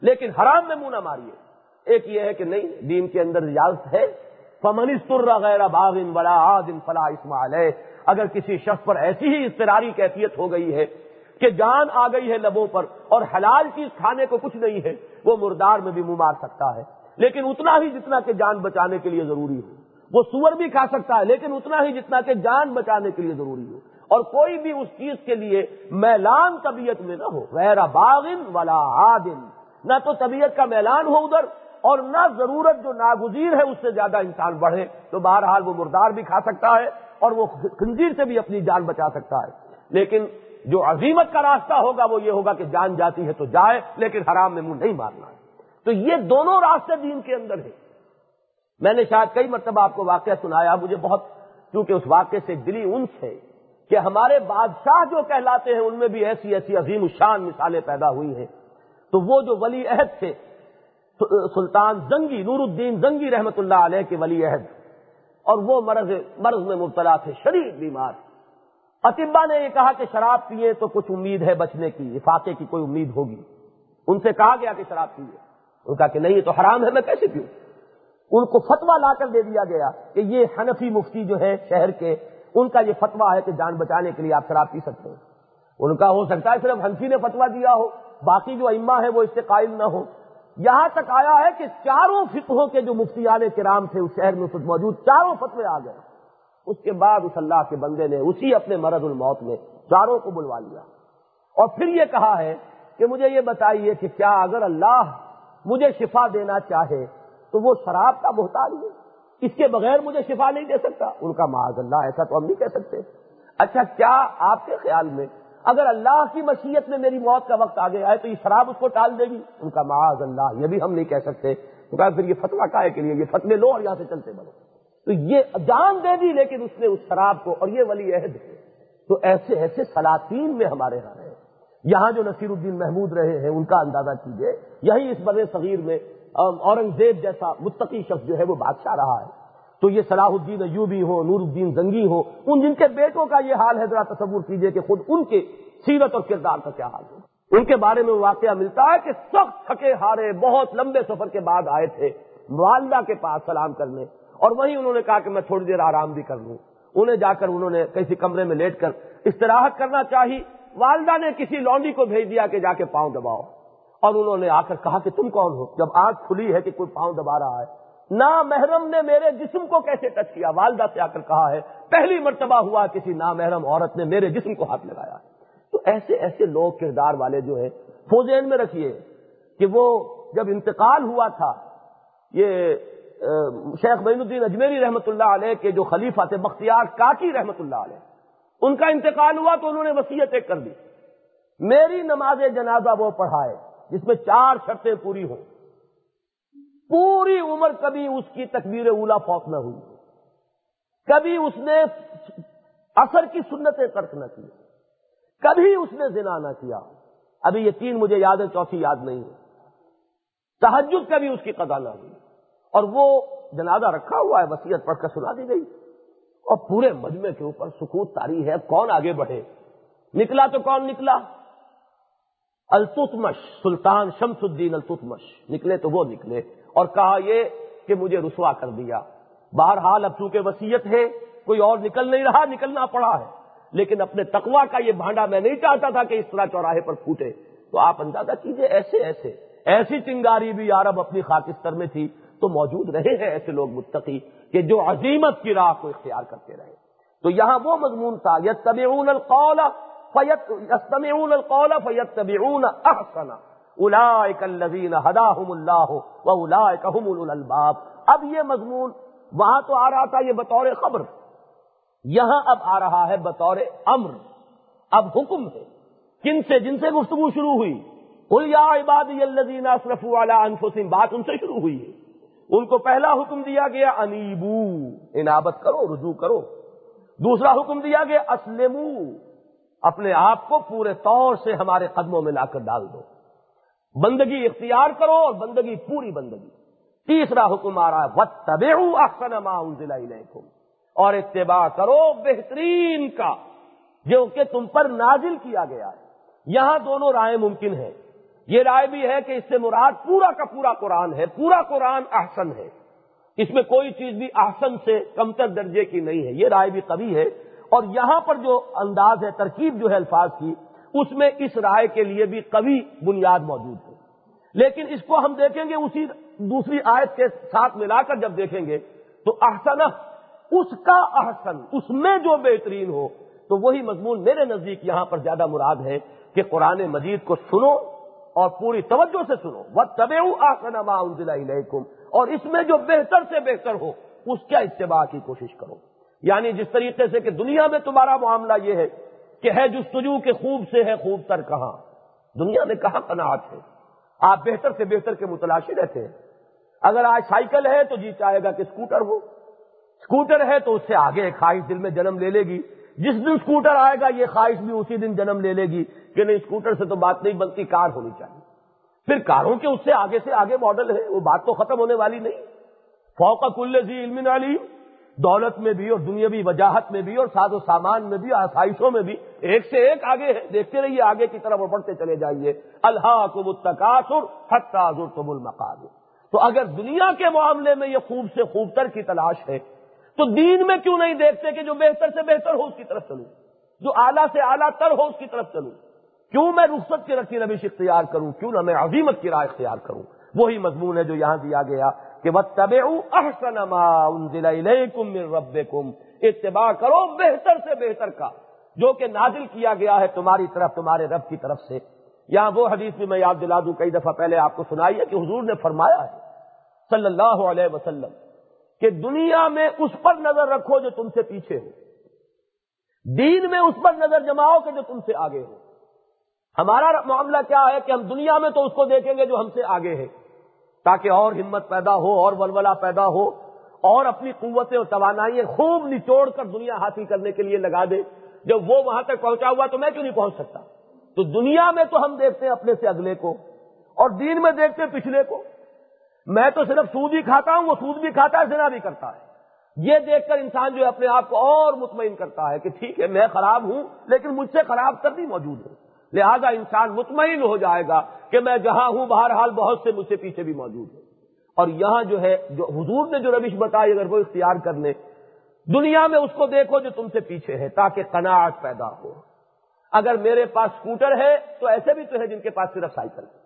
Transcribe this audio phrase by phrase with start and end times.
[0.00, 1.51] لیکن حرام میں منہ نہ ماریے۔
[1.86, 4.06] ایک یہ ہے کہ نہیں، دین کے اندر اجازت ہے۔
[4.62, 7.70] فمنستر غیر باغن ولا آدن فلا اسماعیل
[8.06, 10.86] اگر کسی شخص پر ایسی ہی اضطراری کیفیت ہو گئی ہے
[11.40, 14.96] کہ جان آ گئی ہے لبوں پر اور حلال چیز کھانے کو کچھ نہیں ہے،
[15.24, 16.82] وہ مردار میں بھی منہ مار سکتا ہے۔
[17.16, 19.74] لیکن اتنا ہی جتنا کہ جان بچانے کے لیے ضروری ہو۔
[20.12, 23.34] وہ سور بھی کھا سکتا ہے، لیکن اتنا ہی جتنا کہ جان بچانے کے لیے
[23.34, 23.78] ضروری ہو۔
[24.08, 28.76] اور کوئی بھی اس چیز کے لیے میلان طبیعت میں نہ ہو۔ غیر باغن والا
[28.76, 29.46] عادن
[29.84, 31.44] نہ تو طبیعت کا میلان ہو ادھر
[31.82, 36.10] اور نہ ضرورت جو ناگزیر ہے اس سے زیادہ انسان بڑھے تو بہرحال وہ مردار
[36.10, 36.86] بھی کھا سکتا ہے
[37.18, 39.50] اور وہ خنزیر سے بھی اپنی جان بچا سکتا ہے۔
[39.90, 40.26] لیکن
[40.64, 44.22] جو عظیمت کا راستہ ہوگا وہ یہ ہوگا کہ جان جاتی ہے تو جائے، لیکن
[44.28, 45.34] حرام میں منہ نہیں مارنا۔ ہے
[45.84, 47.72] تو یہ دونوں راستے دین کے اندر ہیں۔
[48.80, 51.24] میں نے شاید کئی مرتبہ آپ کو واقعہ سنایا، مجھے بہت،
[51.70, 53.34] کیونکہ اس واقعے سے دلی انس ہے
[53.90, 58.10] کہ ہمارے بادشاہ جو کہلاتے ہیں، ان میں بھی ایسی ایسی عظیم الشان مثالیں پیدا
[58.10, 58.46] ہوئی ہیں۔
[59.12, 60.32] تو وہ جو ولی عہد تھے
[61.54, 64.62] سلطان زنگی، نور الدین زنگی رحمت اللہ علیہ کے ولی عہد۔
[65.42, 68.12] اور وہ مرض مرض میں مبتلا تھے شریف بیمار۔
[69.02, 72.64] اطبا نے یہ کہا کہ شراب پیے تو کچھ امید ہے بچنے کی فاقے کی
[72.64, 73.42] کوئی امید ہوگی۔
[74.06, 75.36] ان سے کہا گیا کہ شراب پیے
[75.86, 77.44] ان کا کہ نہیں، یہ تو حرام ہے، میں کیسے پیوں؟
[78.30, 81.90] ان کو فتوا لا کر دے دیا گیا کہ یہ حنفی مفتی جو ہے شہر
[81.90, 82.16] کے،
[82.54, 85.16] ان کا یہ فتوا ہے کہ جان بچانے کے لیے آپ شراب پی سکتے ہیں۔
[85.80, 87.88] ان کا ہو سکتا ہے صرف حنفی نے فتوا دیا ہو،
[88.22, 90.04] باقی جو اما ہے وہ اس سے قائل نہ ہو
[90.56, 94.46] یہاں تک آیا ہے کہ چاروں فقہوں کے جو مفتیان کرام تھے اس شہر میں
[94.46, 95.92] کچھ موجود چاروں فتوے آ گئے۔
[96.66, 99.56] اس کے بعد اس اللہ کے بندے نے اسی اپنے مرض الموت میں
[99.90, 100.80] چاروں کو بلوا لیا۔
[101.56, 102.54] اور پھر یہ کہا ہے
[102.96, 105.02] کہ مجھے یہ بتائیے کہ کیا اگر اللہ
[105.64, 107.06] مجھے شفا دینا چاہے
[107.50, 108.88] تو وہ شراب کا محتاج ہے؟
[109.40, 112.44] اس کے بغیر مجھے شفا نہیں دے سکتا۔ ان کا معاذ اللہ، ایسا تو ہم
[112.44, 112.96] نہیں کہہ سکتے۔
[113.58, 115.26] اچھا کیا آپ کے خیال میں
[115.64, 118.70] اگر اللہ کی مشیت میں میری موت کا وقت آ گیا ہے تو یہ شراب
[118.70, 121.54] اس کو ٹال دے گی؟ ان کا معاذ اللہ، یہ بھی ہم نہیں کہہ سکتے۔
[121.90, 124.32] تو کہا، پھر یہ فتوا کا کے لیے؟ یہ فتوے لو اور یہاں سے چلتے
[124.32, 124.50] بڑھو
[125.06, 128.36] تو یہ جان دے دی لیکن اس نے اس شراب کو، اور یہ ولی عہد
[128.36, 128.56] ہے۔
[129.08, 131.34] تو ایسے ایسے سلاطین میں ہمارے یہاں رہے
[131.84, 134.52] یہاں جو نصیر الدین محمود رہے ہیں، ان کا اندازہ کیجیے
[134.82, 135.98] یہی اس بر صغیر میں
[136.34, 139.41] اورنگزیب جیسا متقی شخص جو ہے، وہ بادشاہ رہا ہے۔
[139.82, 143.38] تو یہ صلاح الدین ایوبی ہو نور الدین زنگی ہو، ان جن کے بیٹوں کا
[143.46, 145.40] یہ حال ہے، ذرا تصور کیجیے کہ خود ان کے
[145.86, 147.20] سیرت اور کردار کا کیا حال ہے۔
[147.50, 151.40] ان کے بارے میں واقعہ ملتا ہے کہ سخت تھکے ہارے بہت لمبے سفر کے
[151.40, 152.10] بعد آئے تھے
[152.50, 154.02] والدہ کے پاس سلام کرنے،
[154.38, 156.56] اور وہیں انہوں نے کہا کہ میں تھوڑی دیر آرام بھی کر لوں۔
[156.94, 158.90] انہیں جا کر انہوں نے کسی کمرے میں لیٹ کر
[159.24, 160.42] استراحت کرنا چاہی۔
[160.76, 163.42] والدہ نے کسی لانڈی کو بھیج دیا کہ جا کے پاؤں دباؤ۔
[164.02, 166.70] اور انہوں نے آ کر کہا کہ تم کون ہو؟ جب آنکھ کھلی ہے کہ
[166.70, 170.86] کوئی پاؤں دبا رہا ہے۔ نا محرم نے میرے جسم کو کیسے ٹچ کیا؟ والدہ
[170.94, 174.54] سے آ کر کہا ہے، پہلی مرتبہ ہوا کسی نا محرم عورت نے میرے جسم
[174.54, 175.16] کو ہاتھ لگایا۔
[175.72, 177.68] تو ایسے ایسے لوگ کردار والے جو ہیں
[178.10, 178.90] فوجین میں رکھیے
[179.60, 179.84] کہ وہ
[180.34, 181.52] جب انتقال ہوا تھا،
[182.34, 182.74] یہ
[183.82, 187.76] شیخ بین الدین اجمیری رحمت اللہ علیہ کے جو خلیفہ تھے، بختیار کاکی رحمت اللہ
[187.76, 187.98] علیہ،
[188.62, 190.70] ان کا انتقال ہوا تو انہوں نے وسیعت ایک کر دی۔
[191.60, 193.54] میری نماز جنازہ وہ پڑھائے،
[193.90, 195.42] جس میں چار شرطیں پوری ہوں۔
[196.88, 199.96] پوری عمر کبھی اس کی تکبیر اولا فوت نہ ہوئی۔
[201.06, 201.82] کبھی اس نے
[202.96, 204.42] اثر کی سنتیں ترک نہ کی۔
[205.40, 206.80] کبھی اس نے زنا نہ کیا۔
[207.42, 209.30] ابھی یہ تین مجھے یاد ہے چوتھی یاد نہیں ہے۔
[210.60, 212.10] تحجد کبھی اس کی قضا نہ ہوئی۔
[212.72, 213.22] اور وہ
[213.52, 215.64] جنازہ رکھا ہوا ہے وسیعت پڑھ کر سنا دی گئی۔
[216.44, 219.42] اور پورے مجمع کے اوپر سکوت تاری ہے، کون آگے بڑھے؟
[220.14, 221.18] نکلا تو کون نکلا؟
[222.68, 227.44] التمش سلطان شمس الدین التمش نکلے تو وہ نکلے۔ اور کہا یہ
[227.86, 229.00] کہ مجھے رسوا کر دیا۔
[229.52, 231.04] بہرحال اب چونکہ وسیعت ہے،
[231.44, 233.24] کوئی اور نکل نہیں رہا، نکلنا پڑا ہے۔
[233.72, 236.92] لیکن اپنے تقوا کا یہ بھانڈا میں نہیں چاہتا تھا کہ اس طرح چوراہے پر
[236.92, 237.32] پھوٹے۔
[237.70, 242.08] تو آپ اندازہ کیجیے، ایسے ایسے۔ ایسی چنگاری بھی یارب اپنی خاکستر میں تھی
[242.40, 244.18] تو موجود رہے ہیں ایسے لوگ متقی
[244.52, 246.74] کہ جو عظیمت کی راہ کو اختیار کرتے رہے۔
[247.22, 248.68] تو یہاں وہ مضمون تھا یت
[249.08, 249.60] القول
[250.12, 250.52] فیت
[251.32, 252.18] القول فیت
[252.84, 255.90] احسنا الذین ہداہم اللہ
[256.24, 256.46] و
[256.98, 257.74] هم الالباب۔
[258.06, 258.90] اب یہ مضمون
[259.32, 261.02] وہاں تو آ رہا تھا، یہ بطور خبر۔
[262.04, 263.56] یہاں اب آ رہا ہے بطور
[263.86, 264.10] امر۔
[264.90, 265.64] اب حکم ہے۔
[266.22, 267.82] کن سے؟ جن سے گفتگو شروع ہوئی۔
[268.30, 271.92] یا عبادی الذین اسرفوا علی انفسهم بات ان سے شروع ہوئی ہے۔
[272.50, 276.40] ان کو پہلا حکم دیا گیا، انیبو۔ انابت کرو، رجوع کرو۔
[277.18, 279.12] دوسرا حکم دیا گیا، اسلمو۔
[279.82, 283.00] اپنے آپ کو پورے طور سے ہمارے قدموں میں لا کر ڈال دو۔
[283.94, 286.48] بندگی اختیار کرو اور بندگی پوری بندگی۔
[287.06, 288.64] تیسرا حکم آ رہا ہے وط طب
[288.98, 289.32] احسن
[290.94, 293.34] اور اتباع کرو بہترین کا،
[294.04, 296.06] جو کہ تم پر نازل کیا گیا ہے۔
[296.46, 297.90] یہاں دونوں رائے ممکن ہیں۔
[298.46, 302.02] یہ رائے بھی ہے کہ اس سے مراد پورا کا پورا قرآن ہے، پورا قرآن
[302.12, 302.68] احسن ہے۔
[303.36, 306.80] اس میں کوئی چیز بھی احسن سے کمتر درجے کی نہیں ہے، یہ رائے بھی
[306.80, 307.24] کبھی ہے۔
[307.68, 310.54] اور یہاں پر جو انداز ہے، ترکیب جو ہے الفاظ کی
[310.94, 313.94] اس میں اس رائے کے لیے بھی کبھی بنیاد موجود ہے۔
[314.54, 316.06] لیکن اس کو ہم دیکھیں گے اسی
[316.38, 318.78] دوسری آیت کے ساتھ ملا کر جب دیکھیں گے
[319.24, 319.80] تو احسن،
[320.50, 323.08] اس کا احسن، اس میں جو بہترین ہو،
[323.48, 325.98] تو وہی مضمون میرے نزدیک یہاں پر زیادہ مراد ہے
[326.34, 327.70] کہ قرآن مجید کو سنو
[328.34, 333.40] اور پوری توجہ سے سنو۔ وہ طب آسن علیکم اور اس میں جو بہتر سے
[333.40, 333.92] بہتر ہو،
[334.26, 335.74] اس کا اتباع کی کوشش کرو۔
[336.22, 338.88] یعنی جس طریقے سے کہ دنیا میں تمہارا معاملہ یہ ہے
[339.42, 341.72] کہ ہے جستجو کے خوب سے ہے، خوب تر کہاں؟
[342.38, 343.58] دنیا میں کہاں قناعت ہے؟
[344.20, 346.12] آپ بہتر سے بہتر کے متلاشی رہتے ہیں۔
[346.82, 349.16] اگر آج سائیکل ہے تو جی چاہے گا کہ اسکوٹر ہو۔
[350.00, 352.62] اسکوٹر ہے تو اس سے آگے خواہش دل میں جنم لے لے گی۔
[352.98, 356.24] جس دن اسکوٹر آئے گا، یہ خواہش بھی اسی دن جنم لے لے گی کہ
[356.24, 358.40] نہیں اسکوٹر سے تو بات نہیں، بلکہ کار ہونی چاہیے۔
[359.06, 361.94] پھر کاروں کے اس سے آگے سے آگے ماڈل ہے، وہ بات تو ختم ہونے
[361.94, 362.42] والی نہیں۔
[363.18, 364.81] فوق کل علم علیم۔
[365.16, 368.90] دولت میں بھی اور دنیاوی وجاہت میں بھی اور ساز و سامان میں بھی آسائشوں
[368.90, 372.52] میں بھی ایک سے ایک آگے ہے۔ دیکھتے رہیے، آگے کی طرف بڑھتے چلے جائیے۔
[372.82, 375.76] اللہ کو متقاصر حتاظر تم المقاد
[376.32, 379.58] تو اگر دنیا کے معاملے میں یہ خوب سے خوب تر کی تلاش ہے،
[380.16, 383.08] تو دین میں کیوں نہیں دیکھتے کہ جو بہتر سے بہتر ہو اس کی طرف
[383.08, 383.24] چلوں؟
[383.80, 385.70] جو اعلیٰ سے اعلیٰ تر ہو اس کی طرف چلوں؟
[386.30, 389.76] کیوں میں رخصت کی رکھی روش اختیار کروں؟ کیوں نہ میں عظیمت کی رائے اختیار
[389.76, 390.02] کروں؟
[390.34, 391.90] وہی مضمون ہے جو یہاں دیا گیا۔
[392.22, 392.74] کہ وہ طب
[393.12, 393.56] احسن
[395.34, 395.90] رب کم
[396.22, 398.28] اتباع کرو بہتر سے بہتر کا
[398.76, 401.78] جو کہ نازل کیا گیا ہے تمہاری طرف تمہارے رب کی طرف سے
[402.28, 405.04] یہاں وہ حدیث بھی میں یاد دلا دوں کئی دفعہ پہلے آپ کو سنائی ہے
[405.04, 406.18] کہ حضور نے فرمایا ہے
[406.90, 408.10] صلی اللہ علیہ وسلم
[408.80, 411.68] کہ دنیا میں اس پر نظر رکھو جو تم سے پیچھے ہو۔
[413.16, 415.56] دین میں اس پر نظر جماؤ کہ جو تم سے آگے ہو۔
[416.58, 419.50] ہمارا معاملہ کیا ہے کہ ہم دنیا میں تو اس کو دیکھیں گے جو ہم
[419.50, 420.21] سے آگے ہے۔
[420.84, 423.28] تاکہ اور ہمت پیدا ہو، اور ولولہ پیدا ہو،
[423.82, 428.02] اور اپنی قوتیں اور توانائی خوب نچوڑ کر دنیا حاصل کرنے کے لیے لگا دے۔
[428.44, 430.58] جب وہ وہاں تک پہنچا ہوا تو میں کیوں نہیں پہنچ سکتا؟
[431.16, 433.34] تو دنیا میں تو ہم دیکھتے ہیں اپنے سے اگلے کو،
[433.96, 435.42] اور دین میں دیکھتے ہیں پچھلے کو۔
[436.26, 439.08] میں تو صرف سود ہی کھاتا ہوں، وہ سود بھی کھاتا ہے، زنا بھی کرتا
[439.08, 439.20] ہے۔
[439.76, 443.00] یہ دیکھ کر انسان جو ہے اپنے آپ کو اور مطمئن کرتا ہے کہ ٹھیک
[443.00, 445.72] ہے، میں خراب ہوں، لیکن مجھ سے خراب کر بھی موجود ہے۔
[446.12, 448.00] لہذا انسان مطمئن ہو جائے گا
[448.30, 451.00] کہ میں جہاں ہوں، بہرحال بہت سے مجھ سے پیچھے بھی موجود ہے
[451.56, 454.92] اور یہاں جو ہے، جو حضور نے جو روش بتائی، اگر وہ اختیار کر لے
[455.74, 459.12] دنیا میں اس کو دیکھو جو تم سے پیچھے ہے، تاکہ قناعت پیدا ہو۔
[459.92, 463.22] اگر میرے پاس اسکوٹر ہے، تو ایسے بھی تو ہے جن کے پاس صرف سائیکل
[463.22, 463.38] ہے۔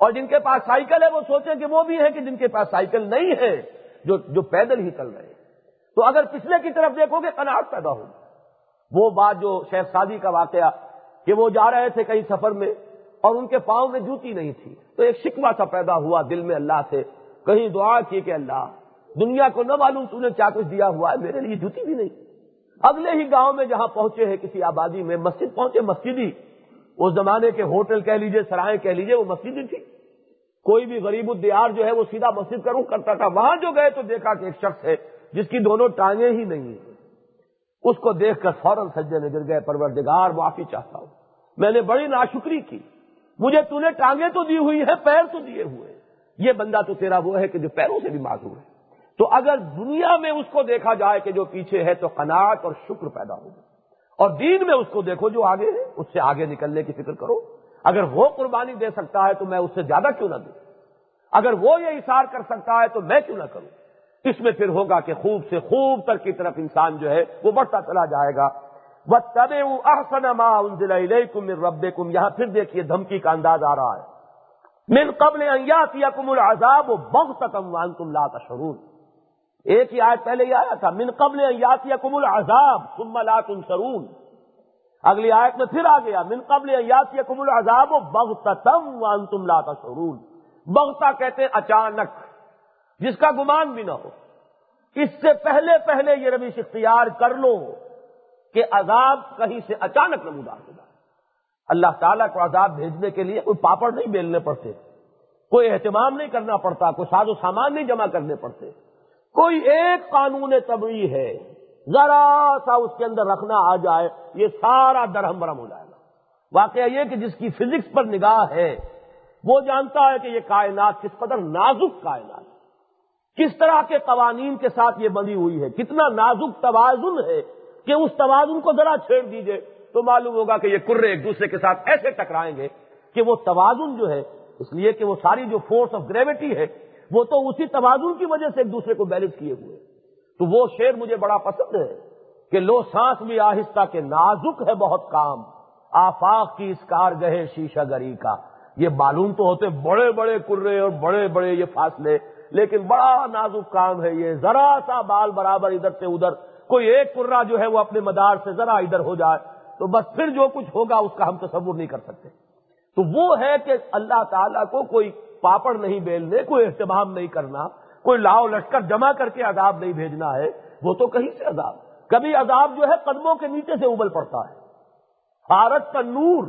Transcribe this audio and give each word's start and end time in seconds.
اور 0.00 0.10
جن 0.10 0.26
کے 0.26 0.38
پاس 0.38 0.66
سائیکل 0.66 1.02
ہے، 1.02 1.08
وہ 1.12 1.20
سوچیں 1.20 1.54
کہ 1.54 1.66
وہ 1.66 1.82
بھی 1.82 1.98
ہے 1.98 2.10
کہ 2.10 2.20
جن 2.20 2.36
کے 2.36 2.48
پاس 2.48 2.70
سائیکل 2.70 3.10
نہیں 3.10 3.34
ہے، 3.40 3.62
جو 4.04 4.16
جو 4.16 4.42
پیدل 4.42 4.78
ہی 4.80 4.90
چل 4.90 5.08
رہے 5.08 5.32
تو 5.96 6.04
اگر 6.04 6.24
پچھلے 6.24 6.54
کی 6.62 6.70
طرف 6.70 6.92
دیکھو 6.96 7.20
گے، 7.20 7.28
قناعت 7.36 7.70
پیدا 7.70 7.90
ہوگی۔ 7.90 8.26
وہ 8.92 9.10
بات 9.10 9.36
جو 9.40 9.62
شیخ 9.70 9.86
سادی 9.92 10.18
کا 10.18 10.30
واقعہ 10.30 10.70
کہ 11.26 11.32
وہ 11.32 11.50
جا 11.50 11.70
رہے 11.70 11.88
تھے 11.88 12.04
کہیں 12.04 12.22
سفر 12.28 12.50
میں 12.50 12.74
اور 13.20 13.34
ان 13.34 13.46
کے 13.46 13.58
پاؤں 13.58 13.88
میں 13.88 14.00
جوتی 14.00 14.32
نہیں 14.32 14.52
تھی۔ 14.62 14.74
تو 14.96 15.02
ایک 15.02 15.18
شکوا 15.18 15.50
سا 15.56 15.64
پیدا 15.64 15.96
ہوا 15.96 16.22
دل 16.30 16.42
میں 16.42 16.54
اللہ 16.54 16.80
سے، 16.90 17.02
کہیں 17.46 17.68
دعا 17.68 18.00
کی 18.00 18.20
کہ 18.20 18.32
اللہ، 18.32 18.66
دنیا 19.20 19.48
کو 19.48 19.62
نہ 19.62 19.72
معلوم 19.76 20.04
تو 20.10 20.20
نے 20.20 20.28
کیا 20.36 20.48
کچھ 20.54 20.66
دیا 20.66 20.88
ہوا 20.88 21.12
ہے، 21.12 21.16
میرے 21.16 21.40
لیے 21.40 21.56
جوتی 21.56 21.84
بھی 21.84 21.94
نہیں۔ 21.94 22.08
اگلے 22.82 23.10
ہی 23.10 23.30
گاؤں 23.30 23.52
میں 23.52 23.64
جہاں 23.64 23.86
پہنچے 23.86 24.26
ہیں 24.26 24.36
کسی 24.36 24.62
آبادی 24.62 25.02
میں، 25.02 25.16
مسجد 25.16 25.54
پہنچے 25.54 25.80
مسجد 25.80 26.18
ہی 26.18 26.30
اس 26.98 27.14
زمانے 27.14 27.50
کے 27.50 27.62
ہوٹل 27.62 28.00
کہہ 28.00 28.12
لیجیے، 28.12 28.42
سرائے 28.48 28.78
کہہ 28.78 28.90
لیجیے، 28.90 29.14
وہ 29.14 29.24
مسجد 29.24 29.56
ہی 29.56 29.66
تھی۔ 29.66 29.76
کوئی 30.64 30.86
بھی 30.86 31.00
غریب 31.00 31.30
الدیار 31.30 31.70
جو 31.70 31.84
ہے، 31.84 31.92
وہ 31.92 32.04
سیدھا 32.10 32.30
مسجد 32.30 32.64
کروں 32.64 32.82
کرتا 32.82 33.14
تھا۔ 33.14 33.26
وہاں 33.26 33.56
جو 33.56 33.70
گئے 33.70 33.90
تو 33.90 34.02
دیکھا 34.02 34.34
کہ 34.34 34.44
ایک 34.44 34.54
شخص 34.56 34.84
ہے 34.84 34.96
جس 35.32 35.48
کی 35.48 35.58
دونوں 35.58 35.88
ٹانگیں 35.88 36.30
ہی 36.30 36.44
نہیں 36.44 36.68
ہیں۔ 36.68 36.92
اس 37.82 37.96
کو 37.96 38.12
دیکھ 38.12 38.40
کر 38.40 38.50
فوراً 38.50 38.88
سجے 38.88 39.18
میں 39.18 39.28
گر 39.32 39.48
گئے، 39.48 39.60
پروردگار، 39.60 40.30
معافی 40.30 40.64
چاہتا 40.70 40.98
ہوں۔ 40.98 41.06
میں 41.56 41.70
نے 41.70 41.80
بڑی 41.80 42.06
ناشکری 42.06 42.60
کی۔ 42.60 42.78
مجھے 43.38 43.62
تو 43.62 43.78
نے 43.78 43.90
ٹانگیں 43.90 44.28
تو 44.28 44.44
دی 44.44 44.58
ہوئی 44.58 44.80
ہے 44.80 44.94
پیر 45.04 45.22
تو 45.32 45.38
دیے 45.38 45.62
ہوئے۔ 45.62 45.98
یہ 46.38 46.52
بندہ 46.52 46.78
تو 46.86 46.94
تیرا 46.94 47.18
وہ 47.18 47.38
ہے 47.38 47.48
کہ 47.48 47.58
جو 47.58 47.68
پیروں 47.68 48.00
سے 48.02 48.08
بھی 48.08 48.18
معذور 48.18 48.56
ہے۔ 48.56 48.76
تو 49.18 49.28
اگر 49.32 49.58
دنیا 49.58 50.16
میں 50.16 50.30
اس 50.30 50.46
کو 50.52 50.62
دیکھا 50.62 50.94
جائے 50.94 51.20
کہ 51.20 51.32
جو 51.32 51.44
پیچھے 51.44 51.84
ہے 51.84 51.94
تو 51.94 52.08
قناعت 52.08 52.64
اور 52.64 52.72
شکر 52.88 53.06
پیدا 53.06 53.34
ہوگا 53.34 53.60
اور 54.18 54.30
دین 54.30 54.66
میں 54.66 54.74
اس 54.74 54.86
کو 54.90 55.02
دیکھو 55.02 55.28
جو 55.28 55.42
آگے 55.42 55.66
ہے، 55.66 55.92
اس 55.96 56.06
سے 56.12 56.20
آگے 56.20 56.46
نکلنے 56.46 56.82
کی 56.82 56.92
فکر 56.92 57.12
کرو۔ 57.12 57.40
اگر 57.84 58.02
وہ 58.02 58.28
قربانی 58.28 58.74
دے 58.74 58.90
سکتا 58.96 59.28
ہے 59.28 59.34
تو 59.34 59.44
میں 59.44 59.58
اس 59.58 59.70
سے 59.74 59.82
زیادہ 59.82 60.08
کیوں 60.18 60.28
نہ 60.28 60.34
دوں؟ 60.34 60.52
اگر 61.32 61.52
وہ 61.52 61.80
یہ 61.80 61.86
اشار 61.86 62.24
کر 62.32 62.38
سکتا 62.48 62.72
ہے 62.82 62.88
تو 62.88 63.00
میں 63.00 63.20
کیوں 63.26 63.36
نہ 63.36 63.44
کروں؟ 63.44 63.68
اس 64.24 64.40
میں 64.40 64.52
پھر 64.52 64.68
ہوگا 64.68 65.00
کہ 65.00 65.14
خوب 65.14 65.42
سے 65.50 65.60
خوب 65.60 66.00
تر 66.06 66.16
کی 66.16 66.32
طرف 66.32 66.52
انسان 66.56 66.96
جو 66.96 67.10
ہے 67.10 67.24
وہ 67.44 67.52
بڑھتا 67.52 67.80
چلا 67.80 68.04
جائے 68.04 68.36
گا۔ 68.36 68.48
وہ 69.08 69.18
تب 69.34 69.52
احسن 69.84 70.24
من 71.34 71.64
رب 71.64 71.84
کم 71.96 72.10
یہاں 72.10 72.30
پھر 72.30 72.46
دیکھیے 72.46 72.82
دھمکی 72.82 73.18
کا 73.18 73.30
انداز 73.30 73.64
آ 73.64 73.76
رہا 73.76 73.96
ہے۔ 73.96 74.02
من 74.88 75.10
قبل 75.18 75.42
یا 75.42 76.10
کم 76.16 76.30
العذاب 76.30 76.86
بہت 76.86 77.54
وان 77.54 77.92
تم 77.92 78.10
لا 78.10 78.26
تشرون 78.26 78.76
ایک 79.64 79.92
ہی 79.92 80.00
آیت 80.00 80.24
پہلے 80.24 80.44
ہی 80.44 80.54
آیا 80.54 80.74
تھا۔ 80.74 80.90
من 80.90 81.10
قبل 81.10 81.40
یا 81.40 81.96
کم 82.02 82.14
العذاب 82.14 82.80
ثم 82.96 83.18
لا 83.18 83.40
تنصرون۔ 83.40 84.06
اگلی 85.02 85.32
آیت 85.32 85.56
میں 85.56 85.66
پھر 85.66 85.84
آ 85.84 85.98
گیا۔ 85.98 86.22
من 86.22 86.40
قبل 86.46 86.70
یا 86.70 87.22
کم 87.28 87.40
العذاب 87.40 87.88
بغت 87.88 88.68
وان 89.00 89.26
تم 89.26 89.46
لا 89.46 89.60
تشرون 89.72 90.18
بغتا 90.66 91.12
کہتے 91.12 91.42
ہیں 91.42 91.48
اچانک، 91.52 92.10
جس 93.00 93.18
کا 93.18 93.30
گمان 93.30 93.72
بھی 93.72 93.82
نہ 93.82 93.90
ہو۔ 93.90 94.08
اس 94.94 95.10
سے 95.10 95.34
پہلے 95.34 95.72
پہلے 95.86 96.14
یہ 96.14 96.30
رویش 96.30 96.58
اختیار 96.58 97.06
کر 97.06 97.34
لو۔ 97.34 97.85
کہ 98.56 98.64
عذاب 98.70 99.20
کہیں 99.36 99.58
سے 99.66 99.74
اچانک 99.80 100.24
نمودار 100.24 100.60
ہوگا 100.68 100.84
اللہ 101.68 101.96
تعالیٰ 102.00 102.26
کو 102.32 102.44
عذاب 102.44 102.74
بھیجنے 102.76 103.10
کے 103.10 103.22
لیے 103.22 103.40
کوئی 103.40 103.56
پاپڑ 103.56 103.92
نہیں 103.92 104.06
بیلنے 104.06 104.38
پڑتے، 104.38 104.72
کوئی 105.52 105.70
اہتمام 105.70 106.16
نہیں 106.16 106.28
کرنا 106.28 106.56
پڑتا، 106.56 106.90
کوئی 106.90 107.06
ساز 107.10 107.28
و 107.28 107.34
سامان 107.34 107.74
نہیں 107.74 107.84
جمع 107.84 108.06
کرنے 108.06 108.34
پڑتے۔ 108.34 108.70
کوئی 109.34 109.58
ایک 109.70 110.10
قانون 110.10 110.54
طبعی 110.66 111.12
ہے، 111.12 111.26
ذرا 111.86 112.22
سا 112.64 112.74
اس 112.74 112.96
کے 112.98 113.04
اندر 113.04 113.26
رکھنا 113.26 113.58
آ 113.72 113.74
جائے، 113.76 114.08
یہ 114.34 114.48
سارا 114.60 115.04
درہم 115.14 115.38
برہم 115.38 115.58
ہو 115.58 115.66
جائے 115.66 115.84
گا۔ 115.84 115.96
واقعہ 116.52 116.88
یہ 116.88 117.04
کہ 117.04 117.16
جس 117.16 117.34
کی 117.34 117.48
فزکس 117.50 117.92
پر 117.92 118.04
نگاہ 118.04 118.50
ہے، 118.50 118.76
وہ 119.44 119.60
جانتا 119.60 120.10
ہے 120.12 120.18
کہ 120.18 120.28
یہ 120.28 120.40
کائنات 120.46 121.02
کس 121.02 121.18
قدر 121.18 121.38
نازک 121.50 122.02
کائنات 122.02 122.44
کس 123.38 123.56
طرح 123.58 123.82
کے 123.88 123.98
قوانین 123.98 124.56
کے 124.56 124.68
ساتھ 124.68 125.00
یہ 125.00 125.08
بنی 125.08 125.34
ہوئی 125.34 125.62
ہے، 125.62 125.70
کتنا 125.70 126.08
نازک 126.08 126.60
توازن 126.62 127.18
ہے 127.30 127.40
کہ 127.86 127.92
اس 127.92 128.10
توازن 128.16 128.60
کو 128.60 128.72
ذرا 128.72 128.96
چھیڑ 129.06 129.22
دیجیے، 129.26 129.60
تو 129.94 130.02
معلوم 130.02 130.34
ہوگا 130.34 130.56
کہ 130.56 130.66
یہ 130.66 130.78
کرے 130.86 131.08
ایک 131.08 131.24
دوسرے 131.24 131.48
کے 131.48 131.58
ساتھ 131.58 131.88
ایسے 131.88 132.10
ٹکرائیں 132.10 132.56
گے 132.56 132.68
کہ 133.16 133.22
وہ 133.22 133.34
توازن 133.44 133.96
جو 133.96 134.10
ہے، 134.10 134.22
اس 134.60 134.72
لیے 134.72 134.92
کہ 134.92 135.04
وہ 135.04 135.14
ساری 135.22 135.44
جو 135.44 135.58
فورس 135.68 135.94
آف 135.94 136.08
گریوٹی 136.08 136.56
ہے، 136.56 136.66
وہ 137.10 137.24
تو 137.24 137.48
اسی 137.48 137.66
توازن 137.66 138.14
کی 138.18 138.26
وجہ 138.26 138.48
سے 138.54 138.60
ایک 138.60 138.72
دوسرے 138.72 138.94
کو 138.94 139.04
بیلنس 139.04 139.34
کیے 139.38 139.52
ہوئے۔ 139.52 139.76
تو 140.40 140.44
وہ 140.44 140.66
شعر 140.78 140.92
مجھے 140.92 141.16
بڑا 141.16 141.36
پسند 141.38 141.76
ہے 141.76 141.94
کہ 142.52 142.60
لو 142.60 142.80
سانس 142.82 143.22
بھی 143.22 143.38
آہستہ 143.40 143.84
کے 143.92 144.00
نازک 144.00 144.62
ہے 144.68 144.74
بہت 144.74 145.10
کام، 145.10 145.42
آفاق 145.92 146.56
کی 146.56 146.70
اس 146.70 146.84
کار 146.86 147.12
گہے 147.20 147.44
شیشہ 147.54 147.84
گری 147.90 148.14
کا۔ 148.16 148.34
یہ 148.76 148.88
معلوم 148.96 149.32
تو 149.32 149.44
ہوتے 149.44 149.68
بڑے 149.84 150.10
بڑے 150.12 150.38
کرے 150.38 150.78
اور 150.78 150.90
بڑے 151.00 151.26
بڑے 151.28 151.52
یہ 151.52 151.64
فاصلے، 151.74 152.16
لیکن 152.50 152.86
بڑا 152.86 153.26
نازک 153.26 153.70
کام 153.72 154.02
ہے 154.02 154.12
یہ۔ 154.14 154.34
ذرا 154.34 154.68
سا 154.86 155.00
بال 155.02 155.30
برابر 155.30 155.70
ادھر 155.70 155.90
سے 155.90 156.06
ادھر 156.06 156.32
کوئی 156.68 156.86
ایک 156.86 157.14
کرا 157.14 157.42
جو 157.42 157.58
ہے 157.58 157.66
وہ 157.66 157.78
اپنے 157.78 158.00
مدار 158.00 158.36
سے 158.44 158.52
ذرا 158.52 158.72
ادھر 158.72 159.00
ہو 159.00 159.14
جائے 159.14 159.38
تو 159.78 159.86
بس 159.86 160.04
پھر 160.14 160.28
جو 160.28 160.48
کچھ 160.48 160.70
ہوگا 160.74 160.96
اس 160.96 161.12
کا 161.16 161.28
ہم 161.28 161.36
تصور 161.36 161.74
نہیں 161.74 161.86
کر 161.86 161.98
سکتے۔ 161.98 162.28
تو 162.96 163.02
وہ 163.02 163.40
ہے 163.40 163.56
کہ 163.64 163.72
اللہ 163.92 164.22
تعالیٰ 164.30 164.64
کو 164.64 164.82
کوئی 164.82 165.10
پاپڑ 165.40 165.74
نہیں 165.74 166.00
بیلنے، 166.00 166.42
کوئی 166.42 166.66
اہتمام 166.66 167.12
نہیں 167.12 167.26
کرنا، 167.26 167.68
کوئی 168.02 168.18
لاؤ 168.18 168.46
لشکر 168.46 168.80
جمع 168.80 169.12
کر 169.12 169.28
کے 169.28 169.42
عذاب 169.42 169.78
نہیں 169.78 169.92
بھیجنا 169.92 170.34
ہے، 170.34 170.46
وہ 170.82 170.94
تو 170.94 171.06
کہیں 171.06 171.38
سے 171.38 171.44
عذاب؟ 171.44 171.76
کبھی 172.08 172.34
عذاب 172.34 172.70
جو 172.76 172.82
ہے 172.82 172.96
قدموں 173.04 173.34
کے 173.34 173.46
نیچے 173.46 173.72
سے 173.80 173.86
ابل 173.86 174.08
پڑتا 174.08 174.38
ہے۔ 174.38 174.54
بھارت 175.48 175.92
کا 175.92 176.00
نور، 176.00 176.44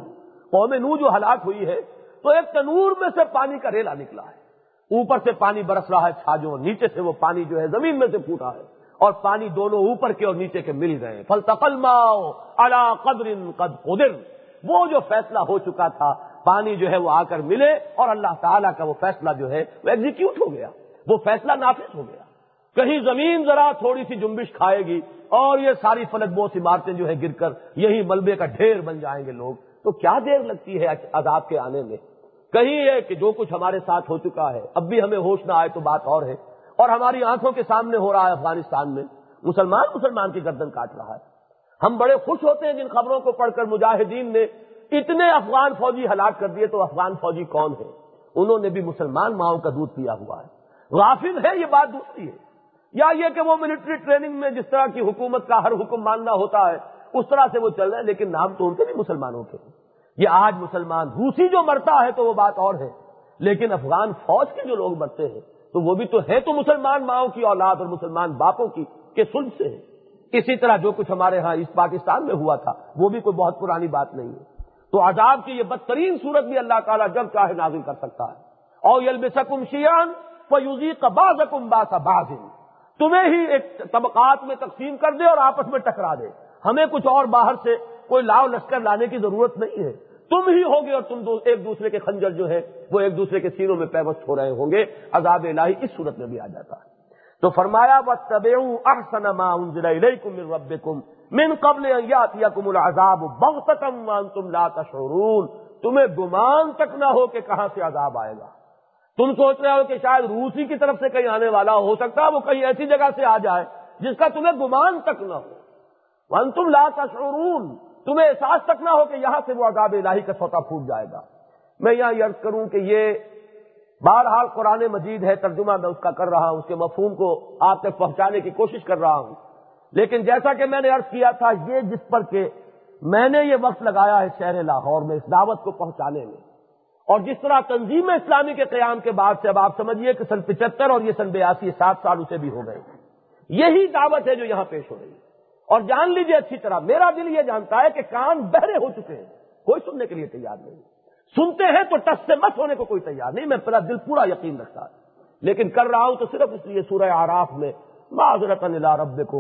قوم 0.51 0.73
نو 0.73 0.97
جو 0.97 1.09
ہلاک 1.15 1.39
ہوئی 1.45 1.65
ہے، 1.65 1.81
تو 2.23 2.29
ایک 2.29 2.53
تنور 2.53 2.91
میں 2.99 3.09
سے 3.15 3.21
پانی 3.31 3.59
کا 3.59 3.71
ریلا 3.71 3.93
نکلا 3.93 4.23
ہے۔ 4.23 4.47
اوپر 4.97 5.17
سے 5.23 5.31
پانی 5.31 5.63
برس 5.63 5.89
رہا 5.89 6.07
ہے، 6.07 6.11
چھاجوں، 6.11 6.57
نیچے 6.57 6.87
سے 6.93 7.01
وہ 7.01 7.11
پانی 7.19 7.43
جو 7.43 7.59
ہے 7.59 7.67
زمین 7.67 7.99
میں 7.99 8.07
سے 8.07 8.17
پھوٹا 8.17 8.53
ہے۔ 8.53 8.76
اور 8.97 9.11
پانی 9.11 9.49
دونوں 9.49 9.79
اوپر 9.79 10.11
کے 10.11 10.25
اور 10.25 10.35
نیچے 10.35 10.61
کے 10.61 10.71
مل 10.71 10.97
گئے 11.01 11.23
فل 11.27 11.41
تقل 11.41 11.75
ماؤ 11.75 12.31
اللہ 12.57 12.93
قدر 13.03 13.51
قد 13.55 13.83
قدر۔ 13.83 14.17
وہ 14.63 14.87
جو 14.87 14.99
فیصلہ 14.99 15.39
ہو 15.39 15.59
چکا 15.59 15.87
تھا، 15.87 16.13
پانی 16.43 16.75
جو 16.75 16.89
ہے 16.89 16.97
وہ 16.97 17.09
آ 17.09 17.23
کر 17.23 17.39
ملے 17.39 17.73
اور 17.73 18.09
اللہ 18.09 18.33
تعالیٰ 18.41 18.71
کا 18.77 18.83
وہ 18.83 18.93
فیصلہ 18.99 19.29
جو 19.39 19.51
ہے 19.51 19.63
وہ 19.83 19.89
ایگزیکیوٹ 19.89 20.41
ہو 20.41 20.51
گیا۔ 20.53 20.69
وہ 21.07 21.17
فیصلہ 21.17 21.51
نافذ 21.51 21.95
ہو 21.95 22.01
گیا۔ 22.01 22.23
کہیں 22.75 22.99
زمین 22.99 23.45
ذرا 23.45 23.71
تھوڑی 23.71 24.03
سی 24.03 24.15
جنبش 24.15 24.51
کھائے 24.53 24.79
گی 24.79 25.01
اور 25.29 25.59
یہ 25.59 25.69
ساری 25.81 26.03
فلک 26.11 26.29
بوس 26.29 26.51
عمارتیں 26.55 26.93
جو 26.93 27.07
ہے 27.07 27.13
گر 27.21 27.31
کر 27.31 27.49
یہی 27.75 28.01
ملبے 28.01 28.35
کا 28.35 28.45
ڈھیر 28.45 28.81
بن 28.81 28.99
جائیں 28.99 29.25
گے 29.25 29.31
لوگ۔ 29.31 29.53
تو 29.83 29.91
کیا 29.91 30.19
دیر 30.25 30.39
لگتی 30.39 30.81
ہے 30.81 30.87
عذاب 31.13 31.49
کے 31.49 31.59
آنے 31.59 31.83
میں؟ 31.83 31.97
کہیں 32.53 32.89
ہے 32.89 33.01
کہ 33.01 33.15
جو 33.15 33.31
کچھ 33.31 33.53
ہمارے 33.53 33.79
ساتھ 33.79 34.11
ہو 34.11 34.17
چکا 34.17 34.53
ہے، 34.53 34.61
اب 34.73 34.83
بھی 34.83 35.01
ہمیں 35.01 35.17
ہوش 35.17 35.45
نہ 35.45 35.53
آئے 35.55 35.69
تو 35.69 35.79
بات 35.79 36.01
اور 36.03 36.23
ہے۔ 36.23 36.35
اور 36.77 36.89
ہماری 36.89 37.23
آنکھوں 37.23 37.51
کے 37.51 37.63
سامنے 37.63 37.97
ہو 37.97 38.13
رہا 38.13 38.27
ہے 38.27 38.31
افغانستان 38.31 38.95
میں۔ 38.95 39.03
مسلمان 39.43 39.83
مسلمان 39.95 40.31
کی 40.31 40.45
گردن 40.45 40.69
کاٹ 40.69 40.95
رہا 40.97 41.15
ہے۔ 41.15 41.37
ہم 41.83 41.97
بڑے 41.97 42.15
خوش 42.15 42.43
ہوتے 42.43 42.65
ہیں 42.65 42.73
جن 42.73 42.87
خبروں 42.87 43.19
کو 43.19 43.31
پڑھ 43.31 43.51
کر 43.55 43.63
مجاہدین 43.63 44.33
نے 44.33 44.43
اتنے 44.91 45.29
افغان 45.29 45.73
فوجی 45.73 46.05
ہلاک 46.05 46.39
کر 46.39 46.47
دیے 46.47 46.67
تو 46.67 46.81
افغان 46.81 47.15
فوجی 47.15 47.43
کون 47.43 47.73
ہے 47.79 47.91
انہوں 48.35 48.59
نے 48.59 48.69
بھی 48.69 48.81
مسلمان 48.81 49.37
ماؤں 49.37 49.57
کا 49.57 49.69
دودھ 49.69 49.93
پیا 49.93 50.13
ہوا 50.13 50.41
ہے۔ 50.41 50.47
غافل 50.91 51.45
ہے 51.45 51.57
یہ 51.57 51.65
بات 51.65 51.93
دوسری 51.93 52.27
ہے۔ 52.27 52.37
یا 52.93 53.05
یہ 53.13 53.29
کہ 53.35 53.41
وہ 53.41 53.55
ملٹری 53.59 53.95
ٹریننگ 53.95 54.39
میں 54.39 54.49
جس 54.49 54.65
طرح 54.69 54.85
کی 54.85 55.01
حکومت 55.01 55.47
کا 55.47 55.63
ہر 55.63 55.71
حکم 55.71 56.01
ماننا 56.01 56.31
ہوتا 56.31 56.71
ہے، 56.71 56.77
اس 57.13 57.25
طرح 57.29 57.45
سے 57.51 57.59
وہ 57.59 57.69
چل 57.69 57.89
رہے 57.89 57.97
ہیں، 57.97 58.05
لیکن 58.05 58.31
نام 58.31 58.53
تو 58.53 58.67
ان 58.67 58.75
کے 58.75 58.85
بھی 58.85 58.93
مسلمانوں 58.93 59.43
کے 59.43 59.57
یہ 60.17 60.27
آج 60.31 60.55
مسلمان 60.57 61.07
روسی 61.07 61.47
جو 61.47 61.63
مرتا 61.63 62.05
ہے 62.05 62.11
تو 62.11 62.25
وہ 62.25 62.33
بات 62.33 62.53
اور 62.57 62.75
ہے۔ 62.75 62.89
لیکن 63.39 63.71
افغان 63.71 64.13
فوج 64.13 64.47
کے 64.55 64.61
جو 64.67 64.75
لوگ 64.75 64.97
مرتے 64.97 65.27
ہیں 65.27 65.41
تو 65.77 65.81
وہ 65.81 65.95
بھی 65.95 66.05
تو 66.05 66.19
ہے 66.29 66.39
تو 66.39 66.53
مسلمان 66.53 67.05
ماؤں 67.05 67.27
کی 67.27 67.41
اولاد 67.41 67.75
اور 67.75 67.85
مسلمان 67.85 68.31
باپوں 68.31 68.67
کی 68.67 68.85
کہ 69.15 69.23
سلب 69.23 69.47
سے 69.57 69.63
ہے۔ 69.63 69.81
اسی 70.37 70.55
طرح 70.55 70.77
جو 70.77 70.91
کچھ 70.91 71.11
ہمارے 71.11 71.39
ہاں 71.39 71.55
اس 71.55 71.73
پاکستان 71.73 72.25
میں 72.25 72.35
ہوا 72.35 72.55
تھا، 72.55 72.73
وہ 72.95 73.09
بھی 73.09 73.21
کوئی 73.21 73.35
بہت 73.35 73.59
پرانی 73.59 73.87
بات 73.87 74.15
نہیں 74.15 74.29
ہے۔ 74.29 74.43
تو 74.91 75.09
عذاب 75.09 75.39
کی 75.45 75.51
یہ 75.51 75.63
بدترین 75.63 76.17
صورت 76.21 76.43
بھی 76.43 76.57
اللہ 76.57 76.73
تعالیٰ 76.85 77.07
جب 77.13 77.27
چاہے 77.33 77.53
نازل 77.53 77.81
کر 77.81 77.93
سکتا 77.93 78.23
ہے۔ 78.23 78.33
اور 78.83 79.01
یل 79.01 79.17
بسکم 79.17 79.63
شیان 79.63 80.13
فیوزی 80.49 80.91
باز 81.01 81.93
باز 82.03 82.25
تمہیں 82.99 83.23
ہی 83.23 83.53
ایک 83.53 83.91
طبقات 83.91 84.43
میں 84.43 84.55
تقسیم 84.55 84.97
کر 84.97 85.11
دے 85.11 85.25
اور 85.25 85.37
آپس 85.37 85.67
میں 85.67 85.79
ٹکرا 85.79 86.13
دے۔ 86.15 86.27
ہمیں 86.65 86.85
کچھ 86.85 87.07
اور 87.07 87.25
باہر 87.25 87.55
سے 87.63 87.75
کوئی 88.07 88.23
لاؤ 88.23 88.47
لشکر 88.47 88.79
لانے 88.79 89.07
کی 89.07 89.17
ضرورت 89.17 89.57
نہیں 89.57 89.83
ہے۔ 89.83 90.06
تم 90.29 90.47
ہی 90.47 90.63
ہوگے 90.63 90.93
اور 90.93 91.01
تم 91.01 91.21
دو 91.21 91.39
ایک 91.45 91.65
دوسرے 91.65 91.89
کے 91.89 91.99
خنجر 91.99 92.29
جو 92.29 92.49
ہے 92.49 92.61
وہ 92.91 92.99
ایک 92.99 93.17
دوسرے 93.17 93.39
کے 93.39 93.49
سینوں 93.49 93.75
میں 93.75 93.87
پیوست 93.87 94.27
ہو 94.27 94.35
رہے 94.35 94.49
ہوں 94.49 94.71
گے۔ 94.71 94.85
عذاب 95.11 95.43
الہی 95.43 95.73
اس 95.81 95.89
صورت 95.97 96.19
میں 96.19 96.27
بھی 96.27 96.39
آ 96.39 96.47
جاتا 96.47 96.75
ہے۔ 96.75 96.97
تو 97.41 97.49
فرمایا 97.49 97.99
احسن 98.85 99.23
ما 99.23 99.53
انزل 99.53 99.85
الیکم 99.85 100.29
من 100.29 100.53
ربکم 100.53 100.99
من 101.31 101.53
قبل 101.59 101.85
ان 101.85 102.05
یاتیکم 102.07 102.69
العذاب 102.69 103.19
بغتتا 103.19 103.87
وانتم 104.05 104.49
لا 104.49 104.67
تشعرون۔ 104.67 105.47
تمہیں 105.81 106.07
گمان 106.17 106.71
تک 106.71 106.95
نہ 106.95 107.05
ہو 107.05 107.27
کہ 107.27 107.39
کہاں 107.39 107.67
سے 107.73 107.81
عذاب 107.81 108.17
آئے 108.17 108.33
گا۔ 108.39 108.47
تم 109.17 109.33
سوچ 109.33 109.61
رہے 109.61 109.71
ہو 109.71 109.83
کہ 109.83 109.97
شاید 110.01 110.25
روسی 110.25 110.65
کی 110.65 110.75
طرف 110.75 110.95
سے 110.99 111.09
کہیں 111.09 111.27
آنے 111.27 111.49
والا 111.49 111.75
ہو 111.75 111.95
سکتا 111.95 112.21
ہے، 112.21 112.33
وہ 112.33 112.39
کہیں 112.39 112.65
ایسی 112.65 112.85
جگہ 112.85 113.09
سے 113.15 113.25
آ 113.25 113.37
جائے 113.37 113.65
جس 113.99 114.17
کا 114.17 114.27
تمہیں 114.27 114.59
گمان 114.59 114.99
تک 115.01 115.21
نہ 115.21 115.33
ہو۔ 115.33 115.53
ون 116.29 116.51
تم 116.51 116.69
لا 116.69 116.89
تشعرون۔ 116.95 117.86
تمہیں 118.07 118.27
احساس 118.27 118.61
تک 118.65 118.81
نہ 118.81 118.89
ہو 118.89 119.05
کہ 119.05 119.15
یہاں 119.15 119.39
سے 119.45 119.53
وہ 119.53 119.65
عذاب 119.65 119.95
الہی 120.05 120.21
کا 120.21 120.33
سوتا 120.33 120.59
پھوٹ 120.59 120.87
جائے 120.87 121.05
گا۔ 121.11 121.21
میں 121.79 121.93
یہاں 121.93 122.13
یہ 122.13 122.23
عرض 122.23 122.33
کروں 122.41 122.65
کہ 122.65 122.77
یہ 122.77 123.13
بہرحال 124.01 124.47
قرآن 124.47 124.83
مجید 124.91 125.23
ہے، 125.23 125.35
ترجمہ 125.35 125.77
میں 125.77 125.89
اس 125.89 125.99
کا 125.99 126.11
کر 126.11 126.27
رہا 126.27 126.49
ہوں، 126.49 126.57
اس 126.57 126.65
کے 126.67 126.75
مفہوم 126.75 127.15
کو 127.15 127.57
آپ 127.59 127.81
تک 127.81 127.97
پہنچانے 127.97 128.39
کی 128.39 128.49
کوشش 128.49 128.83
کر 128.83 128.97
رہا 128.97 129.17
ہوں۔ 129.17 129.35
لیکن 129.91 130.21
جیسا 130.21 130.53
کہ 130.53 130.65
میں 130.65 130.81
نے 130.81 130.89
عرض 130.89 131.11
کیا 131.11 131.31
تھا، 131.31 131.51
یہ 131.67 131.81
جس 131.81 132.07
پر 132.09 132.23
کہ 132.23 132.49
میں 133.01 133.29
نے 133.29 133.43
یہ 133.43 133.55
وقت 133.61 133.81
لگایا 133.81 134.21
ہے 134.21 134.27
شہر 134.39 134.63
لاہور 134.63 135.01
میں 135.01 135.15
اس 135.15 135.31
دعوت 135.31 135.63
کو 135.63 135.71
پہنچانے 135.71 136.25
میں۔ 136.25 136.37
اور 137.07 137.19
جس 137.19 137.37
طرح 137.41 137.59
تنظیم 137.67 138.09
اسلامی 138.09 138.53
کے 138.53 138.65
قیام 138.65 138.99
کے 138.99 139.11
بعد 139.11 139.33
سے 139.41 139.49
اب 139.49 139.59
آپ 139.59 139.77
سمجھیے 139.77 140.13
کہ 140.13 140.23
سن 140.29 140.41
پچہتر 140.41 140.89
اور 140.89 141.01
یہ 141.01 141.11
سن 141.17 141.29
بیاسی، 141.29 141.71
سات 141.77 141.95
سال 142.01 142.19
اسے 142.19 142.37
بھی 142.37 142.49
ہو 142.49 142.65
گئے۔ 142.65 142.81
یہی 143.49 143.87
دعوت 143.87 144.27
ہے 144.27 144.35
جو 144.35 144.45
یہاں 144.45 144.65
پیش 144.69 144.91
ہو 144.91 144.95
رہی 145.01 145.11
ہے۔ 145.11 145.26
اور 145.67 145.81
جان 145.81 146.13
لیجیے 146.13 146.35
اچھی 146.35 146.57
طرح، 146.57 146.79
میرا 146.79 147.09
دل 147.15 147.27
یہ 147.27 147.41
جانتا 147.41 147.81
ہے 147.81 147.89
کہ 147.89 148.01
کان 148.01 148.41
بہرے 148.41 148.73
ہو 148.73 148.91
چکے 148.91 149.15
ہیں، 149.15 149.25
کوئی 149.65 149.81
سننے 149.85 150.05
کے 150.05 150.15
لیے 150.15 150.25
تیار 150.25 150.57
نہیں۔ 150.57 150.75
سنتے 151.35 151.63
ہیں 151.63 151.83
تو 151.83 151.97
ٹس 151.97 152.25
سے 152.25 152.35
مت 152.35 152.57
ہونے 152.57 152.75
کو 152.75 152.85
کوئی 152.85 153.01
تیار 153.01 153.31
نہیں، 153.31 153.45
میں 153.45 153.57
پورا 153.57 153.79
دل 153.79 153.97
پورا 153.97 154.23
یقین 154.23 154.61
رکھتا 154.61 154.85
لیکن 155.41 155.69
کر 155.69 155.85
رہا 155.85 156.03
ہوں 156.03 156.15
تو 156.15 156.25
صرف 156.31 156.49
اس 156.53 156.65
لیے 156.65 156.81
سورہ 156.81 157.09
آراف 157.09 157.51
میں 157.51 157.71
معذرت 158.11 158.63
رب 158.63 159.31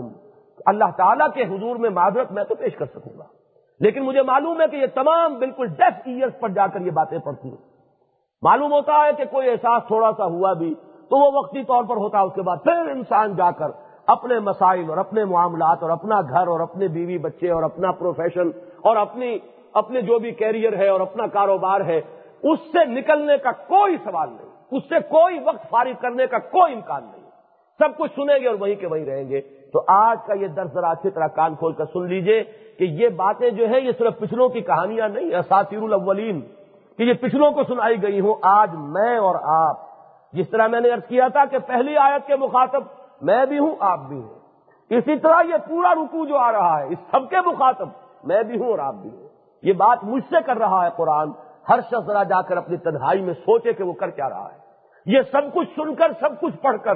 اللہ 0.65 0.91
تعالیٰ 0.97 1.27
کے 1.33 1.43
حضور 1.43 1.75
میں 1.75 1.89
معذرت 1.89 2.31
میں 2.31 2.43
تو 2.43 2.55
پیش 2.55 2.75
کر 2.75 2.85
سکوں 2.85 3.17
گا۔ 3.17 3.23
لیکن 3.79 4.03
مجھے 4.03 4.21
معلوم 4.21 4.61
ہے 4.61 4.67
کہ 4.67 4.75
یہ 4.75 4.85
تمام 4.93 5.39
بالکل 5.39 5.67
ڈیف 5.67 5.93
ایئرس 6.05 6.39
پر 6.39 6.49
جا 6.49 6.67
کر 6.67 6.81
یہ 6.81 6.91
باتیں 6.91 7.19
پڑتی 7.19 7.49
ہیں 7.49 7.57
معلوم 8.41 8.71
ہوتا 8.71 9.05
ہے 9.05 9.13
کہ 9.13 9.25
کوئی 9.25 9.49
احساس 9.49 9.83
تھوڑا 9.87 10.11
سا 10.17 10.25
ہوا 10.25 10.53
بھی، 10.53 10.73
تو 11.09 11.17
وہ 11.17 11.43
وقتی 11.43 11.63
طور 11.63 11.83
پر 11.83 11.97
ہوتا 11.97 12.19
ہے 12.19 12.23
اس 12.23 12.33
کے 12.35 12.41
بعد 12.41 12.57
پھر 12.63 12.89
انسان 12.89 13.35
جا 13.35 13.51
کر 13.51 13.65
اپنے 14.07 14.39
مسائل 14.39 14.89
اور 14.89 14.97
اپنے 14.97 15.25
معاملات 15.25 15.77
اور 15.81 15.89
اپنا 15.89 16.21
گھر 16.21 16.47
اور 16.47 16.59
اپنے 16.59 16.87
بیوی 16.87 17.17
بچے 17.17 17.49
اور 17.49 17.63
اپنا 17.63 17.91
پروفیشن 17.91 18.49
اور 18.81 18.95
اپنی 18.95 19.37
اپنے 19.73 20.01
جو 20.01 20.19
بھی 20.19 20.31
کیریئر 20.31 20.77
ہے 20.77 20.87
اور 20.87 21.01
اپنا 21.01 21.27
کاروبار 21.27 21.81
ہے، 21.81 22.01
اس 22.43 22.59
سے 22.59 22.85
نکلنے 22.85 23.37
کا 23.37 23.51
کوئی 23.51 23.97
سوال 24.03 24.29
نہیں۔ 24.29 24.49
اس 24.71 24.83
سے 24.89 24.95
کوئی 24.99 25.39
وقت 25.39 25.69
فارغ 25.69 25.91
کرنے 26.01 26.27
کا 26.27 26.39
کوئی 26.39 26.73
امکان 26.73 27.03
نہیں۔ 27.03 27.29
سب 27.79 27.97
کچھ 27.97 28.11
سنیں 28.15 28.39
گے 28.39 28.47
اور 28.47 28.55
وہیں 28.59 28.75
کے 28.75 28.87
وہیں 28.87 29.05
رہیں 29.05 29.29
گے۔ 29.29 29.41
تو 29.41 29.83
آج 29.87 30.17
کا 30.27 30.33
یہ 30.33 30.47
درد 30.47 30.73
ذرا 30.73 30.89
اچھی 30.89 31.09
طرح 31.09 31.27
کان 31.27 31.55
کھول 31.55 31.73
کر 31.73 31.85
سن 31.85 32.07
لیجیے 32.07 32.43
کہ 32.79 32.83
یہ 32.83 33.09
باتیں 33.09 33.49
جو 33.49 33.69
ہے 33.69 33.81
یہ 33.81 33.91
صرف 33.97 34.19
پچھلوں 34.19 34.49
کی 34.49 34.61
کہانیاں 34.61 35.09
نہیں 35.09 35.35
اساتیر 35.35 35.81
الاولین 35.81 36.41
کہ 36.97 37.03
یہ 37.03 37.13
پچھلوں 37.13 37.51
کو 37.51 37.63
سنائی 37.63 38.03
گئی 38.03 38.19
ہوں۔ 38.19 38.35
آج 38.41 38.69
میں 38.73 39.17
اور 39.17 39.35
آپ، 39.43 39.77
جس 40.33 40.49
طرح 40.49 40.67
میں 40.67 40.81
نے 40.81 40.89
ارض 40.89 41.07
کیا 41.07 41.27
تھا 41.27 41.45
کہ 41.45 41.57
پہلی 41.57 41.97
آیت 41.97 42.27
کے 42.27 42.35
مخاطب 42.35 42.83
میں 43.21 43.45
بھی 43.45 43.59
ہوں، 43.59 43.75
آپ 43.79 43.99
بھی 43.99 44.17
ہوں۔ 44.17 44.33
اسی 44.89 45.19
طرح 45.19 45.41
یہ 45.49 45.57
پورا 45.67 45.95
رکو 45.95 46.25
جو 46.25 46.37
آ 46.37 46.51
رہا 46.51 46.79
ہے، 46.79 46.87
اس 46.87 46.97
سب 47.11 47.29
کے 47.29 47.35
مخاطب 47.45 47.89
میں 48.23 48.43
بھی 48.43 48.59
ہوں 48.59 48.71
اور 48.71 48.79
آپ 48.79 48.93
بھی 48.93 49.09
ہوں۔ 49.09 49.27
یہ 49.61 49.73
بات 49.73 50.03
مجھ 50.03 50.23
سے 50.29 50.35
کر 50.45 50.57
رہا 50.57 50.85
ہے 50.85 50.89
قرآن۔ 50.95 51.31
ہر 51.69 51.79
شخص 51.81 52.05
ذرا 52.05 52.23
جا 52.23 52.41
کر 52.41 52.57
اپنی 52.57 52.77
تنہائی 52.77 53.21
میں 53.21 53.33
سوچے 53.33 53.73
کہ 53.73 53.83
وہ 53.83 53.93
کر 53.93 54.09
کیا 54.09 54.29
رہا 54.29 54.49
ہے۔ 54.53 54.57
یہ 55.05 55.21
سب 55.31 55.41
کچھ 55.53 55.69
سن 55.75 55.95
کر، 55.95 56.11
سب 56.19 56.41
کچھ 56.41 56.57
پڑھ 56.57 56.77
کر، 56.83 56.93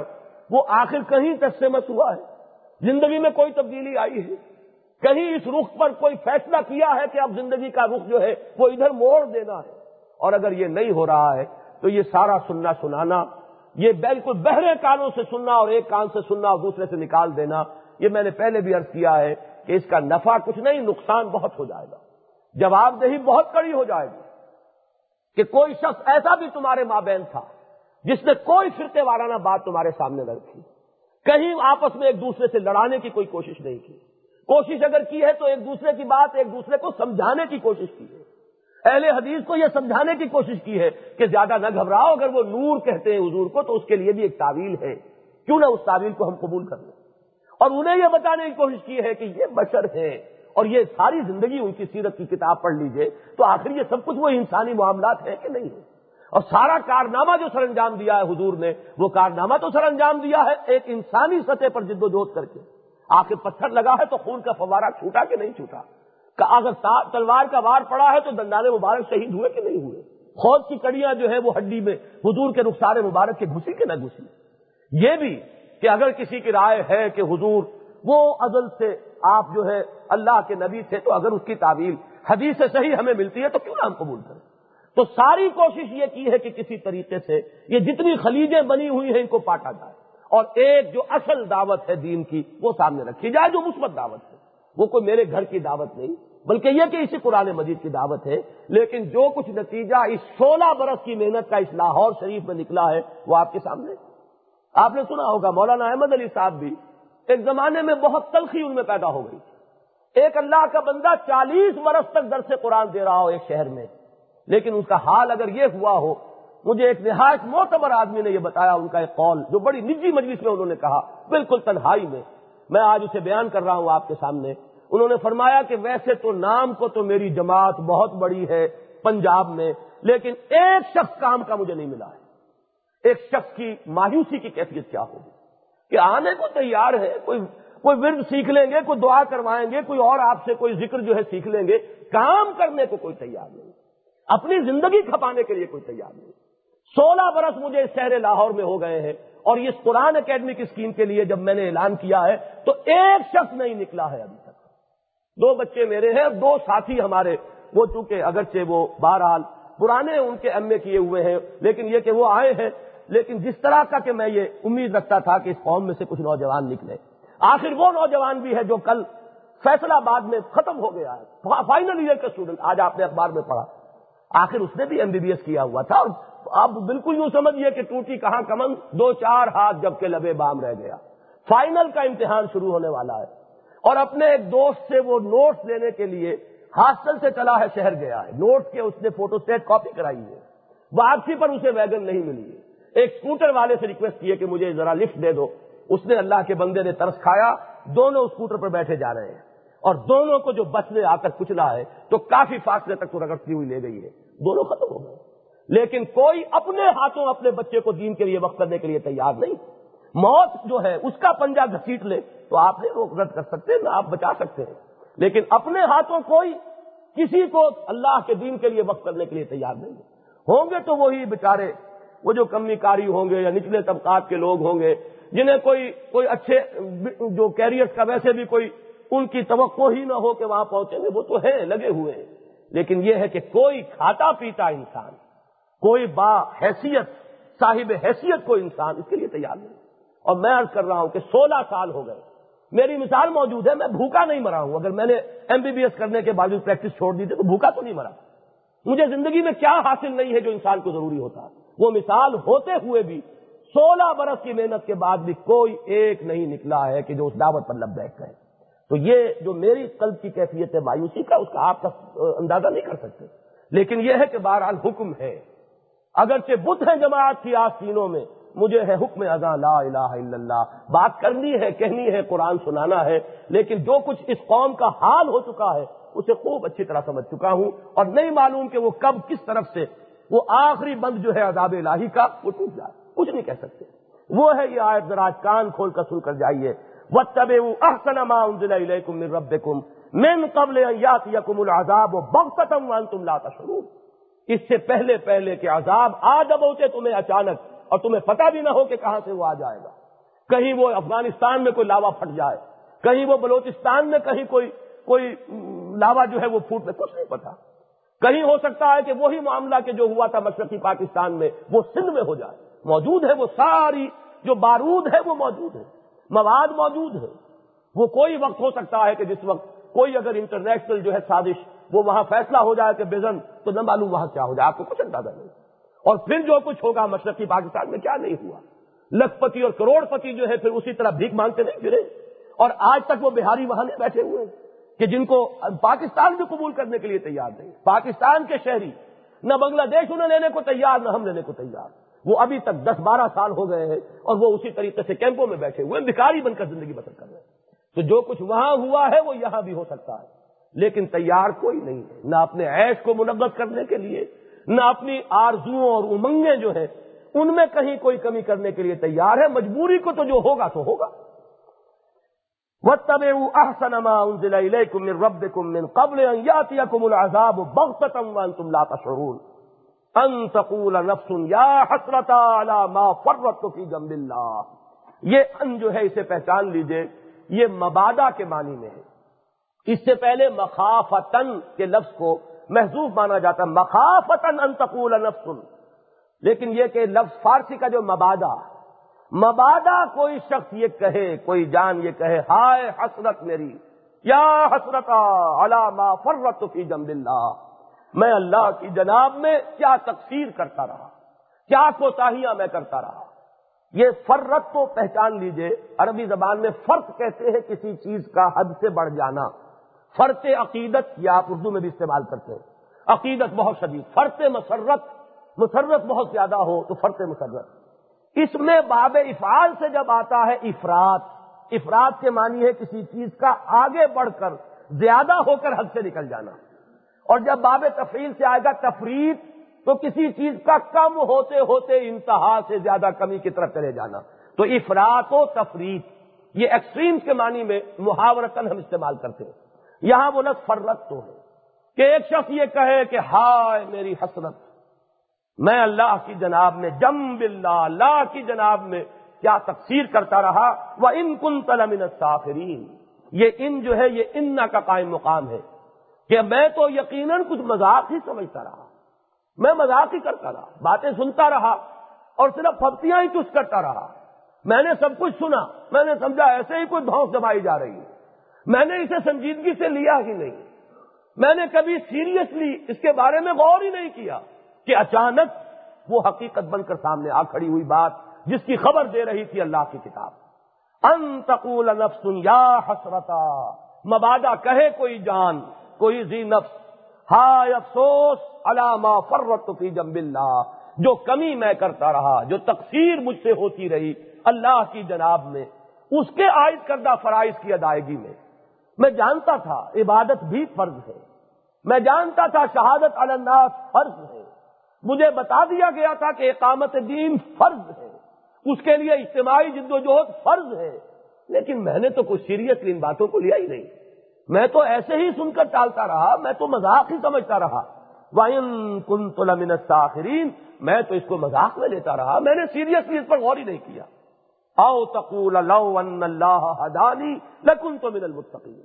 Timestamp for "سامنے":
29.90-30.24, 92.78-93.02, 103.58-103.94, 124.20-124.54, 476.94-477.30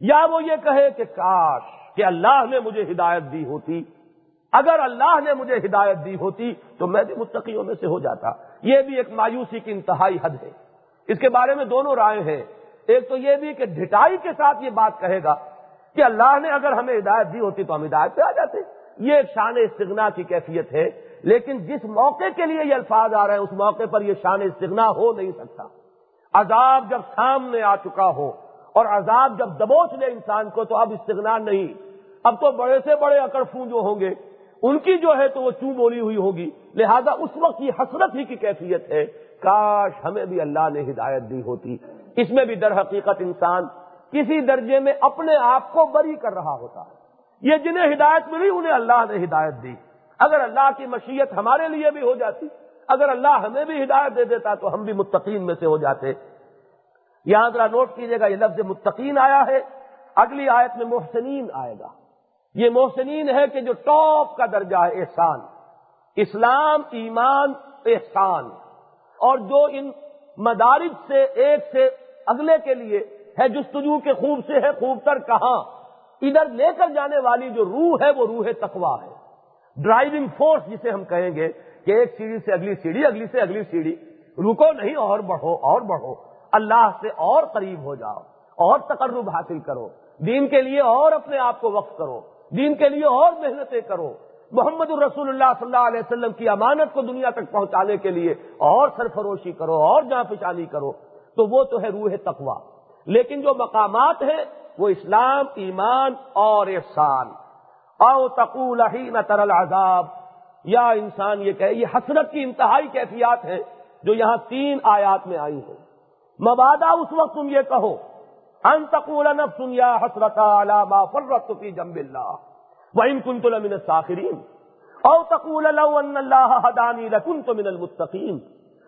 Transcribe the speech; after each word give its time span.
یا 0.00 0.26
وہ 0.30 0.42
یہ 0.42 0.56
کہے 0.64 0.90
کہ 0.90 1.04
کاش 1.04 1.62
کہ 1.94 2.04
اللہ 2.04 2.44
نے 2.50 2.60
مجھے 2.60 2.82
ہدایت 2.82 3.22
دی 3.32 3.44
ہوتی۔ 3.44 3.84
اگر 4.52 4.78
اللہ 4.78 5.20
نے 5.24 5.34
مجھے 5.34 5.56
ہدایت 5.56 5.96
دی 6.04 6.16
ہوتی 6.16 6.54
تو 6.78 6.86
میں 6.86 7.04
بھی 7.04 7.14
متقیوں 7.14 7.64
میں 7.64 7.74
سے 7.80 7.86
ہو 7.86 7.98
جاتا۔ 7.98 8.30
یہ 8.62 8.82
بھی 8.82 8.96
ایک 8.96 9.12
مایوسی 9.12 9.60
کی 9.60 9.72
انتہائی 9.72 10.18
حد 10.22 10.42
ہے۔ 10.42 10.50
اس 11.08 11.18
کے 11.18 11.28
بارے 11.28 11.54
میں 11.54 11.64
دونوں 11.64 11.96
رائے 11.96 12.20
ہیں۔ 12.20 12.42
ایک 12.86 13.08
تو 13.08 13.16
یہ 13.16 13.36
بھی 13.36 13.54
کہ 13.54 13.66
ڈھٹائی 13.66 14.16
کے 14.22 14.28
ساتھ 14.36 14.64
یہ 14.64 14.70
بات 14.70 15.00
کہے 15.00 15.22
گا 15.22 15.34
کہ 15.96 16.02
اللہ 16.04 16.38
نے 16.42 16.48
اگر 16.48 16.72
ہمیں 16.72 16.98
ہدایت 16.98 17.32
دی 17.32 17.40
ہوتی 17.40 17.64
تو 17.64 17.74
ہم 17.74 17.84
ہدایت 17.84 18.14
پہ 18.14 18.22
آ 18.22 18.30
جاتے۔ 18.30 18.58
یہ 18.98 19.12
ایک 19.12 19.26
شان 19.34 19.54
استغنا 19.56 20.10
کی 20.10 20.22
کیفیت 20.22 20.72
ہے۔ 20.72 20.88
لیکن 21.22 21.58
جس 21.58 21.84
موقع 21.84 22.24
کے 22.36 22.46
لیے 22.46 22.64
یہ 22.64 22.74
الفاظ 22.74 23.14
آ 23.14 23.26
رہے 23.26 23.34
ہیں، 23.34 23.40
اس 23.40 23.52
موقع 23.52 23.84
پر 23.90 24.00
یہ 24.00 24.14
شان 24.22 24.42
استغنا 24.42 24.88
ہو 24.88 25.12
نہیں 25.12 25.32
سکتا۔ 25.32 25.62
عذاب 26.32 26.90
جب 26.90 27.00
سامنے 27.14 27.62
آ 27.62 27.76
چکا 27.76 28.08
ہو 28.08 28.47
اور 28.78 28.86
عذاب 28.86 29.38
جب 29.38 29.48
دبوچ 29.48 29.92
لے 29.92 30.06
انسان 30.06 30.50
کو 30.50 30.64
تو 30.64 30.76
اب 30.76 30.92
استغنا 30.92 31.38
نہیں۔ 31.38 31.74
اب 32.24 32.34
تو 32.34 32.52
بڑے 32.52 32.78
سے 32.84 32.96
بڑے 32.96 33.18
اکڑفوں 33.18 33.66
جو 33.66 33.76
ہوں 33.76 34.00
گے، 34.00 34.10
ان 34.62 34.78
کی 34.78 34.98
جو 34.98 35.18
ہے 35.18 35.28
تو 35.28 35.42
وہ 35.42 35.50
چو 35.50 35.72
بولی 35.72 36.00
ہوئی 36.00 36.16
ہوگی۔ 36.16 36.50
لہذا 36.74 37.10
اس 37.10 37.30
وقت 37.36 37.60
یہ 37.60 37.70
حسرت 37.78 38.14
ہی 38.14 38.24
کی 38.24 38.36
کیفیت 38.36 38.90
ہے۔ 38.90 39.06
کاش 39.40 39.92
ہمیں 40.04 40.24
بھی 40.24 40.40
اللہ 40.40 40.68
نے 40.72 40.80
ہدایت 40.80 41.22
دی 41.30 41.42
ہوتی۔ 41.42 41.76
اس 42.16 42.30
میں 42.30 42.44
بھی 42.44 42.54
در 42.54 42.80
حقیقت 42.80 43.20
انسان 43.20 43.64
کسی 44.12 44.40
درجے 44.40 44.80
میں 44.80 44.92
اپنے 45.00 45.36
آپ 45.36 45.72
کو 45.72 45.86
بری 45.86 46.14
کر 46.14 46.32
رہا 46.32 46.54
ہوتا۔ 46.54 46.80
ہے 46.80 46.98
یہ 47.42 47.56
جنہیں 47.56 47.94
ہدایت 47.94 48.32
ملی، 48.32 48.48
انہیں 48.48 48.72
اللہ 48.72 49.04
نے 49.10 49.24
ہدایت 49.24 49.54
دی۔ 49.62 49.74
اگر 50.18 50.40
اللہ 50.40 50.70
کی 50.76 50.86
مشیت 50.86 51.32
ہمارے 51.36 51.68
لیے 51.68 51.90
بھی 51.90 52.02
ہو 52.02 52.14
جاتی، 52.14 52.48
اگر 52.88 53.08
اللہ 53.08 53.40
ہمیں 53.42 53.64
بھی 53.64 53.82
ہدایت 53.82 54.16
دے 54.16 54.24
دیتا 54.24 54.54
تو 54.54 54.74
ہم 54.74 54.82
بھی 54.82 54.92
متقین 54.92 55.46
میں 55.46 55.54
سے 55.54 55.66
ہو 55.66 55.78
جاتے۔ 55.78 56.12
یہاں 57.24 57.50
ذرا 57.50 57.66
نوٹ 57.66 57.96
کیجیے 57.96 58.20
گا، 58.20 58.26
یہ 58.26 58.36
لفظ 58.36 58.60
متقین 58.60 59.18
آیا 59.18 59.44
ہے۔ 59.46 59.58
اگلی 60.14 60.48
آیت 60.48 60.76
میں 60.76 60.86
محسنین 60.86 61.48
آئے 61.54 61.74
گا۔ 61.80 61.88
یہ 62.54 62.70
محسنین 62.70 63.28
ہے 63.28 63.46
کہ 63.52 63.60
جو 63.60 63.72
ٹاپ 63.72 64.36
کا 64.36 64.46
درجہ 64.46 64.76
ہے، 64.76 65.00
احسان۔ 65.00 65.40
اسلام، 66.16 66.82
ایمان، 66.90 67.52
احسان۔ 67.86 68.44
اور 69.16 69.38
جو 69.38 69.64
ان 69.70 69.90
مدارج 70.38 70.92
سے 71.06 71.24
ایک 71.24 71.60
سے 71.72 71.88
اگلے 72.26 72.52
کے 72.64 72.74
لیے 72.74 72.98
ہے، 73.40 73.48
جستجو 73.48 73.98
کے 73.98 74.12
خوب 74.12 74.40
سے 74.46 74.52
ہے، 74.52 74.72
خوب 74.72 74.98
تر 75.04 75.18
کہاں۔ 75.18 75.64
ادھر 76.22 76.46
لے 76.46 76.66
کر 76.76 76.88
جانے 76.94 77.18
والی 77.18 77.50
جو 77.50 77.64
روح 77.64 77.98
ہے، 78.02 78.10
وہ 78.10 78.26
روح 78.26 78.46
تقوا 78.60 78.96
ہے۔ 79.02 79.10
ڈرائیونگ 79.76 80.26
فورس 80.36 80.62
جسے 80.66 80.90
ہم 80.90 81.04
کہیں 81.04 81.30
گے 81.30 81.48
کہ 81.84 81.90
ایک 81.90 82.14
سیڑھی 82.18 82.38
سے 82.38 82.52
اگلی 82.52 82.74
سیڑھی، 82.74 83.06
اگلی 83.06 83.26
سے 83.26 83.40
اگلی 83.40 83.62
سیڑھی۔ 83.62 83.96
رکو 84.38 84.72
نہیں، 84.72 84.96
اور 84.96 85.18
بڑھو 85.18 85.54
اور 85.54 85.80
بڑھو۔ 85.80 86.27
اللہ 86.52 86.90
سے 87.00 87.08
اور 87.08 87.42
قریب 87.52 87.82
ہو 87.84 87.94
جاؤ، 87.94 88.18
اور 88.58 88.78
تقرب 88.78 89.28
حاصل 89.30 89.58
کرو۔ 89.58 89.88
دین 90.26 90.46
کے 90.48 90.62
لیے 90.62 90.80
اور 90.80 91.12
اپنے 91.12 91.38
آپ 91.38 91.60
کو 91.60 91.70
وقف 91.70 91.96
کرو۔ 91.98 92.20
دین 92.56 92.74
کے 92.74 92.88
لیے 92.88 93.04
اور 93.04 93.32
محنتیں 93.32 93.80
کرو۔ 93.80 94.12
محمد 94.52 94.90
الرسول 94.90 95.28
اللہ 95.28 95.52
صلی 95.58 95.66
اللہ 95.66 95.86
علیہ 95.88 96.00
وسلم 96.00 96.32
کی 96.32 96.48
امانت 96.48 96.92
کو 96.94 97.02
دنیا 97.02 97.30
تک 97.30 97.50
پہنچانے 97.52 97.96
کے 97.96 98.10
لیے 98.10 98.32
اور 98.68 98.88
سرفروشی 98.96 99.52
کرو، 99.52 99.74
اور 99.82 100.02
جہاں 100.02 100.24
پچانی 100.24 100.64
کرو۔ 100.66 100.92
تو 101.36 101.46
وہ 101.46 101.64
تو 101.64 101.80
ہے 101.80 101.88
روح 101.88 102.16
تقوا 102.24 102.54
لیکن 103.06 103.40
جو 103.40 103.54
مقامات 103.54 104.22
ہیں، 104.22 104.44
وہ 104.78 104.88
اسلام، 104.88 105.46
ایمان 105.54 106.14
اور 106.32 106.66
احسان۔ 106.66 107.28
او 108.00 108.28
تقول 108.28 108.80
ہی 108.94 109.08
نہ 109.10 109.18
ترل 109.26 109.50
یا 110.64 110.88
انسان 110.90 111.42
یہ 111.42 111.52
کہ 111.52 111.64
یہ 111.64 111.86
حسرت 111.94 112.30
کی 112.32 112.42
انتہائی 112.42 112.88
کیفیات 112.92 113.44
ہیں 113.44 113.58
جو 114.02 114.14
یہاں 114.14 114.36
تین 114.48 114.78
آیات 114.84 115.26
میں 115.26 115.38
آئی 115.38 115.60
ہیں۔ 115.68 115.76
مبادہ 116.40 116.86
اس 116.86 117.12
وقت 117.12 117.34
تم 117.34 117.48
یہ 117.48 117.62
کہو، 117.68 117.96
ان 118.64 118.86
تقول 118.86 119.26
نفس 119.36 119.60
یا 119.60 119.96
حسرت 119.96 120.38
علامہ 120.38 121.04
فرت 121.12 121.52
فی 121.60 121.70
جنب 121.70 121.96
اللہ 121.96 122.36
وَإِن 122.94 123.20
كُنْتُ 123.20 123.48
لَمِنَ 123.48 123.72
السَّاخِرِينَ. 123.72 124.36
او 125.02 125.22
تقول 125.22 125.66
لو 125.74 125.96
ان 125.96 126.16
اللہ 126.16 126.58
هدانی 126.62 127.08
لكنت 127.08 127.48
من 127.48 127.66
المتقین 127.66 128.38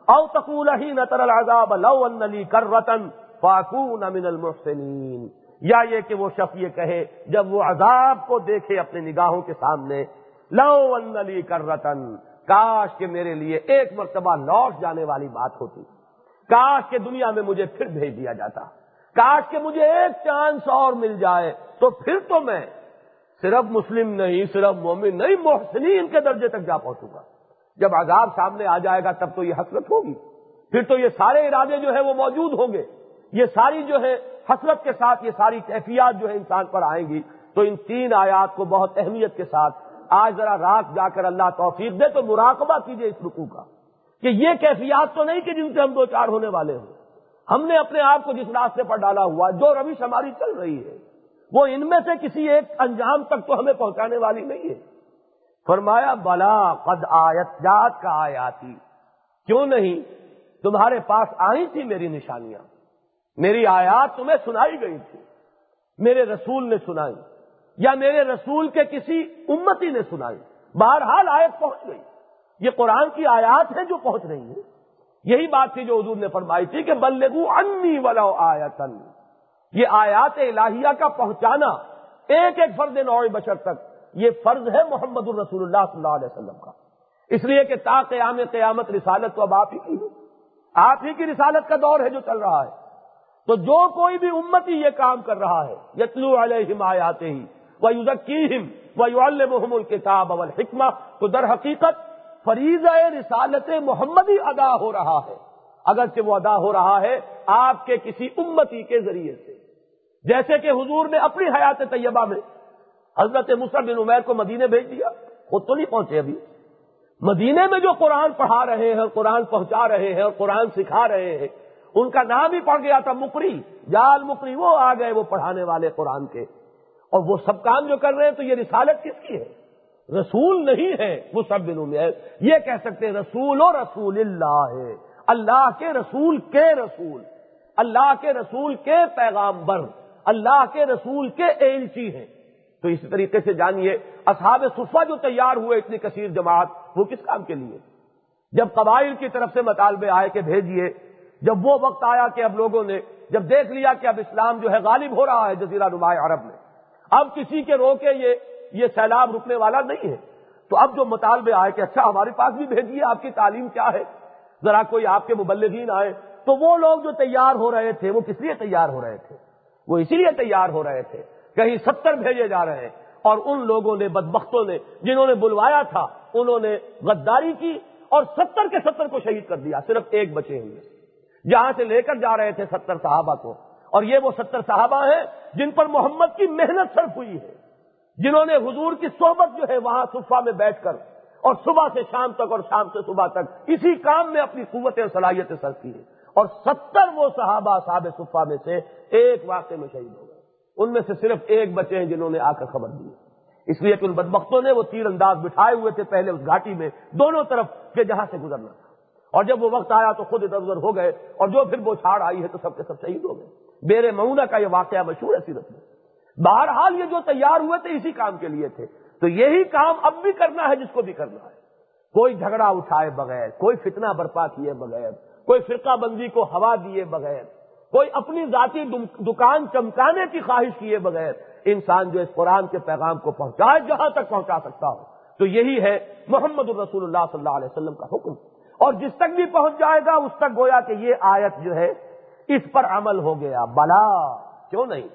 او 0.06 0.26
تقول 0.26 0.68
حين 0.68 0.98
ترى 1.10 1.22
العذاب 1.22 1.74
لو 1.74 2.04
ان 2.04 2.22
لي 2.22 2.44
كرة 2.44 3.10
فاكون 3.40 4.12
من 4.12 4.26
المحسنین 4.26 5.28
یا 5.60 5.78
یہ 5.90 6.00
کہ 6.00 6.14
وہ 6.14 6.28
شخص 6.36 6.56
یہ 6.56 6.68
کہے، 6.68 7.04
جب 7.26 7.54
وہ 7.54 7.62
عذاب 7.62 8.18
کو 8.26 8.38
دیکھے 8.38 8.78
اپنے 8.80 9.00
نگاہوں 9.00 9.42
کے 9.42 9.52
سامنے، 9.52 10.04
لو 10.50 10.94
ان 10.94 11.42
کر 11.48 11.66
رتن 11.66 12.16
کاش 12.46 12.98
کے 12.98 13.06
میرے 13.06 13.34
لیے 13.34 13.56
ایک 13.56 13.92
مرتبہ 13.92 14.36
لوٹ 14.36 14.80
جانے 14.80 15.04
والی 15.04 15.28
بات 15.28 15.60
ہوتی۔ 15.60 15.82
کاش 16.50 16.82
کے 16.90 16.98
دنیا 16.98 17.30
میں 17.30 17.42
مجھے 17.42 17.66
پھر 17.66 17.86
بھیج 17.86 18.16
دیا 18.16 18.32
جاتا۔ 18.32 18.60
کاش 19.14 19.42
کے 19.50 19.58
مجھے 19.58 19.84
ایک 19.84 20.12
چانس 20.24 20.68
اور 20.68 20.92
مل 20.92 21.18
جائے، 21.18 21.52
تو 21.78 21.90
پھر 21.90 22.18
تو 22.28 22.40
میں 22.40 22.66
صرف 23.42 23.64
مسلم 23.70 24.08
نہیں، 24.08 24.44
صرف 24.52 24.74
مومن 24.76 25.18
نہیں، 25.18 25.36
محسنین 25.42 26.08
کے 26.08 26.20
درجے 26.20 26.48
تک 26.48 26.60
جا 26.60 26.78
پہنچوں 26.78 27.08
گا۔ 27.14 27.20
جب 27.76 27.94
عذاب 27.94 28.28
سامنے 28.36 28.66
آ 28.66 28.78
جائے 28.78 29.04
گا، 29.04 29.12
تب 29.12 29.26
تو 29.34 29.44
یہ 29.44 29.54
حسرت 29.58 29.90
ہوگی۔ 29.90 30.14
پھر 30.70 30.82
تو 30.82 30.98
یہ 30.98 31.08
سارے 31.08 31.48
ارادے 31.48 31.76
جو 31.76 31.94
ہے 31.94 32.00
وہ 32.00 32.14
موجود 32.14 32.52
ہوں 32.52 32.72
گے۔ 32.72 32.82
یہ 33.32 33.46
ساری 33.46 33.82
جو 33.82 34.00
ہے 34.00 34.14
حسرت 34.50 34.84
کے 34.84 34.92
ساتھ، 34.92 35.24
یہ 35.24 35.30
ساری 35.36 35.60
کیفیات 35.66 36.20
جو 36.20 36.28
ہے 36.28 36.34
انسان 36.34 36.66
پر 36.66 36.82
آئیں 36.82 37.08
گی، 37.08 37.22
تو 37.54 37.60
ان 37.60 37.76
تین 37.76 38.14
آیات 38.14 38.56
کو 38.56 38.64
بہت 38.64 38.98
اہمیت 38.98 39.36
کے 39.36 39.44
ساتھ 39.44 39.74
آج 40.08 40.36
ذرا 40.36 40.58
رات 40.58 40.84
جا 40.94 41.08
کر 41.08 41.24
اللہ 41.24 41.50
توفیق 41.56 41.92
دے، 41.92 42.08
تو 42.08 42.22
مراقبہ 42.22 42.78
کیجیے 42.78 43.08
اس 43.08 43.14
رکو 43.26 43.46
کا۔ 43.46 43.64
کہ 44.22 44.28
یہ 44.28 44.48
کیفیات 44.60 45.14
تو 45.14 45.24
نہیں 45.24 45.40
کہ 45.40 45.52
جن 45.52 45.74
سے 45.74 45.80
ہم 45.80 45.94
دو 45.94 46.06
چار 46.06 46.28
ہونے 46.28 46.48
والے 46.48 46.76
ہوں۔ 46.76 46.86
ہم 47.50 47.66
نے 47.66 47.78
اپنے 47.78 48.00
آپ 48.00 48.24
کو 48.24 48.32
جس 48.32 48.48
راستے 48.48 48.82
پر 48.82 48.96
ڈالا 48.96 49.24
ہوا، 49.24 49.50
جو 49.50 49.74
روش 49.74 50.02
ہماری 50.02 50.30
چل 50.38 50.58
رہی 50.58 50.84
ہے، 50.84 50.98
وہ 51.52 51.66
ان 51.66 51.88
میں 51.88 51.98
سے 52.04 52.28
کسی 52.28 52.48
ایک 52.48 52.64
انجام 52.78 53.24
تک 53.24 53.46
تو 53.46 53.58
ہمیں 53.58 53.72
پہنچانے 53.72 54.16
والی 54.16 54.40
نہیں 54.40 54.70
ہے۔ 54.70 55.00
فرمایا، 55.66 56.14
بلا 56.14 56.74
قد 56.74 57.04
آیت 57.10 57.46
جات 57.62 58.02
کا 58.02 58.22
آیاتی۔ 58.22 58.74
کیوں 59.46 59.66
نہیں؟ 59.66 60.00
تمہارے 60.62 61.00
پاس 61.00 61.28
آئی 61.38 61.66
تھی 61.66 61.84
میری 61.84 62.08
نشانیاں۔ 62.08 62.60
میری 63.36 63.66
آیات 63.66 64.16
تمہیں 64.16 64.36
سنائی 64.44 64.80
گئی 64.80 64.98
تھی۔ 65.10 65.18
میرے 65.98 66.22
رسول 66.22 66.68
نے 66.68 66.76
سنائی۔ 66.86 67.14
یا 67.78 67.94
میرے 67.94 68.20
رسول 68.22 68.68
کے 68.68 68.84
کسی 68.84 69.44
امتی 69.48 69.90
نے 69.90 70.00
سنائی۔ 70.10 70.38
بہرحال 70.74 71.28
آیت 71.28 71.60
پہنچ 71.60 71.88
گئی۔ 71.88 71.98
یہ 72.60 72.70
قرآن 72.70 73.10
کی 73.14 73.26
آیات 73.26 73.76
ہیں 73.76 73.84
جو 73.84 73.96
پہنچ 73.96 74.24
رہی 74.24 74.40
ہیں۔ 74.40 74.62
یہی 75.24 75.46
بات 75.46 75.74
تھی 75.74 75.84
جو 75.84 76.00
حضور 76.00 76.16
نے 76.16 76.28
فرمائی 76.28 76.66
تھی 76.66 76.82
کہ 76.82 76.94
بلگو 76.94 77.50
انی 77.50 77.98
ولا 77.98 78.22
آیتن۔ 78.36 78.98
یہ 79.72 79.86
آیات 79.90 80.38
الہیہ 80.38 80.88
کا 80.98 81.08
پہنچانا 81.08 81.66
ایک 82.28 82.58
ایک 82.58 82.70
فرد 82.76 82.96
نوع 82.96 83.26
بشر 83.32 83.54
تک، 83.54 83.82
یہ 84.14 84.30
فرض 84.44 84.68
ہے 84.68 84.84
محمد 84.90 85.28
الرسول 85.28 85.62
اللہ 85.62 85.92
صلی 85.92 85.96
اللہ 85.96 86.08
علیہ 86.08 86.26
وسلم 86.26 86.58
کا۔ 86.60 86.70
اس 87.30 87.44
لیے 87.44 87.64
کہ 87.64 87.76
تا 87.76 88.02
قیام 88.02 88.38
قیامت 88.50 88.90
رسالت 88.90 89.34
تو 89.34 89.42
اب 89.42 89.54
آپ 89.54 89.74
ہی 89.74 89.78
کی 89.78 89.94
ہے۔ 89.94 90.08
آپ 90.74 90.98
ہی 91.02 91.14
کی 91.14 91.26
رسالت 91.26 91.68
کا 91.68 91.76
دور 91.76 92.00
ہے 92.00 92.10
جو 92.10 92.20
چل 92.20 92.38
رہا 92.38 92.64
ہے۔ 92.64 92.70
تو 93.46 93.54
جو 93.54 93.88
کوئی 93.88 94.18
بھی 94.18 94.28
امتی 94.28 94.72
یہ 94.72 94.90
کام 94.90 95.22
کر 95.22 95.36
رہا 95.36 95.68
ہے، 95.68 95.74
یتلو 95.96 96.42
علیہم 96.42 96.82
آیاتے 96.82 97.30
ہی 97.30 97.46
وہ 97.82 97.94
یوزکیم 97.94 98.68
وہ 98.96 99.06
محمد 99.50 99.72
الکتاب 99.72 100.32
اول 100.32 100.48
حکمہ 100.48 100.84
تو 101.18 101.26
در 101.26 101.52
حقیقت 101.52 102.09
فریض 102.50 102.84
رسالت 103.18 103.70
محمدی 103.82 104.36
ادا 104.44 104.74
ہو 104.74 104.92
رہا 104.92 105.18
ہے۔ 105.26 105.36
اگرچہ 105.84 106.20
وہ 106.20 106.34
ادا 106.34 106.56
ہو 106.56 106.72
رہا 106.72 107.00
ہے 107.00 107.20
آپ 107.46 107.86
کے 107.86 107.96
کسی 107.96 108.28
امتی 108.36 108.82
کے 108.82 109.00
ذریعے 109.00 109.34
سے۔ 109.34 109.54
جیسے 110.24 110.58
کہ 110.58 110.70
حضور 110.70 111.08
نے 111.08 111.18
اپنی 111.18 111.48
حیات 111.48 111.78
طیبہ 111.90 112.24
میں 112.24 112.36
حضرت 113.18 113.50
مصر 113.50 113.82
بن 113.82 113.98
عمیر 113.98 114.20
کو 114.20 114.34
مدینے 114.34 114.66
بھیج 114.66 114.90
دیا، 114.90 115.08
خود 115.50 115.66
تو 115.66 115.74
نہیں 115.74 115.86
پہنچے 115.86 116.18
ابھی۔ 116.18 116.34
مدینے 117.20 117.66
میں 117.66 117.78
جو 117.78 117.92
قرآن 117.92 118.32
پڑھا 118.32 118.66
رہے 118.66 118.94
ہیں، 118.94 119.06
قرآن 119.14 119.44
پہنچا 119.44 119.88
رہے 119.88 120.14
ہیں 120.14 120.22
اور 120.22 120.32
قرآن 120.36 120.70
سکھا 120.76 121.08
رہے 121.08 121.38
ہیں، 121.38 121.48
ان 121.94 122.10
کا 122.10 122.22
نام 122.22 122.52
ہی 122.52 122.60
پڑ 122.60 122.82
گیا 122.82 122.98
تھا 122.98 123.12
مکری۔ 123.12 123.60
جال 123.90 124.22
مکری، 124.22 124.54
وہ 124.54 124.76
آ 124.78 124.94
گئے 124.94 125.12
وہ 125.12 125.22
پڑھانے 125.22 125.62
والے 125.62 125.88
قرآن 125.88 126.26
کے۔ 126.26 126.40
اور 127.10 127.20
وہ 127.26 127.36
سب 127.46 127.62
کام 127.62 127.86
جو 127.86 127.96
کر 127.96 128.14
رہے 128.14 128.24
ہیں 128.24 128.32
تو 128.32 128.42
یہ 128.42 128.54
رسالت 128.54 129.04
کس 129.04 129.28
کی 129.28 129.40
ہے؟ 129.40 129.59
رسول 130.12 130.64
نہیں 130.64 130.92
ہے 130.98 131.20
وہ 131.34 131.42
سب 131.48 131.60
بن 131.60 131.78
عمیر 131.78 132.10
یہ 132.40 132.58
کہہ 132.64 132.76
سکتے 132.84 133.06
ہیں، 133.06 133.12
رسول 133.12 133.60
و 133.60 133.72
رسول 133.72 134.20
اللہ 134.20 134.78
ہے۔ 134.78 134.96
اللہ 135.26 135.68
کے 135.78 135.92
رسول 135.92 136.38
کے 136.38 136.74
رسول۔ 136.74 137.22
اللہ 137.76 138.12
کے 138.20 138.32
رسول 138.32 138.74
کے 138.74 138.96
پیغام 139.16 139.64
بر 139.64 139.80
اللہ 140.24 140.64
کے 140.72 140.86
رسول 140.86 141.28
کے 141.28 141.44
ایلچی 141.44 142.16
ہیں۔ 142.16 142.26
تو 142.82 142.88
اسی 142.88 143.06
طریقے 143.06 143.40
سے 143.40 143.52
جانیے، 143.52 143.98
اصحاب 144.26 144.64
صفا 144.76 145.04
جو 145.04 145.16
تیار 145.16 145.56
ہوئے 145.56 145.78
اتنی 145.78 145.98
کثیر 145.98 146.28
جماعت، 146.28 146.68
وہ 146.96 147.04
کس 147.04 147.18
کام 147.24 147.44
کے 147.44 147.54
لیے؟ 147.54 147.78
جب 148.52 148.68
قبائل 148.74 149.14
کی 149.14 149.28
طرف 149.28 149.50
سے 149.52 149.62
مطالبے 149.62 150.08
آئے 150.08 150.28
کہ 150.28 150.40
بھیجیے، 150.40 150.90
جب 151.42 151.66
وہ 151.66 151.78
وقت 151.80 152.04
آیا 152.04 152.28
کہ 152.28 152.44
اب 152.44 152.56
لوگوں 152.56 152.84
نے، 152.84 153.00
جب 153.30 153.42
دیکھ 153.42 153.72
لیا 153.72 153.94
کہ 153.94 154.06
اب 154.06 154.20
اسلام 154.28 154.58
جو 154.58 154.70
ہے 154.70 154.78
غالب 154.78 155.16
ہو 155.16 155.26
رہا 155.26 155.48
ہے 155.48 155.54
جزیرہ 155.54 155.88
نمایاں 155.92 156.22
عرب 156.22 156.44
میں۔ 156.44 156.56
اب 157.10 157.34
کسی 157.34 157.62
کے 157.62 157.74
روکے 157.74 158.12
یہ 158.12 158.34
یہ 158.72 158.86
سیلاب 158.86 159.36
رکنے 159.36 159.54
والا 159.54 159.80
نہیں 159.80 160.10
ہے۔ 160.10 160.16
تو 160.70 160.76
اب 160.76 160.96
جو 160.96 161.04
مطالبے 161.04 161.52
آئے 161.52 161.72
کہ 161.72 161.80
اچھا 161.80 162.08
ہمارے 162.08 162.30
پاس 162.30 162.54
بھی 162.54 162.66
بھیجیے، 162.66 163.00
آپ 163.10 163.22
کی 163.22 163.30
تعلیم 163.30 163.68
کیا 163.68 163.92
ہے؟ 163.92 164.02
ذرا 164.64 164.82
کوئی 164.82 165.06
آپ 165.06 165.26
کے 165.26 165.34
مبلغین 165.34 165.90
آئے۔ 165.90 166.12
تو 166.44 166.56
وہ 166.56 166.76
لوگ 166.76 167.00
جو 167.00 167.12
تیار 167.12 167.54
ہو 167.54 167.70
رہے 167.70 167.92
تھے، 167.92 168.10
وہ 168.10 168.20
کس 168.20 168.40
لیے 168.40 168.54
تیار 168.54 168.88
ہو 168.88 169.00
رہے 169.00 169.16
تھے؟ 169.16 169.36
وہ 169.88 169.98
اسی 169.98 170.16
لیے 170.16 170.32
تیار 170.32 170.68
ہو 170.68 170.84
رہے 170.84 171.02
تھے۔ 171.02 171.22
کہیں 171.56 171.76
ستر 171.76 172.12
بھیجے 172.12 172.48
جا 172.48 172.66
رہے 172.66 172.80
ہیں۔ 172.80 172.88
اور 173.22 173.38
ان 173.44 173.66
لوگوں 173.66 173.96
نے، 173.96 174.08
بدبختوں 174.08 174.64
نے، 174.64 174.78
جنہوں 175.02 175.26
نے 175.26 175.34
بلوایا 175.34 175.82
تھا، 175.82 176.06
انہوں 176.34 176.60
نے 176.60 176.78
غداری 177.02 177.52
کی 177.52 177.78
اور 178.08 178.22
ستر 178.22 178.68
کے 178.70 178.78
ستر 178.80 179.06
کو 179.06 179.20
شہید 179.20 179.48
کر 179.48 179.56
دیا، 179.56 179.80
صرف 179.86 180.02
ایک 180.10 180.32
بچے 180.32 180.60
ہوئے۔ 180.60 180.80
جہاں 181.50 181.72
سے 181.76 181.84
لے 181.84 182.02
کر 182.02 182.14
جا 182.14 182.36
رہے 182.36 182.52
تھے 182.52 182.64
ستر 182.66 182.94
صحابہ 183.02 183.34
کو۔ 183.34 183.54
اور 183.90 184.02
یہ 184.02 184.18
وہ 184.22 184.30
ستر 184.30 184.60
صحابہ 184.66 185.04
ہیں 185.04 185.22
جن 185.54 185.70
پر 185.70 185.86
محمد 185.86 186.36
کی 186.36 186.46
محنت 186.46 186.94
صرف 186.94 187.16
ہوئی 187.16 187.40
ہے۔ 187.40 187.54
جنہوں 188.16 188.46
نے 188.46 188.56
حضور 188.56 188.92
کی 189.00 189.06
صحبت 189.18 189.56
جو 189.56 189.64
ہے 189.68 189.78
وہاں 189.78 190.06
صفا 190.12 190.40
میں 190.40 190.52
بیٹھ 190.52 190.82
کر 190.82 190.96
اور 191.40 191.54
صبح 191.64 191.88
سے 191.94 192.00
شام 192.10 192.32
تک 192.32 192.52
اور 192.52 192.60
شام 192.60 192.88
سے 192.88 192.98
صبح 193.06 193.26
تک 193.26 193.38
اسی 193.66 193.94
کام 193.94 194.32
میں 194.32 194.40
اپنی 194.40 194.64
قوتیں 194.64 195.02
اور 195.02 195.10
صلاحیتیں 195.10 195.56
سر 195.60 195.72
کی 195.72 195.94
ہیں۔ 195.94 196.02
اور 196.34 196.46
ستر 196.46 197.08
وہ 197.14 197.28
صحابہ 197.36 197.78
صحاب 197.86 198.06
صفا 198.18 198.44
میں 198.44 198.56
سے 198.64 198.80
ایک 199.10 199.42
واقعے 199.46 199.76
میں 199.76 199.88
شہید 199.92 200.16
ہو 200.16 200.28
گئے۔ 200.28 200.40
ان 200.76 200.92
میں 200.92 201.00
سے 201.06 201.14
صرف 201.14 201.38
ایک 201.46 201.74
بچے 201.74 201.98
ہیں 201.98 202.04
جنہوں 202.04 202.30
نے 202.30 202.38
آ 202.38 202.52
کر 202.52 202.66
خبر 202.66 202.88
دی۔ 202.88 203.08
اس 203.66 203.82
لیے 203.82 203.96
کہ 203.96 204.04
ان 204.04 204.12
بدبختوں 204.12 204.62
نے 204.62 204.72
وہ 204.72 204.82
تیر 204.82 205.06
انداز 205.06 205.36
بٹھائے 205.36 205.74
ہوئے 205.74 205.92
تھے 205.92 206.02
پہلے 206.02 206.30
اس 206.30 206.46
گھاٹی 206.46 206.74
میں 206.74 206.88
دونوں 207.10 207.44
طرف 207.44 207.66
کے 207.94 208.04
جہاں 208.04 208.26
سے 208.30 208.38
گزرنا 208.38 208.66
تھا۔ 208.66 208.88
اور 209.32 209.44
جب 209.44 209.62
وہ 209.62 209.70
وقت 209.72 209.92
آیا 209.92 210.12
تو 210.12 210.24
خود 210.24 210.42
ادھر 210.42 210.56
ادھر 210.56 210.76
ہو 210.76 210.96
گئے 210.96 211.08
اور 211.08 211.48
جو 211.48 211.64
پھر 211.64 211.78
وہ 211.84 211.94
چھاڑ 211.94 212.22
آئی 212.22 212.42
ہے 212.42 212.48
تو 212.48 212.58
سب 212.62 212.76
کے 212.76 212.82
سب 212.82 213.00
شہید 213.00 213.24
ہو 213.24 213.38
گئے۔ 213.38 213.46
بیرے 213.82 214.10
مئونہ 214.10 214.42
کا 214.42 214.56
یہ 214.56 214.66
واقعہ 214.70 215.02
مشہور 215.02 215.34
ہے 215.34 215.38
سیرت 215.46 215.72
میں۔ 215.72 215.89
بہرحال 216.44 217.00
یہ 217.00 217.04
جو 217.04 217.16
تیار 217.26 217.60
ہوئے 217.60 217.78
تھے 217.78 217.96
اسی 217.96 218.12
کام 218.12 218.36
کے 218.36 218.48
لیے 218.48 218.68
تھے۔ 218.68 218.86
تو 219.20 219.28
یہی 219.28 219.64
کام 219.64 219.96
اب 220.02 220.14
بھی 220.22 220.32
کرنا 220.32 220.68
ہے 220.68 220.76
جس 220.76 220.88
کو 220.92 221.02
بھی 221.02 221.12
کرنا 221.12 221.44
ہے۔ 221.44 221.60
کوئی 222.12 222.34
جھگڑا 222.34 222.68
اٹھائے 222.68 223.10
بغیر، 223.10 223.48
کوئی 223.48 223.76
فتنہ 223.76 224.06
برپا 224.12 224.46
کیے 224.46 224.72
بغیر، 224.72 225.10
کوئی 225.46 225.60
فرقہ 225.60 225.96
بندی 225.96 226.28
کو 226.28 226.42
ہوا 226.42 226.74
دیے 226.84 227.04
بغیر، 227.04 227.42
کوئی 227.92 228.08
اپنی 228.12 228.46
ذاتی 228.46 228.84
دکان 229.24 229.66
چمکانے 229.72 230.20
کی 230.32 230.40
خواہش 230.40 230.78
کیے 230.78 230.98
بغیر 230.98 231.32
انسان 231.64 232.10
جو 232.10 232.20
اس 232.20 232.28
قرآن 232.34 232.66
کے 232.66 232.78
پیغام 232.78 233.18
کو 233.18 233.30
پہنچائے، 233.30 233.80
جہاں 233.80 234.10
تک 234.10 234.28
پہنچا 234.28 234.58
سکتا 234.64 234.88
ہو۔ 234.88 235.04
تو 235.38 235.46
یہی 235.46 235.82
ہے 235.82 236.14
محمد 236.28 236.68
الرسول 236.68 237.02
اللہ 237.04 237.24
صلی 237.32 237.38
اللہ 237.38 237.56
علیہ 237.56 237.66
وسلم 237.66 237.94
کا 237.94 238.06
حکم۔ 238.12 238.30
اور 238.78 238.92
جس 238.92 239.14
تک 239.16 239.34
بھی 239.36 239.46
پہنچ 239.46 239.72
جائے 239.78 240.00
گا، 240.06 240.14
اس 240.14 240.32
تک 240.36 240.56
گویا 240.56 240.80
کہ 240.80 240.92
یہ 240.92 241.14
آیت 241.20 241.52
جو 241.62 241.74
ہے، 241.74 241.92
اس 242.48 242.62
پر 242.72 242.84
عمل 242.84 243.18
ہو 243.18 243.40
گیا۔ 243.40 243.64
بلا، 243.64 244.36
کیوں 244.70 244.86
نہیں؟ 244.86 245.08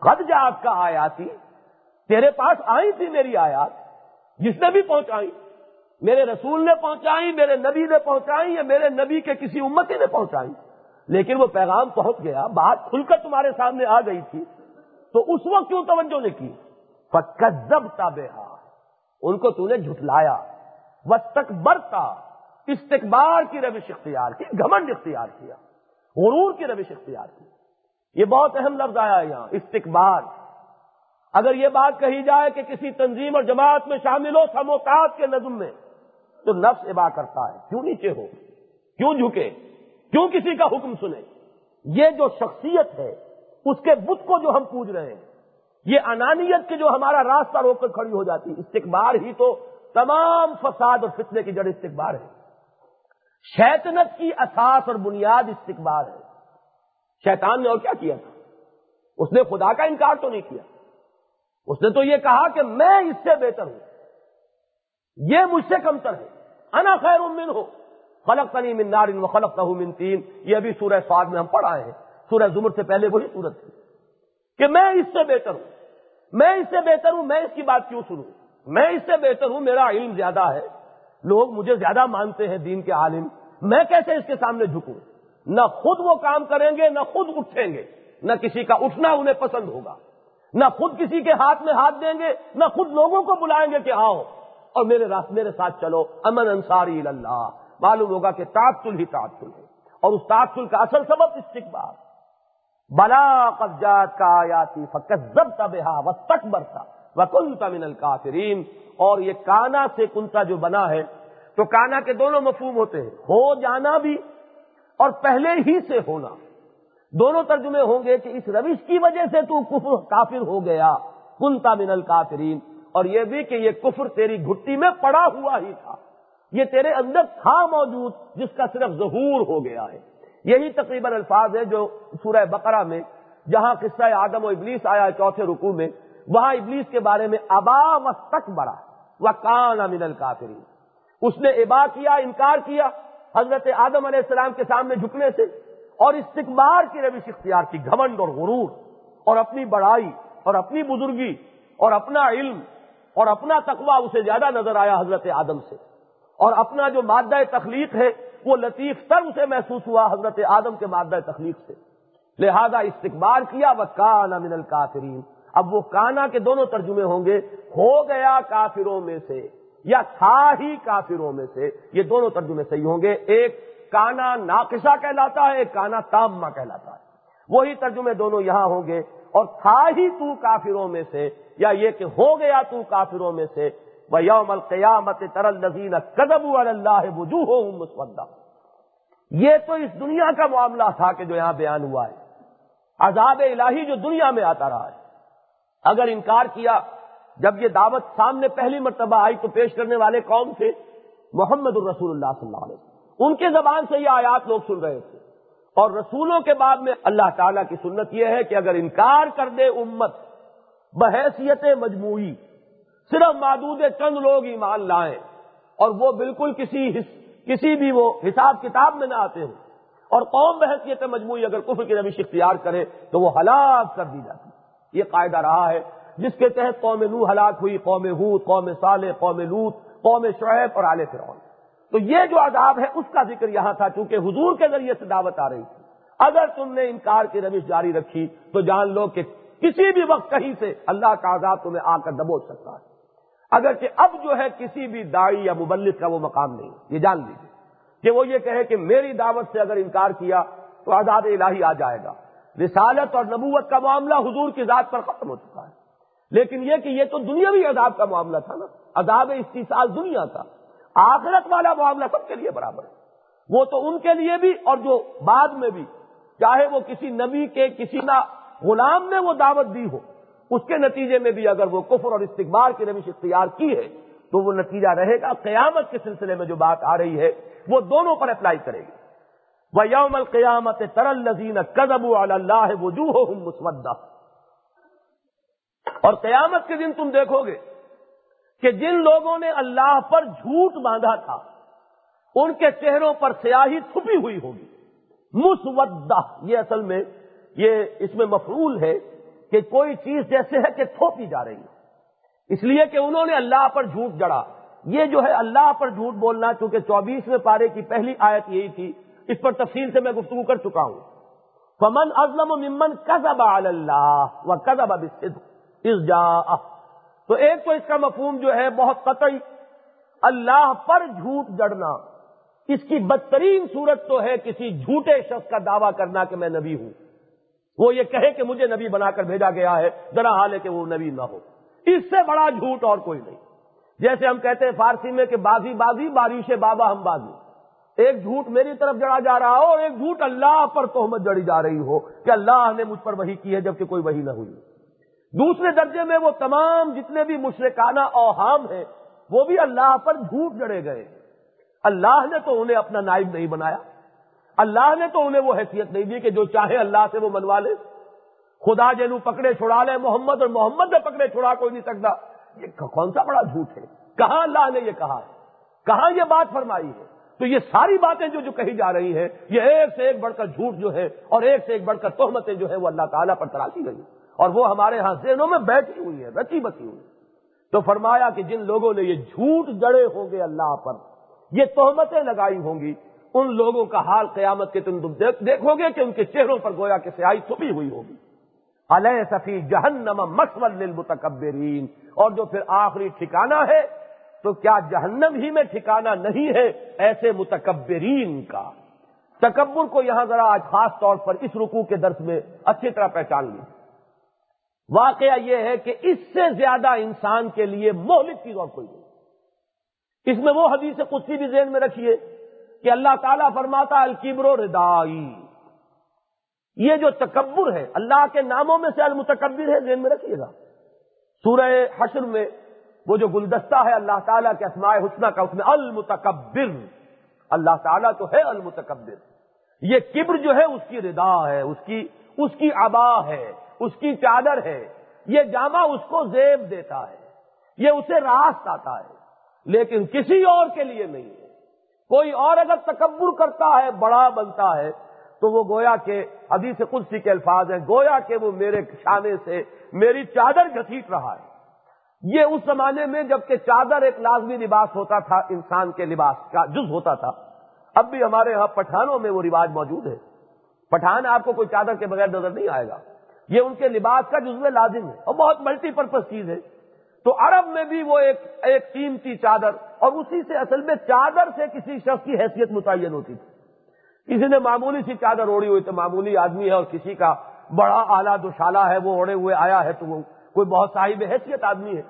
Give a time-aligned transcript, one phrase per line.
[0.00, 1.28] خد جا آپ کا آیاتی،
[2.08, 3.70] تیرے پاس آئی تھی میری آیات،
[4.38, 5.30] جس نے بھی پہنچائی،
[6.00, 10.06] میرے رسول نے پہنچائی، میرے نبی نے پہنچائی، یا میرے نبی کے کسی امتی نے
[10.06, 10.50] پہنچائی۔
[11.08, 14.44] لیکن وہ پیغام پہنچ گیا، بات کھل کر تمہارے سامنے آ گئی تھی۔
[15.12, 16.52] تو اس وقت کیوں توجہ نے کی؟
[17.12, 18.20] فکزب تاب
[19.22, 20.36] ان کو تو نے جھٹلایا۔
[21.04, 22.14] وسط تک برتا
[22.66, 25.54] استقبال کی روش اختیار کی، گھمنڈ اختیار کیا۔
[26.16, 27.47] غرور کی روش اختیار کی۔
[28.14, 30.24] یہ بہت اہم لفظ آیا یہاں، استقبال۔
[31.32, 35.26] اگر یہ بات کہی جائے کہ کسی تنظیم اور جماعت میں شامل ہو سموکات کے
[35.26, 35.70] نظم میں،
[36.44, 38.26] تو نفس ابا کرتا ہے۔ کیوں نیچے ہو؟
[38.96, 39.50] کیوں جھکے؟
[40.10, 41.22] کیوں کسی کا حکم سنے؟
[41.84, 43.12] یہ جو شخصیت ہے،
[43.64, 45.24] اس کے بت کو جو ہم پوج رہے ہیں،
[45.84, 50.54] یہ انانیت کے جو ہمارا راستہ روک کر کھڑی ہو جاتی استقبار ہی تو تمام
[50.62, 52.26] فساد اور فتنے کی جڑ استقبار ہے۔
[53.56, 56.27] شیطنت کی اساس اور بنیاد استقبار ہے۔
[57.24, 58.40] شیطان نے اور کیا کیا تھا؟
[59.18, 60.62] اس نے خدا کا انکار تو نہیں کیا۔
[61.66, 63.78] اس نے تو یہ کہا کہ میں اس سے بہتر ہوں۔
[65.16, 66.26] یہ مجھ سے کمتر ہے۔
[66.72, 67.64] انا خیر من ہو
[68.26, 71.46] خلق تنی من نارن و خلق تہ من تین۔ یہ ابھی سورہ سواد میں ہم
[71.46, 71.90] پڑھائے ہیں۔
[72.30, 73.82] سورہ زمر سے پہلے وہی سورت تھی۔
[74.58, 75.70] کہ میں اس سے بہتر ہوں۔
[76.32, 78.22] میں اس سے بہتر ہوں۔ میں اس کی بات کیوں سنوں؟
[78.66, 80.66] میں اس سے بہتر ہوں۔ میرا علم زیادہ ہے۔
[81.24, 83.28] لوگ مجھے زیادہ مانتے ہیں دین کے عالم۔
[83.62, 84.94] میں کیسے اس کے سامنے جھکوں؟
[85.48, 87.84] نہ خود وہ کام کریں گے، نہ خود اٹھیں گے۔
[88.22, 89.94] نہ کسی کا اٹھنا انہیں پسند ہوگا۔
[90.54, 93.78] نہ خود کسی کے ہاتھ میں ہاتھ دیں گے، نہ خود لوگوں کو بلائیں گے
[93.78, 94.22] کہ آؤ
[94.72, 97.48] اور میرے راست، میرے ساتھ چلو۔ امن انصاری اللہ
[97.80, 99.62] معلوم ہوگا کہ تعطل ہی تعطل ہے۔
[100.00, 101.94] اور اس تعطل کا اصل سبب استقبال۔
[102.94, 106.80] بلا قبضات کا آیاتی فکت ضب تبا و تک برتا
[107.16, 107.22] و
[107.70, 108.62] من الکافرین۔
[108.96, 111.02] اور یہ کانا سے کنتا جو بنا ہے،
[111.56, 114.16] تو کانا کے دونوں مفہوم ہوتے ہیں۔ ہو جانا بھی
[114.98, 116.28] اور پہلے ہی سے ہونا۔
[117.12, 120.96] دونوں ترجمے ہوں گے کہ اس روش کی وجہ سے تو کفر کافر ہو گیا۔
[121.38, 122.58] کنتا من الکافرین
[122.92, 125.94] اور یہ بھی کہ یہ کفر تیری گھٹی میں پڑا ہوا ہی تھا۔
[126.52, 129.98] یہ تیرے اندر تھا موجود جس کا صرف ظہور ہو گیا ہے۔
[130.44, 131.88] یہی تقریباً الفاظ ہے جو
[132.22, 133.00] سورہ بقرہ میں،
[133.50, 135.88] جہاں قصہ آدم و ابلیس آیا چوتھے رکو میں،
[136.28, 138.74] وہاں ابلیس کے بارے میں ابا و تک بڑا۔
[139.20, 140.60] وہ کان امین الکافرین
[141.22, 142.88] اس نے ابا کیا، انکار کیا۔
[143.36, 145.42] حضرت آدم علیہ السلام کے سامنے جھکنے سے
[145.96, 148.68] اور استقبار کی روش اختیار کی، گھمنڈ اور غرور
[149.24, 150.10] اور اپنی بڑائی
[150.42, 151.34] اور اپنی بزرگی
[151.76, 152.60] اور اپنا علم
[153.14, 155.74] اور اپنا تقوی، اسے زیادہ نظر آیا حضرت آدم سے۔
[156.36, 158.10] اور اپنا جو مادہ تخلیق ہے،
[158.44, 161.72] وہ لطیف تر اسے محسوس ہوا حضرت آدم کے مادہ تخلیق سے۔
[162.38, 165.20] لہذا استقبال کیا وہ کانا من الکافرین
[165.54, 167.38] اب وہ کانا کے دونوں ترجمے ہوں گے۔
[167.76, 169.48] ہو گیا کافروں میں سے۔
[169.84, 174.88] یا تھا ہی کافروں میں سے، یہ دونوں ترجمے صحیح ہوں گے۔ ایک کانا ناقصہ
[175.00, 176.98] کہلاتا ہے، ایک کانا تامہ کہلاتا ہے۔
[177.48, 178.98] وہی ترجمے دونوں یہاں ہوں گے۔
[179.30, 183.46] اور تھا ہی تو کافروں میں سے، یا یہ کہ ہو گیا تو کافروں میں
[183.54, 183.70] سے
[184.10, 188.24] وہ یوم القیامت ترل نظین قدب اللہ وجوہ مسودہ۔
[189.30, 192.14] یہ تو اس دنیا کا معاملہ تھا کہ جو یہاں بیان ہوا ہے۔
[192.98, 194.98] عذاب الہی جو دنیا میں آتا رہا ہے۔
[195.84, 196.80] اگر انکار کیا
[197.38, 200.72] جب یہ دعوت سامنے پہلی مرتبہ آئی تو پیش کرنے والے کون تھے
[201.32, 204.78] محمد الرسول اللہ صلی اللہ علیہ وسلم۔ ان کے زبان سے یہ آیات لوگ سن
[204.78, 205.18] رہے تھے۔
[205.76, 209.48] اور رسولوں کے بعد میں اللہ تعالیٰ کی سنت یہ ہے کہ اگر انکار کر
[209.48, 210.14] دے امت،
[210.92, 212.34] بحیثیت مجموعی،
[213.10, 215.18] صرف معدود چند لوگ ایمان لائیں،
[215.76, 216.92] اور وہ بالکل کسی
[217.46, 219.52] کسی بھی وہ حساب کتاب میں نہ آتے ہوں۔
[220.10, 224.18] اور قوم بحثیت مجموعی اگر کفر کی روش اختیار کرے تو وہ ہلاک کر دی
[224.24, 224.50] جاتی۔
[224.92, 225.80] یہ قاعدہ رہا ہے۔
[226.18, 230.70] جس کے تحت قوم نو ہلاک ہوئی، قوم ہود، قوم صالح، قوم لوت قوم شعیب
[230.74, 231.36] اور آل فرعون۔
[231.90, 235.04] تو یہ جو عذاب ہے، اس کا ذکر یہاں تھا، چونکہ حضور کے ذریعے سے
[235.04, 235.84] دعوت آ رہی تھی۔
[236.18, 239.22] اگر تم نے انکار کی روش جاری رکھی، تو جان لو کہ
[239.60, 242.88] کسی بھی وقت کہیں سے اللہ کا عذاب تمہیں آ کر دبوچ سکتا ہے۔
[243.50, 247.18] اگرچہ اب جو ہے کسی بھی دائی یا مبلک کا وہ مقام نہیں۔ یہ جان
[247.18, 247.50] لیجیے
[248.02, 250.42] کہ وہ یہ کہے کہ میری دعوت سے اگر انکار کیا،
[250.84, 252.12] تو عذاب الہی آ جائے گا۔
[252.64, 255.77] رسالت اور نبوت کا معاملہ حضور کی ذات پر ختم ہو چکا ہے۔
[256.30, 260.42] لیکن یہ کہ یہ تو دنیاوی عذاب کا معاملہ تھا نا۔ عذاب استحصال دنیا کا
[260.94, 262.98] آخرت والا معاملہ سب کے لیے برابر ہے۔
[263.48, 265.84] وہ تو ان کے لیے بھی اور جو بعد میں بھی،
[266.40, 268.20] چاہے وہ کسی نبی کے، کسی نہ
[268.62, 269.98] غلام نے وہ دعوت دی ہو۔
[270.50, 273.88] اس کے نتیجے میں بھی اگر وہ کفر اور استقبال کی روش اختیار کی ہے،
[274.30, 277.32] تو وہ نتیجہ رہے گا قیامت کے سلسلے میں جو بات آ رہی ہے،
[277.68, 278.92] وہ دونوں پر اپلائی کرے گی۔
[279.72, 283.92] وہ یوم القیامت ترل نظین قدب اللہ وجوہ مسودہ
[286.02, 287.58] اور قیامت کے دن تم دیکھو گے
[288.62, 291.38] کہ جن لوگوں نے اللہ پر جھوٹ باندھا تھا،
[292.34, 294.64] ان کے چہروں پر سیاہی چھپی ہوئی ہوگی۔
[295.32, 297.04] مسودہ، یہ اصل میں،
[297.56, 298.98] یہ اس میں مفرول ہے
[299.50, 301.78] کہ کوئی چیز جیسے ہے کہ تھوپی جا رہی ہے۔
[302.48, 304.42] اس لیے کہ انہوں نے اللہ پر جھوٹ جڑا۔
[304.84, 308.92] یہ جو ہے اللہ پر جھوٹ بولنا، چونکہ چوبیسویں پارے کی پہلی آیت یہی تھی،
[309.28, 311.00] اس پر تفصیل سے میں گفتگو کر چکا ہوں۔
[311.80, 314.92] فمن ازلم ممن کزب اللہ و کزب
[315.84, 316.56] اس جا
[317.28, 319.38] تو ایک تو اس کا مفہوم جو ہے بہت قطعی،
[320.22, 322.18] اللہ پر جھوٹ جڑنا۔
[322.68, 326.74] اس کی بدترین صورت تو ہے کسی جھوٹے شخص کا دعویٰ کرنا کہ میں نبی
[326.74, 326.90] ہوں۔
[327.78, 330.68] وہ یہ کہے کہ مجھے نبی بنا کر بھیجا گیا ہے، ذرا حال ہے کہ
[330.68, 331.38] وہ نبی نہ ہو۔
[331.86, 333.36] اس سے بڑا جھوٹ اور کوئی نہیں۔
[333.98, 337.32] جیسے ہم کہتے ہیں فارسی میں کہ بازی بازی بارش بابا ہم بازی۔
[338.02, 341.42] ایک جھوٹ میری طرف جڑا جا رہا ہو اور ایک جھوٹ اللہ پر تہمت جڑی
[341.42, 344.30] جا رہی ہو کہ اللہ نے مجھ پر وہی کی ہے جبکہ کوئی وہی نہ
[344.30, 344.54] ہوئی۔
[345.32, 348.84] دوسرے درجے میں وہ تمام جتنے بھی مشرکانہ اوہام ہیں،
[349.30, 351.08] وہ بھی اللہ پر جھوٹ جڑے گئے۔
[351.82, 353.76] اللہ نے تو انہیں اپنا نائب نہیں بنایا۔
[354.56, 357.58] اللہ نے تو انہیں وہ حیثیت نہیں دی کہ جو چاہے اللہ سے وہ منوا
[357.58, 357.74] لے۔
[358.66, 362.08] خدا جنو پکڑے چھڑا لے، محمد اور محمد نے پکڑے چھڑا، کوئی نہیں سکتا۔
[362.56, 363.82] یہ کون سا بڑا جھوٹ ہے؟
[364.16, 365.20] کہاں اللہ نے یہ کہا
[365.86, 367.04] کہاں یہ بات فرمائی ہے؟
[367.38, 370.34] تو یہ ساری باتیں جو جو کہی جا رہی ہیں، یہ ایک سے ایک بڑھ
[370.36, 373.02] کر جھوٹ جو ہے اور ایک سے ایک بڑھ کر تہمتیں جو ہے وہ اللہ
[373.02, 374.02] تعالیٰ پر تراشی گئی۔
[374.38, 377.00] اور وہ ہمارے ہاں ذہنوں میں بیٹھی ہوئی ہے، رچی بچی ہوئی
[377.72, 380.92] تو فرمایا کہ جن لوگوں نے یہ جھوٹ جڑے ہوں گے اللہ پر،
[381.52, 382.94] یہ تہمتیں لگائی ہوں گی،
[383.34, 384.98] ان لوگوں کا حال قیامت کے تم
[385.40, 388.14] دیکھو گے کہ ان کے چہروں پر گویا کہ سیائی چھپی ہوئی ہوگی۔
[388.90, 393.82] علیہ صفی جہنم مسول للمتکبرین۔ اور جو پھر آخری ٹھکانہ ہے،
[394.42, 398.70] تو کیا جہنم ہی میں ٹھکانہ نہیں ہے ایسے متکبرین کا؟
[399.38, 403.06] تکبر کو یہاں ذرا آج خاص طور پر اس رکوع کے درس میں اچھی طرح
[403.06, 403.77] پہچان لی
[404.92, 409.02] واقعہ یہ ہے کہ اس سے زیادہ انسان کے لیے مہلک چیز اور کوئی نہیں۔
[410.26, 412.16] اس میں وہ حدیث کچھ بھی ذہن میں رکھیے
[412.82, 415.34] کہ اللہ تعالیٰ فرماتا الکبر و ردائی۔
[416.76, 420.50] یہ جو تکبر ہے، اللہ کے ناموں میں سے المتکبر ہے، ذہن میں رکھیے گا۔
[421.44, 422.46] سورہ حشر میں
[423.06, 426.86] وہ جو گلدستہ ہے، اللہ تعالیٰ کے اسماء حسنہ کا، اس میں المتکبر۔
[427.50, 429.14] اللہ تعالیٰ تو ہے المتکبر۔
[429.82, 432.08] یہ کبر جو ہے، اس کی ردا ہے، اس کی
[432.38, 434.88] اس کی ابا ہے۔ اس کی چادر ہے۔
[435.26, 437.16] یہ جامع اس کو زیب دیتا ہے۔
[437.78, 439.14] یہ اسے راست آتا ہے۔
[439.66, 441.48] لیکن کسی اور کے لیے نہیں ہے۔
[442.08, 444.90] کوئی اور اگر تکبر کرتا ہے، بڑا بنتا ہے،
[445.40, 449.62] تو وہ گویا کے حدیث قدسی کے الفاظ ہیں۔ گویا کہ وہ میرے شانے سے
[449.92, 451.48] میری چادر گھسیٹ رہا ہے۔
[452.22, 456.66] یہ اس زمانے میں جبکہ چادر ایک لازمی لباس ہوتا تھا، انسان کے لباس کا
[456.66, 457.30] جز ہوتا تھا۔
[457.94, 460.16] اب بھی ہمارے یہاں پٹھانوں میں وہ رواج موجود ہے۔
[460.90, 462.98] پٹھان آپ کو کوئی چادر کے بغیر نظر نہیں آئے گا۔
[463.48, 466.56] یہ ان کے لباس کا جزو لازم ہے اور بہت ملٹی پرپز چیز ہے۔
[467.24, 471.48] تو عرب میں بھی وہ ایک ایک قیمتی چادر اور اسی سے اصل میں چادر
[471.56, 473.58] سے کسی شخص کی حیثیت متعین ہوتی تھی۔
[474.26, 477.34] کسی نے معمولی سی چادر اوڑی ہوئی تو معمولی آدمی ہے اور کسی کا
[477.76, 480.22] بڑا اعلیٰ دوشالہ ہے، وہ اوڑے ہوئے آیا ہے تو وہ
[480.54, 482.02] کوئی بہت صاحب حیثیت آدمی ہے۔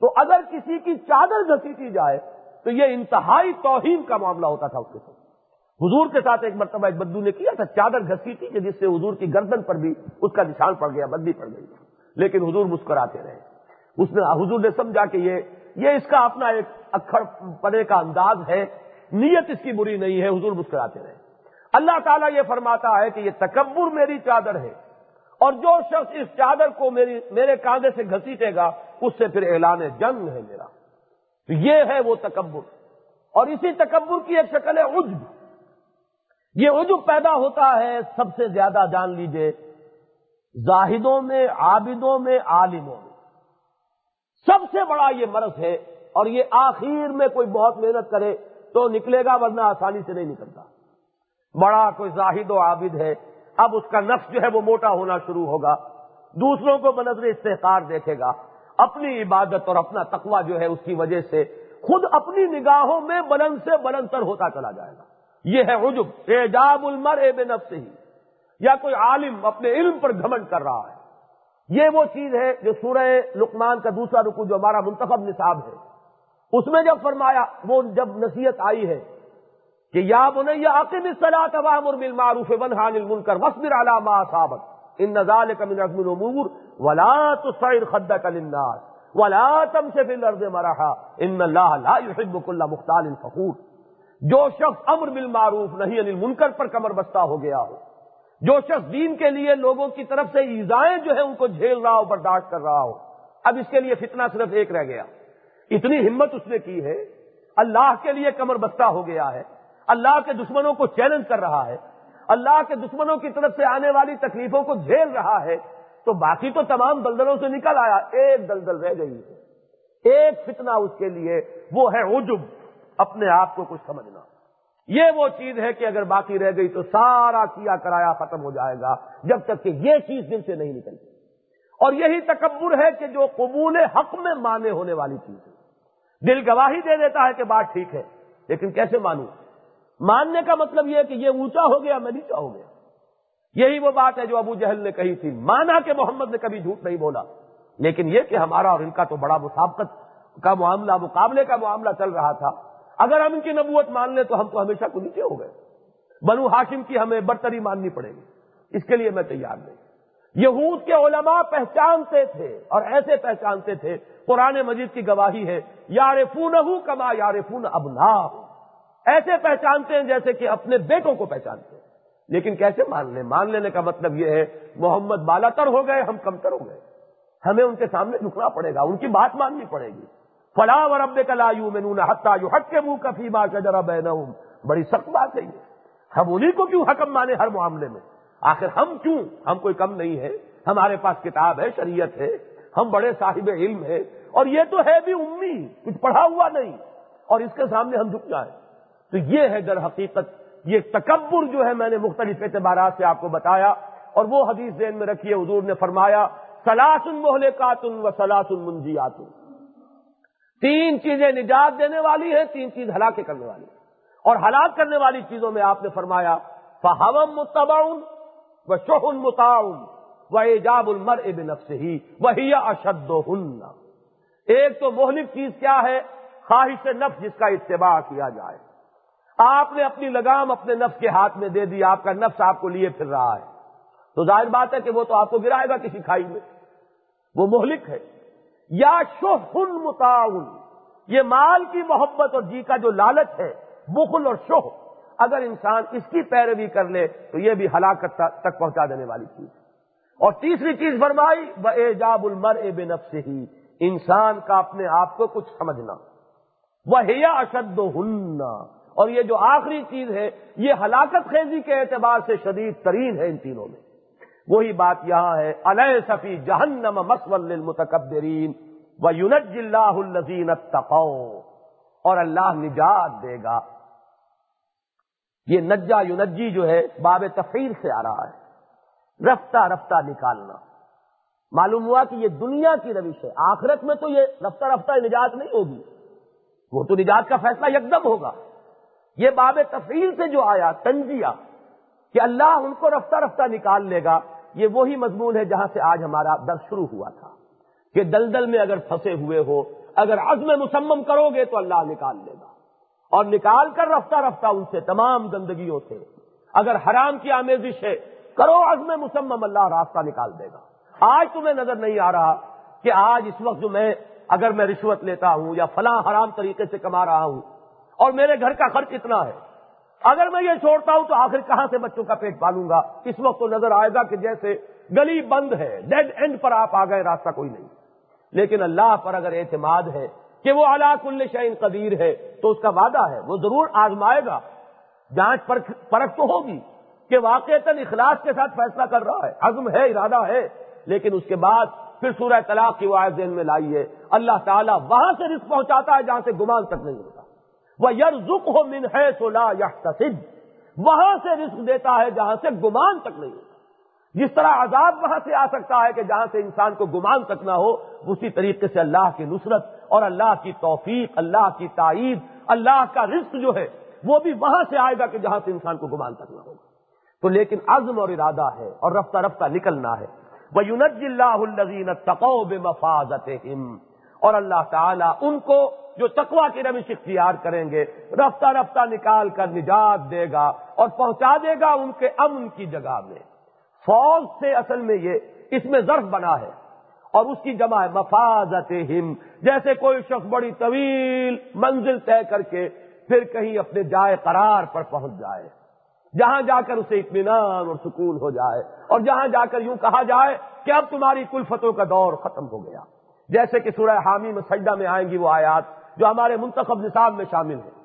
[0.00, 2.18] تو اگر کسی کی چادر گھسیٹی جائے
[2.64, 5.23] تو یہ انتہائی توہین کا معاملہ ہوتا تھا اس کے ساتھ۔
[5.84, 8.74] حضور کے ساتھ ایک مرتبہ ایک بدو نے کیا تھا، چادر گھسی تھی کہ جس
[8.80, 11.66] سے حضور کی گردن پر بھی اس کا نشان پڑ گیا بدی پڑ گئی۔
[12.16, 13.40] لیکن حضور مسکراتے رہے۔
[13.98, 15.40] اس نے، حضور نے سمجھا کہ یہ
[15.76, 17.24] یہ اس کا اپنا ایک اکھڑ
[17.60, 18.66] پڑے کا انداز ہے۔
[19.12, 21.14] نیت اس کی بری نہیں ہے، حضور مسکراتے رہے۔
[21.72, 24.72] اللہ تعالیٰ یہ فرماتا ہے کہ یہ تکبر میری چادر ہے۔
[25.40, 28.70] اور جو شخص اس چادر کو میری، میرے کاندھے سے گھسیٹے گا،
[29.00, 30.64] اس سے پھر اعلان جنگ ہے میرا۔
[31.46, 32.60] تو یہ ہے وہ تکبر۔
[33.34, 35.33] اور اسی تکبر کی ایک شکل ہے عجب۔
[36.54, 39.52] یہ عجب پیدا ہوتا ہے، سب سے زیادہ جان لیجیے،
[40.66, 43.12] زاہدوں میں، عابدوں میں، عالموں میں۔
[44.46, 45.74] سب سے بڑا یہ مرض ہے
[46.12, 48.36] اور یہ آخر میں کوئی بہت محنت کرے
[48.74, 50.62] تو نکلے گا ورنہ آسانی سے نہیں نکلتا۔
[51.60, 53.14] بڑا کوئی زاہد و عابد ہے،
[53.56, 55.74] اب اس کا نفس جو ہے وہ موٹا ہونا شروع ہوگا۔
[56.34, 58.32] دوسروں کو بنظر استحکار دیکھے گا۔
[58.78, 61.44] اپنی عبادت اور اپنا تقوی جو ہے اس کی وجہ سے
[61.82, 65.13] خود اپنی نگاہوں میں بلند سے بلند تر ہوتا چلا جائے گا۔
[65.44, 67.88] یہ ہے عجب، اعجاب المر اے بے نفس ہی
[68.60, 70.94] یا کوئی عالم اپنے علم پر گھمنڈ کر رہا ہے۔
[71.68, 75.94] یہ وہ چیز ہے جو سورہ لقمان کا دوسرا رکو جو ہمارا منتخب نصاب ہے۔
[76.52, 79.04] اس میں جب فرمایا، وہ جب نصیحت آئی ہے
[79.92, 84.60] کہ یا بنیا عقیم صلاح تبام بالمعروف ونحان المنکر وصبر على ما اصابك
[84.98, 88.80] ان ذلك من عزم الامور ولا تصعر خدك للناس
[89.14, 93.73] ولا تمشي في الارض مرحا۔ ان الله لا يحب كل مختال فخور۔
[94.24, 97.76] جو شخص امر بالمعروف نہیں یعنی انل منکر پر کمر بستہ ہو گیا ہو،
[98.40, 101.78] جو شخص دین کے لیے لوگوں کی طرف سے ایزائیں جو ہے ان کو جھیل
[101.78, 102.92] رہا ہو، برداشت کر رہا ہو۔
[103.44, 105.02] اب اس کے لیے فتنہ صرف ایک رہ گیا۔
[105.70, 107.04] اتنی ہمت اس نے کی ہے۔
[107.56, 109.42] اللہ کے لیے کمر بستہ ہو گیا ہے۔
[109.86, 111.76] اللہ کے دشمنوں کو چیلنج کر رہا ہے۔
[112.28, 115.56] اللہ کے دشمنوں کی طرف سے آنے والی تکلیفوں کو جھیل رہا ہے۔
[116.04, 119.34] تو باقی تو تمام دلدلوں سے نکل آیا۔ ایک دلدل رہ گئی۔ ہے
[120.10, 121.40] ایک فتنہ اس کے لیے۔
[121.72, 122.63] وہ ہے عجب۔
[122.98, 124.20] اپنے آپ کو کچھ سمجھنا۔
[124.88, 128.50] یہ وہ چیز ہے کہ اگر باقی رہ گئی تو سارا کیا کرایا ختم ہو
[128.50, 128.94] جائے گا،
[129.24, 131.06] جب تک کہ یہ چیز دل سے نہیں نکلتی۔
[131.80, 135.52] اور یہی تکبر ہے کہ جو قبول حق میں مانے ہونے والی چیز ہے۔
[136.26, 138.02] دل گواہی دے دیتا ہے کہ بات ٹھیک ہے،
[138.48, 139.26] لیکن کیسے مانوں؟
[140.00, 142.64] ماننے کا مطلب یہ ہے کہ یہ اونچا ہو گیا، میں نیچا ہو گیا۔
[143.54, 146.60] یہی وہ بات ہے جو ابو جہل نے کہی تھی۔ مانا کہ محمد نے کبھی
[146.60, 147.22] جھوٹ نہیں بولا،
[147.78, 151.88] لیکن یہ کہ ہمارا اور ان کا تو بڑا مسابقت کا معاملہ، مقابلے کا معاملہ
[151.98, 155.00] چل رہا تھا۔ اگر ہم ان کی نبوت مان لیں تو ہم تو ہمیشہ کو
[155.00, 155.48] نیچے ہو گئے۔
[156.22, 158.20] بنو ہاشم کی ہمیں برتری ماننی پڑے گی۔
[158.70, 159.76] اس کے لیے میں تیار نہیں۔
[160.34, 163.96] یہود کے علماء پہچانتے تھے اور ایسے پہچانتے تھے،
[164.26, 166.54] قرآن مجید کی گواہی ہے یار فون
[166.84, 167.88] کما یار فون اب
[169.06, 171.82] ایسے پہچانتے ہیں جیسے کہ اپنے بیٹوں کو پہچانتے ہیں۔
[172.28, 174.46] لیکن کیسے مان لیں؟ مان لینے کا مطلب یہ ہے،
[174.76, 176.80] محمد بالا تر ہو گئے، ہم کم تر ہو گئے۔
[177.46, 180.04] ہمیں ان کے سامنے جھکنا پڑے گا، ان کی بات ماننی پڑے گی۔
[180.56, 183.80] فلاں اور اب کلا یو میں حتہ یو حق کے منہ کفی ماں کا ذرا
[183.80, 184.32] بہن
[184.66, 185.74] بڑی سخت بات ہے یہ۔
[186.16, 188.00] ہم انہیں کو کیوں حکم مانے ہر معاملے میں؟
[188.40, 190.30] آخر ہم کیوں؟ ہم کوئی کم نہیں ہے۔
[190.66, 192.28] ہمارے پاس کتاب ہے، شریعت ہے۔
[192.76, 193.96] ہم بڑے صاحب علم ہے
[194.30, 196.76] اور یہ تو ہے بھی امی، کچھ پڑھا ہوا نہیں۔
[197.26, 198.50] اور اس کے سامنے ہم جھک جائیں۔
[199.10, 203.20] تو یہ ہے در حقیقت، یہ تکبر جو ہے، میں نے مختلف اعتبارات سے آپ
[203.20, 203.70] کو بتایا۔
[204.12, 206.26] اور وہ حدیث ذہن میں رکھیے، حضور نے فرمایا
[206.64, 207.50] سلاسن محلے
[207.84, 209.20] و سلاسن منجیات
[210.64, 213.64] تین چیزیں نجات دینے والی ہیں، تین چیز ہلاکے کرنے والی
[214.24, 216.38] اور ہلاک کرنے والی چیزوں میں آپ نے فرمایا
[216.82, 218.00] فہم متباؤن
[218.66, 219.84] و شہن متعاون
[220.30, 223.10] وہ ایجاب المر ابن سے ہی وہی اشد
[224.48, 226.00] ایک تو مہلک چیز کیا ہے؟
[226.48, 228.58] خواہش نفس جس کا اتباع کیا جائے۔
[229.38, 232.60] آپ نے اپنی لگام اپنے نفس کے ہاتھ میں دے دی، آپ کا نفس آپ
[232.60, 233.44] کو لیے پھر رہا ہے۔
[234.14, 236.40] تو ظاہر بات ہے کہ وہ تو آپ کو گرائے گا کسی کھائی میں۔
[237.34, 238.13] وہ مہلک ہے۔
[238.70, 240.44] یا شوہن متعاون
[241.08, 243.54] یہ مال کی محبت اور جی کا جو لالچ ہے،
[243.88, 244.70] بخل اور شوہ
[245.18, 249.26] اگر انسان اس کی پیروی کر لے تو یہ بھی ہلاکت تک پہنچا دینے والی
[249.26, 249.48] چیز۔
[250.20, 253.46] اور تیسری چیز فرمائی وہ ایجاب المر اے بے نفس ہی
[253.80, 255.92] انسان کا اپنے آپ کو کچھ سمجھنا۔
[256.86, 262.74] وہ اشد اور یہ جو آخری چیز ہے، یہ ہلاکت خیزی کے اعتبار سے شدید
[262.84, 263.93] ترین ہے ان تینوں میں۔
[264.48, 268.52] وہی بات یہاں ہے علیہ صفی جہنم مسول متکبرین
[269.02, 270.50] و یونج اللہ الزین
[272.04, 273.60] اور اللہ نجات دے گا۔
[275.46, 278.44] یہ نجا یونجی جو ہے، باب تفیر سے آ رہا ہے۔
[279.24, 280.54] رفتہ رفتہ نکالنا۔
[281.52, 285.34] معلوم ہوا کہ یہ دنیا کی روش ہے، آخرت میں تو یہ رفتہ رفتہ نجات
[285.34, 285.82] نہیں ہوگی۔
[286.72, 288.30] وہ تو نجات کا فیصلہ یکدم ہوگا۔
[289.16, 291.26] یہ باب تفریح سے جو آیا، تنزیہ،
[292.12, 294.20] کہ اللہ ان کو رفتہ رفتہ نکال لے گا۔
[294.54, 297.28] یہ وہی مضمون ہے جہاں سے آج ہمارا درد شروع ہوا تھا
[297.94, 299.62] کہ دلدل میں اگر پھنسے ہوئے ہو،
[299.94, 302.46] اگر عزم مسمم کرو گے تو اللہ نکال لے گا۔
[303.10, 305.98] اور نکال کر رفتہ رفتہ ان سے تمام گندگیوں سے۔
[306.54, 307.96] اگر حرام کی آمیزش ہے،
[308.34, 310.58] کرو عزم مسمم، اللہ راستہ نکال دے گا۔
[311.00, 312.40] آج تمہیں نظر نہیں آ رہا
[312.82, 313.94] کہ آج اس وقت جو میں،
[314.28, 317.40] اگر میں رشوت لیتا ہوں یا فلاں حرام طریقے سے کما رہا ہوں
[317.98, 319.53] اور میرے گھر کا خرچ اتنا ہے
[320.04, 323.14] اگر میں یہ چھوڑتا ہوں تو آخر کہاں سے بچوں کا پیٹ پالوں گا؟ اس
[323.18, 324.56] وقت تو نظر آئے گا کہ جیسے
[324.96, 327.68] گلی بند ہے ڈیڈ اینڈ پر آپ آ گئے، راستہ کوئی نہیں۔
[328.32, 330.06] لیکن اللہ پر اگر اعتماد ہے
[330.44, 332.12] کہ وہ اللہ کل شعین قدیر ہے،
[332.42, 334.40] تو اس کا وعدہ ہے، وہ ضرور آزمائے گا۔
[335.14, 335.46] جانچ
[335.90, 336.60] پرکھ تو ہوگی
[337.10, 340.48] کہ واقع اخلاص کے ساتھ فیصلہ کر رہا ہے، عزم ہے، ارادہ ہے،
[340.86, 341.66] لیکن اس کے بعد
[342.00, 346.02] پھر سورہ طلاق کی وائد ذہن میں لائیے اللہ تعالیٰ وہاں سے رزق پہنچاتا ہے
[346.02, 347.22] جہاں سے گمان تک نہیں ہوتا۔
[347.78, 349.66] وہ یر زک ہو من ہے سولا یا
[350.76, 353.52] وہاں سے رزق دیتا ہے جہاں سے گمان تک نہیں ہوتا۔
[354.14, 357.42] جس طرح عذاب وہاں سے آ سکتا ہے کہ جہاں سے انسان کو گمان تک
[357.42, 357.70] نہ ہو،
[358.06, 363.06] اسی طریقے سے اللہ کی نصرت اور اللہ کی توفیق، اللہ کی تائید، اللہ کا
[363.06, 363.66] رزق جو ہے،
[364.04, 366.62] وہ بھی وہاں سے آئے گا کہ جہاں سے انسان کو گمان تک نہ ہوگا
[367.22, 370.06] تو لیکن عزم اور ارادہ ہے اور رفتہ رفتہ نکلنا ہے۔
[370.54, 373.28] وہ یونج اللہ الزین تقوب مفاظت
[374.24, 375.58] اور اللہ تعالیٰ ان کو
[375.98, 377.84] جو تقوا کی روش اختیار کریں گے،
[378.18, 382.66] رفتہ رفتہ نکال کر نجات دے گا اور پہنچا دے گا ان کے امن کی
[382.66, 383.22] جگہ میں۔
[383.86, 386.50] فوج سے اصل میں یہ اس میں ظرف بنا ہے
[387.14, 392.42] اور اس کی جمع ہے مفاظت ہم جیسے کوئی شخص بڑی طویل منزل طے کر
[392.52, 392.68] کے
[393.08, 395.46] پھر کہیں اپنے جائے قرار پر پہنچ جائے،
[396.14, 400.02] جہاں جا کر اسے اطمینان اور سکون ہو جائے، اور جہاں جا کر یوں کہا
[400.08, 402.80] جائے کہ اب تمہاری کلفتوں کا دور ختم ہو گیا۔
[403.28, 405.62] جیسے کہ سورہ حامی میں سجدہ میں آئیں گی وہ آیات
[405.96, 407.84] جو ہمارے منتخب نصاب میں شامل ہیں۔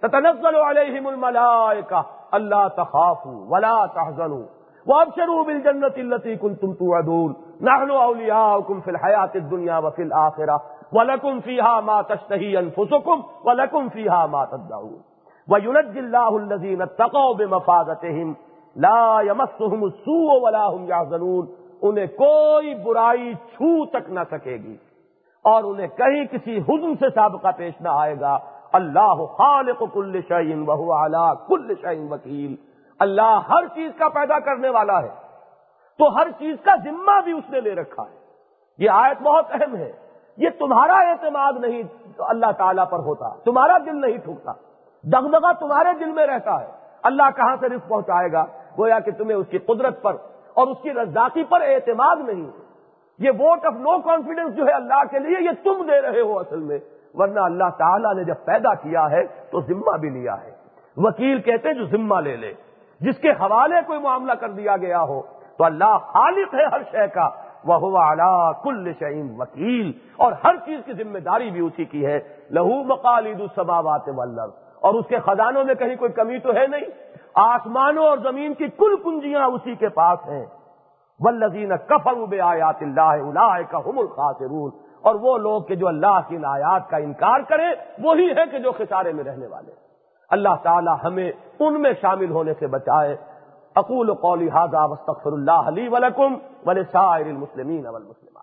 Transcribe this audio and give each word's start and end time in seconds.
تتنزل 0.00 0.56
علیہم 0.56 1.06
الملائکہ، 1.06 2.02
اللہ 2.32 2.68
تخافوا 2.76 3.44
ولا 3.48 3.86
تحزنوا 3.86 4.42
وابشروا 4.86 5.42
بالجنة 5.42 5.96
التي 5.96 6.34
كنتم 6.34 6.72
توعدون۔ 6.72 7.32
نحن 7.60 7.90
اولياؤكم 7.90 8.80
في 8.80 8.90
الحياة 8.90 9.30
الدنيا 9.34 9.78
وفي 9.78 10.02
الآخرة 10.02 10.56
ولكم 10.92 11.40
فيها 11.40 11.80
ما 11.80 12.02
تشتهي 12.02 12.56
انفسكم 12.56 13.20
ولكم 13.44 13.88
فيها 13.88 14.26
ما 14.26 14.44
تدعون۔ 14.44 14.98
وينجي 15.48 16.00
الله 16.00 16.38
الذين 16.42 16.82
اتقوا 16.82 17.34
بمفازتهم 17.34 18.32
لا 18.76 19.20
يمسهم 19.20 19.84
السوء 19.84 20.42
ولا 20.42 20.66
هم 20.66 20.88
يحزنون 20.88 21.63
انہیں 21.82 22.06
کوئی 22.06 22.74
برائی 22.74 23.34
چھو 23.34 23.86
تک 23.86 24.10
نہ 24.10 24.20
سکے 24.30 24.56
گی 24.56 24.76
اور 25.44 25.64
انہیں 25.64 25.86
کہیں 25.86 26.24
کسی 26.24 26.58
حزن 26.58 26.94
سے 27.00 27.10
سابقہ 27.14 27.48
پیش 27.56 27.74
نہ 27.80 27.88
آئے 27.92 28.20
گا۔ 28.20 28.38
اللہ 28.72 29.26
خالق 29.26 29.82
کل 29.92 30.20
شعین 30.28 30.64
بہو 30.64 30.92
اعلیٰ 30.92 31.34
کل 31.46 31.72
شعین 31.82 32.12
وکیل۔ 32.12 32.56
اللہ 32.98 33.40
ہر 33.48 33.66
چیز 33.74 33.90
کا 33.98 34.08
پیدا 34.08 34.38
کرنے 34.38 34.68
والا 34.68 35.02
ہے۔ 35.02 35.08
تو 35.98 36.16
ہر 36.16 36.30
چیز 36.38 36.56
کا 36.64 36.76
ذمہ 36.84 37.20
بھی 37.24 37.32
اس 37.32 37.50
نے 37.50 37.60
لے 37.60 37.74
رکھا 37.74 38.02
ہے۔ 38.02 38.18
یہ 38.78 38.90
آیت 38.90 39.22
بہت 39.22 39.46
اہم 39.50 39.76
ہے۔ 39.76 39.92
یہ 40.36 40.48
تمہارا 40.58 40.94
اعتماد 40.94 41.52
نہیں 41.60 41.82
اللہ 42.18 42.52
تعالیٰ 42.58 42.90
پر 42.90 42.98
ہوتا، 42.98 43.28
تمہارا 43.44 43.78
دل 43.78 44.00
نہیں 44.00 44.18
ٹھوکتا۔ 44.18 44.52
دغدغہ 45.02 45.52
تمہارے 45.52 45.88
دل 45.98 46.12
میں 46.12 46.26
رہتا 46.26 46.60
ہے۔ 46.60 46.70
اللہ 47.02 47.22
کہاں 47.36 47.56
سے 47.60 47.66
رزق 47.68 47.88
پہنچائے 47.88 48.32
گا؟ 48.32 48.44
گویا 48.78 48.98
کہ 48.98 49.10
تمہیں 49.10 49.36
اس 49.36 49.46
کی 49.50 49.58
قدرت 49.58 50.02
پر 50.02 50.16
اور 50.54 50.66
اس 50.66 50.78
کی 50.82 50.92
رزاقی 50.92 51.44
پر 51.44 51.60
اعتماد 51.60 52.16
نہیں 52.16 52.50
یہ 53.18 53.30
ووٹ 53.30 53.66
آف 53.66 53.72
نو 53.72 54.00
کانفیڈنس 54.00 54.56
جو 54.56 54.66
ہے 54.66 54.72
اللہ 54.72 55.02
کے 55.10 55.18
لیے 55.18 55.44
یہ 55.44 55.50
تم 55.64 55.86
دے 55.86 56.02
رہے 56.02 56.20
ہو 56.20 56.38
اصل 56.38 56.58
میں۔ 56.58 56.78
ورنہ 57.14 57.40
اللہ 57.40 57.68
تعالیٰ 57.78 58.14
نے 58.14 58.24
جب 58.24 58.34
پیدا 58.44 58.74
کیا 58.74 59.10
ہے 59.10 59.24
تو 59.24 59.60
ذمہ 59.60 59.96
بھی 59.96 60.10
لیا 60.10 60.42
ہے۔ 60.44 60.50
وکیل 60.96 61.40
کہتے 61.40 61.68
ہیں 61.68 61.74
جو 61.74 61.84
ذمہ 61.84 62.20
لے 62.20 62.36
لے۔ 62.36 62.52
جس 63.00 63.18
کے 63.18 63.30
حوالے 63.30 63.76
کوئی 63.86 64.00
معاملہ 64.00 64.32
کر 64.32 64.48
دیا 64.48 64.76
گیا 64.76 65.02
ہو 65.02 65.22
تو 65.58 65.64
اللہ 65.64 65.98
خالق 66.00 66.54
ہے 66.54 66.64
ہر 66.64 66.82
شے 66.92 67.08
کا۔ 67.08 67.28
وہ 67.64 67.74
ہوا 67.74 68.52
کل 68.52 68.92
شعین 68.98 69.34
وکیل 69.38 69.92
اور 70.16 70.32
ہر 70.44 70.56
چیز 70.56 70.80
کی 70.84 70.92
ذمہ 70.92 71.18
داری 71.18 71.50
بھی 71.50 71.60
اسی 71.60 71.84
کی 71.84 72.06
ہے۔ 72.06 72.18
لہو 72.50 72.82
مقالید 72.84 73.40
السماوات 73.40 74.08
والارض 74.08 74.63
اور 74.84 74.94
اس 74.94 75.06
کے 75.06 75.18
خزانوں 75.18 75.64
میں 75.64 75.74
کہیں 75.74 75.96
کوئی 75.96 76.12
کمی 76.12 76.38
تو 76.38 76.54
ہے 76.54 76.66
نہیں۔ 76.66 76.84
آسمانوں 77.34 78.04
اور 78.04 78.18
زمین 78.18 78.54
کی 78.54 78.66
کل 78.68 78.96
کنجیاں 79.04 79.46
اسی 79.46 79.74
کے 79.74 79.88
پاس 79.88 80.18
ہیں۔ 80.28 80.46
ولزین 81.20 81.72
کفر 81.88 82.12
بے 82.28 82.40
آیات 82.40 82.74
اللہ 82.80 83.00
اللہ 83.00 83.62
کا 83.70 83.78
حم 83.78 83.98
اور 85.02 85.14
وہ 85.14 85.38
لوگ 85.38 85.62
کہ 85.62 85.74
جو 85.74 85.88
اللہ 85.88 86.20
کی 86.28 86.36
آیات 86.36 86.90
کا 86.90 86.96
انکار 86.96 87.40
کرے 87.48 87.66
وہی 87.98 88.30
ہے 88.30 88.46
کہ 88.50 88.58
جو 88.58 88.72
خسارے 88.72 89.12
میں 89.12 89.24
رہنے 89.24 89.46
والے 89.46 89.72
اللہ 90.30 90.54
تعالی 90.62 90.90
ہمیں 91.04 91.32
ان 91.58 91.82
میں 91.82 91.92
شامل 92.00 92.30
ہونے 92.30 92.54
سے 92.58 92.66
بچائے۔ 92.66 93.16
اقول 93.74 94.14
قولی 94.14 94.48
حاضہ 94.48 94.76
وستغفر 94.80 95.32
اللہ 95.32 95.60
علی 95.66 95.88
ولکم 95.88 96.34
ولسائر 96.66 97.26
المسلمین 97.26 97.86
والمسلمات۔ 97.86 98.24